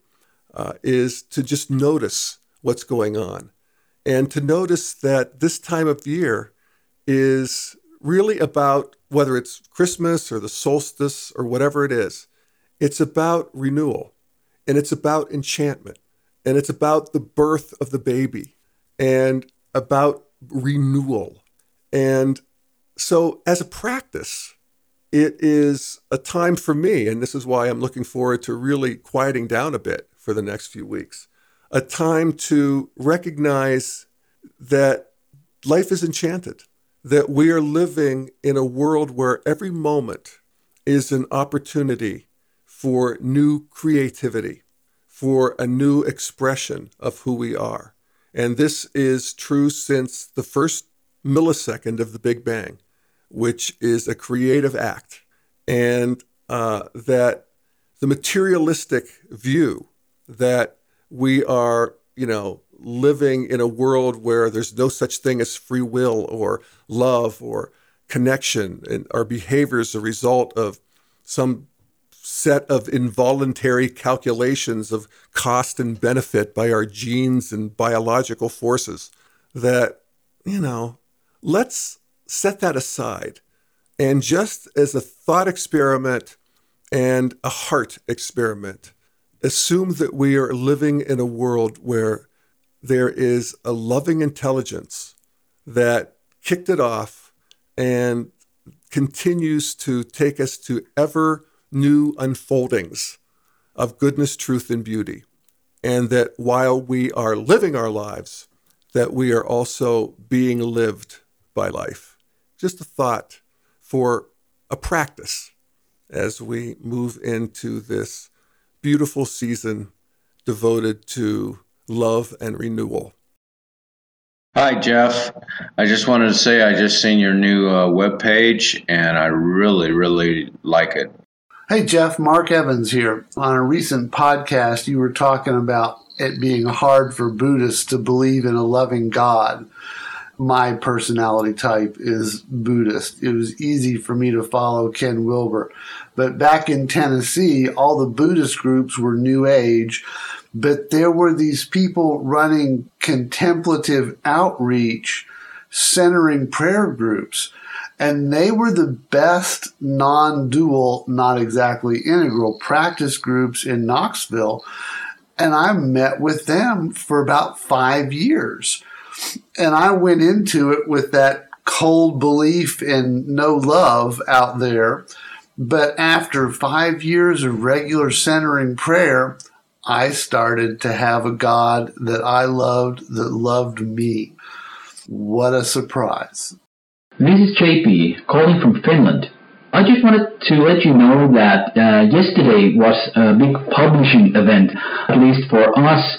uh, 0.53 0.74
is 0.84 1.22
to 1.24 1.43
just 1.43 1.70
notice 1.70 2.39
what's 2.62 2.84
going 2.84 3.18
on. 3.18 3.51
And 4.05 4.32
to 4.32 4.41
notice 4.41 4.93
that 4.95 5.39
this 5.39 5.59
time 5.59 5.88
of 5.88 6.07
year 6.07 6.53
is 7.05 7.76
really 7.99 8.39
about 8.39 8.95
whether 9.09 9.38
it's 9.38 9.62
Christmas 9.70 10.32
or 10.32 10.39
the 10.39 10.49
solstice 10.49 11.32
or 11.36 11.45
whatever 11.45 11.86
it 11.86 11.91
is, 11.91 12.28
it's 12.80 12.99
about 12.99 13.49
renewal 13.53 14.14
and 14.68 14.78
it's 14.78 14.91
about 14.91 15.32
enchantment 15.32 15.99
and 16.45 16.57
it's 16.57 16.70
about 16.70 17.14
the 17.14 17.20
birth 17.20 17.74
of 17.80 17.91
the 17.91 17.99
baby. 17.99 18.55
And 18.97 19.45
about 19.74 20.26
renewal. 20.49 21.43
And 21.91 22.39
so, 22.97 23.41
as 23.45 23.61
a 23.61 23.65
practice, 23.65 24.53
it 25.11 25.36
is 25.39 25.99
a 26.09 26.17
time 26.17 26.55
for 26.55 26.74
me, 26.74 27.07
and 27.07 27.22
this 27.22 27.36
is 27.36 27.45
why 27.45 27.67
I'm 27.67 27.82
looking 27.82 28.03
forward 28.03 28.41
to 28.43 28.53
really 28.53 28.95
quieting 28.95 29.47
down 29.47 29.76
a 29.76 29.80
bit 29.80 30.09
for 30.17 30.34
the 30.34 30.41
next 30.41 30.67
few 30.67 30.86
weeks, 30.86 31.28
a 31.72 31.82
time 31.82 32.34
to 32.34 32.89
recognize 32.95 34.05
that 34.59 35.11
life 35.65 35.91
is 35.91 36.03
enchanted 36.03 36.63
that 37.03 37.30
we 37.30 37.51
are 37.51 37.61
living 37.61 38.30
in 38.43 38.57
a 38.57 38.65
world 38.65 39.11
where 39.11 39.41
every 39.45 39.72
moment 39.72 40.39
is 40.86 41.11
an 41.11 41.26
opportunity 41.32 42.28
for 42.65 43.17
new 43.22 43.67
creativity, 43.69 44.61
for 45.07 45.55
a 45.57 45.65
new 45.65 46.03
expression 46.03 46.89
of 46.99 47.19
who 47.19 47.34
we 47.34 47.55
are. 47.55 47.91
And 48.34 48.58
this 48.58 48.86
is 48.94 49.34
true 49.34 49.70
since 49.70 50.26
the 50.26 50.44
first 50.44 50.86
millisecond 51.26 52.00
of 52.00 52.14
the 52.14 52.20
Big 52.20 52.44
Bang, 52.44 52.80
which 53.30 53.76
is 53.82 54.08
a 54.08 54.16
creative 54.16 54.76
act. 54.76 55.22
and 55.68 56.24
uh, 56.50 56.84
that 56.94 57.46
the 58.02 58.08
materialistic 58.08 59.06
view 59.30 59.88
that 60.28 60.78
we 61.10 61.46
are, 61.46 61.96
you 62.16 62.26
know, 62.26 62.62
living 62.78 63.46
in 63.50 63.62
a 63.62 63.68
world 63.68 64.18
where 64.18 64.50
there's 64.50 64.78
no 64.78 64.90
such 64.90 65.20
thing 65.20 65.40
as 65.40 65.56
free 65.56 65.82
will 65.82 66.26
or 66.30 66.62
love 66.88 67.42
or 67.42 67.72
connection, 68.10 68.84
and 68.90 69.08
our 69.12 69.24
behavior 69.24 69.80
is 69.80 69.96
a 69.96 70.00
result 70.02 70.52
of 70.58 70.80
some 71.24 71.68
set 72.32 72.64
of 72.70 72.88
involuntary 72.88 73.90
calculations 73.90 74.94
of 74.94 75.06
cost 75.34 75.82
and 75.82 76.00
benefit 76.00 76.56
by 76.56 76.72
our 76.72 76.86
genes 76.86 77.52
and 77.52 77.76
biological 77.76 78.48
forces 78.48 79.12
that, 79.54 80.00
you 80.46 80.62
know, 80.62 80.98
let's 81.42 82.00
set 82.28 82.62
that 82.62 82.78
aside. 82.78 83.42
And 84.00 84.22
just 84.24 84.70
as 84.78 84.96
a 84.96 85.02
thought 85.02 85.50
experiment 85.50 86.38
and 86.90 87.36
a 87.44 87.50
heart 87.50 87.98
experiment, 88.08 88.94
assume 89.44 89.96
that 89.96 90.14
we 90.14 90.38
are 90.38 90.54
living 90.54 91.02
in 91.02 91.20
a 91.20 91.26
world 91.26 91.80
where 91.82 92.30
there 92.82 93.10
is 93.10 93.54
a 93.66 93.74
loving 93.74 94.22
intelligence 94.22 95.16
that 95.68 96.16
kicked 96.42 96.70
it 96.70 96.80
off 96.80 97.34
and 97.78 98.32
continues 98.90 99.76
to 99.76 100.06
take 100.06 100.40
us 100.40 100.58
to 100.58 100.86
ever 100.96 101.46
new 101.72 102.13
unfoldings 102.17 103.17
of 103.76 103.97
goodness, 103.97 104.36
truth, 104.36 104.69
and 104.69 104.84
beauty. 104.84 105.24
And 105.84 106.09
that 106.09 106.34
while 106.38 106.80
we 106.80 107.11
are 107.13 107.36
living 107.36 107.76
our 107.76 107.89
lives, 107.89 108.47
that 108.93 109.13
we 109.13 109.32
are 109.32 109.45
also 109.45 110.15
being 110.30 110.59
lived 110.59 111.19
by 111.53 111.69
life. 111.69 112.17
Just 112.57 112.82
a 112.82 112.84
thought 112.84 113.41
for 113.80 114.28
a 114.69 114.78
practice 114.78 115.51
as 116.09 116.41
we 116.41 116.76
move 116.80 117.17
into 117.24 117.80
this 117.80 118.30
beautiful 118.82 119.26
season 119.26 119.91
devoted 120.45 121.05
to 121.07 121.59
love 121.88 122.36
and 122.41 122.59
renewal. 122.59 123.13
Hi, 124.55 124.76
Jeff. 124.76 125.32
I 125.78 125.86
just 125.86 126.07
wanted 126.07 126.28
to 126.28 126.34
say 126.34 126.61
I 126.61 126.74
just 126.74 127.01
seen 127.01 127.19
your 127.19 127.34
new 127.34 127.69
uh, 127.69 127.89
web 127.89 128.19
page 128.19 128.84
and 128.89 129.17
I 129.17 129.28
really, 129.28 129.91
really 129.91 130.51
like 130.63 130.95
it. 130.97 131.09
Hey, 131.72 131.86
Jeff, 131.86 132.19
Mark 132.19 132.51
Evans 132.51 132.91
here. 132.91 133.26
On 133.38 133.55
a 133.55 133.63
recent 133.63 134.11
podcast, 134.11 134.89
you 134.89 134.99
were 134.99 135.13
talking 135.13 135.55
about 135.55 136.01
it 136.17 136.38
being 136.38 136.65
hard 136.65 137.13
for 137.13 137.30
Buddhists 137.30 137.86
to 137.86 137.97
believe 137.97 138.43
in 138.43 138.55
a 138.55 138.63
loving 138.65 139.09
God. 139.09 139.69
My 140.38 140.74
personality 140.74 141.53
type 141.53 141.95
is 141.97 142.41
Buddhist. 142.41 143.24
It 143.24 143.32
was 143.32 143.61
easy 143.61 143.95
for 143.95 144.13
me 144.13 144.32
to 144.32 144.43
follow 144.43 144.91
Ken 144.91 145.24
Wilber. 145.24 145.72
But 146.17 146.38
back 146.38 146.67
in 146.67 146.89
Tennessee, 146.89 147.69
all 147.69 147.97
the 147.97 148.05
Buddhist 148.05 148.57
groups 148.57 148.99
were 148.99 149.15
New 149.15 149.47
Age, 149.47 150.03
but 150.53 150.89
there 150.89 151.09
were 151.09 151.34
these 151.34 151.63
people 151.63 152.19
running 152.19 152.89
contemplative 152.99 154.17
outreach 154.26 155.26
centering 155.69 156.51
prayer 156.51 156.88
groups 156.88 157.53
and 158.02 158.34
they 158.34 158.49
were 158.49 158.72
the 158.72 158.97
best 159.12 159.80
non-dual, 159.80 161.06
not 161.08 161.39
exactly 161.39 161.99
integral 161.99 162.58
practice 162.58 163.20
groups 163.20 163.64
in 163.64 163.86
Knoxville. 163.86 164.66
And 165.38 165.54
I 165.54 165.74
met 165.74 166.20
with 166.20 166.47
them 166.47 166.93
for 166.93 167.22
about 167.22 167.60
five 167.60 168.12
years. 168.12 168.84
And 169.56 169.76
I 169.76 169.91
went 169.91 170.24
into 170.24 170.72
it 170.72 170.88
with 170.88 171.12
that 171.12 171.49
cold 171.66 172.20
belief 172.20 172.82
in 172.82 173.36
no 173.36 173.54
love 173.54 174.20
out 174.28 174.58
there. 174.58 175.06
But 175.56 175.93
after 175.99 176.49
five 176.49 177.04
years 177.04 177.43
of 177.43 177.62
regular 177.62 178.10
centering 178.10 178.78
prayer, 178.78 179.38
I 179.86 180.10
started 180.10 180.82
to 180.82 180.93
have 180.93 181.28
a 181.28 181.32
God 181.32 181.93
that 181.97 182.24
I 182.24 182.45
loved 182.45 183.14
that 183.14 183.32
loved 183.32 183.80
me. 183.80 184.34
What 185.08 185.54
a 185.54 185.64
surprise. 185.64 186.56
This 187.22 187.38
is 187.38 187.55
JP 187.55 188.26
calling 188.26 188.59
from 188.59 188.82
Finland. 188.82 189.30
I 189.72 189.84
just 189.86 190.03
wanted 190.03 190.41
to 190.41 190.55
let 190.55 190.84
you 190.84 190.91
know 190.91 191.30
that 191.38 191.69
uh, 191.78 192.09
yesterday 192.09 192.74
was 192.74 192.97
a 193.13 193.38
big 193.38 193.53
publishing 193.69 194.34
event, 194.34 194.72
at 195.07 195.19
least 195.19 195.47
for 195.47 195.61
us. 195.78 196.17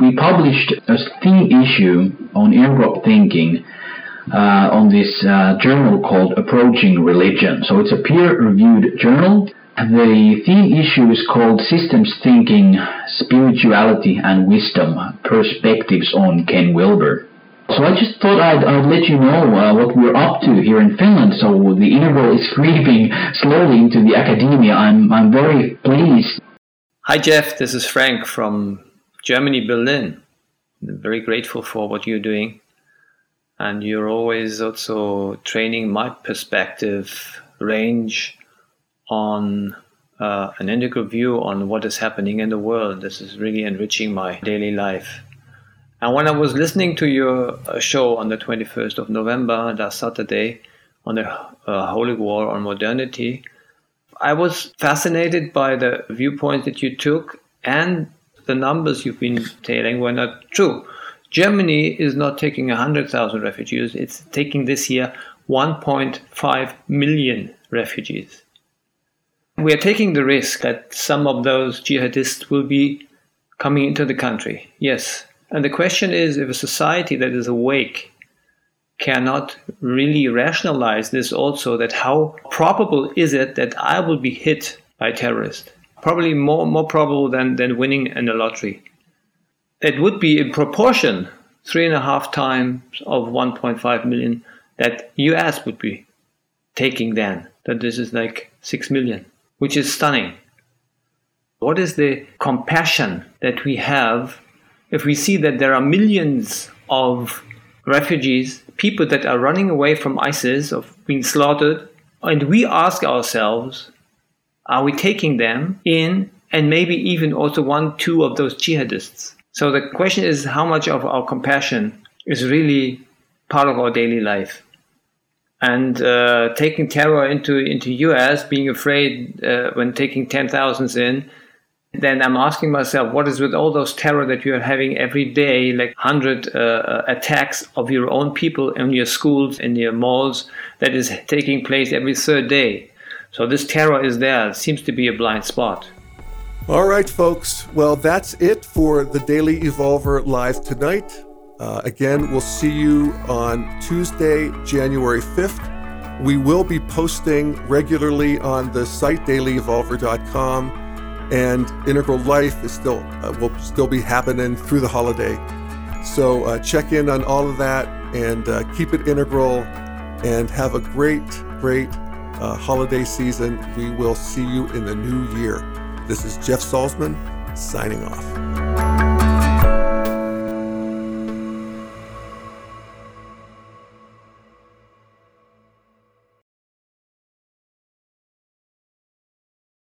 We 0.00 0.14
published 0.14 0.74
a 0.86 0.96
theme 1.24 1.48
issue 1.48 2.12
on 2.36 2.52
airdrop 2.52 3.04
thinking 3.04 3.64
uh, 4.30 4.68
on 4.68 4.90
this 4.90 5.24
uh, 5.24 5.56
journal 5.64 6.02
called 6.04 6.34
Approaching 6.36 7.02
Religion. 7.02 7.64
So 7.64 7.80
it's 7.80 7.92
a 7.92 8.02
peer-reviewed 8.04 8.98
journal. 8.98 9.48
The 9.78 10.42
theme 10.44 10.76
issue 10.76 11.08
is 11.08 11.26
called 11.32 11.62
Systems 11.62 12.20
Thinking, 12.22 12.76
Spirituality 13.16 14.20
and 14.22 14.46
Wisdom, 14.46 15.18
Perspectives 15.24 16.12
on 16.12 16.44
Ken 16.44 16.74
Wilber. 16.74 17.28
So 17.70 17.82
I 17.82 17.94
just 17.98 18.20
thought 18.20 18.40
I'd, 18.40 18.62
I'd 18.62 18.86
let 18.86 19.04
you 19.04 19.18
know 19.18 19.56
uh, 19.56 19.74
what 19.74 19.96
we're 19.96 20.14
up 20.14 20.42
to 20.42 20.60
here 20.62 20.80
in 20.80 20.96
Finland. 20.96 21.34
So 21.34 21.74
the 21.74 21.92
integral 21.96 22.38
is 22.38 22.46
creeping 22.54 23.10
slowly 23.34 23.78
into 23.78 24.02
the 24.02 24.14
academia. 24.16 24.74
I'm, 24.74 25.10
I'm 25.12 25.32
very 25.32 25.76
pleased. 25.76 26.40
Hi, 27.02 27.18
Jeff. 27.18 27.58
This 27.58 27.74
is 27.74 27.86
Frank 27.86 28.26
from 28.26 28.84
Germany, 29.22 29.66
Berlin. 29.66 30.22
I'm 30.82 31.00
very 31.00 31.20
grateful 31.20 31.62
for 31.62 31.88
what 31.88 32.06
you're 32.06 32.18
doing. 32.18 32.60
And 33.58 33.82
you're 33.82 34.08
always 34.08 34.60
also 34.60 35.36
training 35.44 35.90
my 35.90 36.10
perspective 36.10 37.40
range 37.60 38.36
on 39.08 39.74
uh, 40.20 40.50
an 40.58 40.68
integral 40.68 41.06
view 41.06 41.42
on 41.42 41.68
what 41.68 41.84
is 41.84 41.98
happening 41.98 42.40
in 42.40 42.50
the 42.50 42.58
world. 42.58 43.00
This 43.00 43.20
is 43.20 43.38
really 43.38 43.64
enriching 43.64 44.12
my 44.12 44.38
daily 44.40 44.72
life. 44.72 45.20
And 46.04 46.12
when 46.12 46.28
I 46.28 46.32
was 46.32 46.52
listening 46.52 46.96
to 46.96 47.08
your 47.08 47.58
uh, 47.66 47.80
show 47.80 48.18
on 48.18 48.28
the 48.28 48.36
21st 48.36 48.98
of 48.98 49.08
November, 49.08 49.74
that 49.74 49.94
Saturday, 49.94 50.60
on 51.06 51.14
the 51.14 51.26
uh, 51.66 51.86
Holy 51.86 52.12
War 52.12 52.50
on 52.50 52.60
Modernity, 52.60 53.42
I 54.20 54.34
was 54.34 54.74
fascinated 54.78 55.54
by 55.54 55.76
the 55.76 56.04
viewpoint 56.10 56.66
that 56.66 56.82
you 56.82 56.94
took 56.94 57.40
and 57.64 58.12
the 58.44 58.54
numbers 58.54 59.06
you've 59.06 59.18
been 59.18 59.46
telling 59.62 59.98
were 59.98 60.12
not 60.12 60.50
true. 60.50 60.86
Germany 61.30 61.98
is 61.98 62.14
not 62.14 62.36
taking 62.36 62.68
100,000 62.68 63.40
refugees, 63.40 63.94
it's 63.94 64.24
taking 64.30 64.66
this 64.66 64.90
year 64.90 65.10
1.5 65.48 66.74
million 66.86 67.54
refugees. 67.70 68.42
We 69.56 69.72
are 69.72 69.78
taking 69.78 70.12
the 70.12 70.26
risk 70.26 70.60
that 70.60 70.92
some 70.92 71.26
of 71.26 71.44
those 71.44 71.80
jihadists 71.80 72.50
will 72.50 72.64
be 72.64 73.08
coming 73.56 73.86
into 73.86 74.04
the 74.04 74.14
country. 74.14 74.70
Yes, 74.80 75.24
and 75.50 75.64
the 75.64 75.70
question 75.70 76.12
is 76.12 76.36
if 76.36 76.48
a 76.48 76.54
society 76.54 77.16
that 77.16 77.32
is 77.32 77.46
awake 77.46 78.12
cannot 78.98 79.56
really 79.80 80.28
rationalize 80.28 81.10
this 81.10 81.32
also, 81.32 81.76
that 81.76 81.92
how 81.92 82.36
probable 82.50 83.12
is 83.16 83.32
it 83.32 83.54
that 83.56 83.76
I 83.78 84.00
will 84.00 84.16
be 84.16 84.30
hit 84.30 84.78
by 84.98 85.12
terrorists? 85.12 85.70
Probably 86.02 86.34
more, 86.34 86.66
more 86.66 86.86
probable 86.86 87.28
than, 87.28 87.56
than 87.56 87.76
winning 87.76 88.06
in 88.08 88.26
the 88.26 88.34
lottery. 88.34 88.82
It 89.80 90.00
would 90.00 90.20
be 90.20 90.38
in 90.38 90.52
proportion 90.52 91.28
three 91.64 91.86
and 91.86 91.94
a 91.94 92.00
half 92.00 92.30
times 92.30 92.82
of 93.06 93.28
1.5 93.28 94.04
million 94.04 94.44
that 94.78 95.12
US 95.16 95.64
would 95.64 95.78
be 95.78 96.06
taking 96.74 97.14
then. 97.14 97.48
That 97.66 97.80
this 97.80 97.98
is 97.98 98.12
like 98.12 98.52
6 98.60 98.90
million, 98.90 99.24
which 99.58 99.76
is 99.76 99.92
stunning. 99.92 100.34
What 101.60 101.78
is 101.78 101.96
the 101.96 102.26
compassion 102.38 103.24
that 103.40 103.64
we 103.64 103.76
have 103.76 104.38
if 104.94 105.04
we 105.04 105.14
see 105.14 105.36
that 105.38 105.58
there 105.58 105.74
are 105.74 105.80
millions 105.80 106.70
of 106.88 107.42
refugees, 107.84 108.62
people 108.76 109.04
that 109.06 109.26
are 109.26 109.40
running 109.40 109.68
away 109.68 109.96
from 109.96 110.20
ISIS, 110.20 110.72
of 110.72 110.96
being 111.04 111.24
slaughtered, 111.24 111.88
and 112.22 112.44
we 112.44 112.64
ask 112.64 113.02
ourselves, 113.02 113.90
are 114.66 114.84
we 114.84 114.92
taking 114.92 115.36
them 115.36 115.80
in 115.84 116.30
and 116.52 116.70
maybe 116.70 116.94
even 116.94 117.32
also 117.32 117.60
one, 117.60 117.96
two 117.96 118.22
of 118.22 118.36
those 118.36 118.54
jihadists? 118.54 119.34
So 119.50 119.72
the 119.72 119.88
question 119.94 120.22
is 120.22 120.44
how 120.44 120.64
much 120.64 120.86
of 120.86 121.04
our 121.04 121.26
compassion 121.26 122.00
is 122.26 122.44
really 122.44 123.00
part 123.48 123.68
of 123.68 123.76
our 123.80 123.90
daily 123.90 124.20
life? 124.20 124.62
And 125.60 126.00
uh, 126.00 126.54
taking 126.54 126.88
terror 126.88 127.26
into 127.28 127.56
into 127.56 127.90
US, 128.08 128.44
being 128.44 128.68
afraid 128.68 129.42
uh, 129.42 129.72
when 129.74 129.92
taking 129.92 130.28
ten 130.28 130.48
thousands 130.48 130.96
in, 130.96 131.28
then 131.98 132.22
I'm 132.22 132.36
asking 132.36 132.70
myself, 132.70 133.12
what 133.12 133.28
is 133.28 133.40
with 133.40 133.54
all 133.54 133.72
those 133.72 133.92
terror 133.94 134.26
that 134.26 134.44
you 134.44 134.54
are 134.54 134.60
having 134.60 134.98
every 134.98 135.24
day, 135.24 135.72
like 135.72 135.94
100 135.96 136.48
uh, 136.54 136.58
uh, 136.58 137.04
attacks 137.06 137.66
of 137.76 137.90
your 137.90 138.10
own 138.10 138.32
people 138.32 138.70
in 138.72 138.92
your 138.92 139.06
schools, 139.06 139.58
in 139.60 139.76
your 139.76 139.92
malls, 139.92 140.50
that 140.80 140.94
is 140.94 141.12
taking 141.26 141.64
place 141.64 141.92
every 141.92 142.14
third 142.14 142.48
day? 142.48 142.90
So 143.30 143.46
this 143.46 143.66
terror 143.66 144.04
is 144.04 144.18
there. 144.18 144.50
It 144.50 144.56
seems 144.56 144.82
to 144.82 144.92
be 144.92 145.08
a 145.08 145.12
blind 145.12 145.44
spot. 145.44 145.90
All 146.68 146.86
right, 146.86 147.08
folks. 147.08 147.66
Well, 147.74 147.94
that's 147.96 148.34
it 148.34 148.64
for 148.64 149.04
the 149.04 149.20
Daily 149.20 149.60
Evolver 149.60 150.24
Live 150.24 150.64
tonight. 150.64 151.24
Uh, 151.60 151.82
again, 151.84 152.30
we'll 152.30 152.40
see 152.40 152.70
you 152.70 153.12
on 153.28 153.80
Tuesday, 153.80 154.50
January 154.64 155.20
5th 155.20 156.22
We 156.22 156.36
will 156.36 156.64
be 156.64 156.80
posting 156.80 157.54
regularly 157.66 158.38
on 158.38 158.72
the 158.72 158.86
site 158.86 159.24
dailyevolver.com, 159.26 160.70
and 161.32 161.68
Integral 161.88 162.18
Life 162.18 162.62
is 162.64 162.72
still 162.72 163.00
uh, 163.22 163.32
will 163.40 163.56
still 163.58 163.86
be 163.86 164.00
happening 164.00 164.56
through 164.56 164.80
the 164.80 164.88
holiday. 164.88 165.34
So 166.04 166.44
uh, 166.44 166.58
check 166.58 166.92
in 166.92 167.08
on 167.08 167.24
all 167.24 167.48
of 167.48 167.56
that 167.58 167.88
and 168.14 168.48
uh, 168.48 168.62
keep 168.74 168.92
it 168.94 169.08
integral, 169.08 169.64
and 170.24 170.48
have 170.50 170.74
a 170.74 170.80
great, 170.80 171.28
great 171.60 171.88
uh, 171.92 172.56
holiday 172.56 173.04
season. 173.04 173.58
We 173.76 173.90
will 173.90 174.14
see 174.14 174.46
you 174.46 174.68
in 174.68 174.84
the 174.84 174.94
new 174.94 175.36
year. 175.38 175.58
This 176.06 176.24
is 176.24 176.36
Jeff 176.46 176.60
Salzman 176.60 177.16
signing 177.56 178.04
off. 178.04 178.63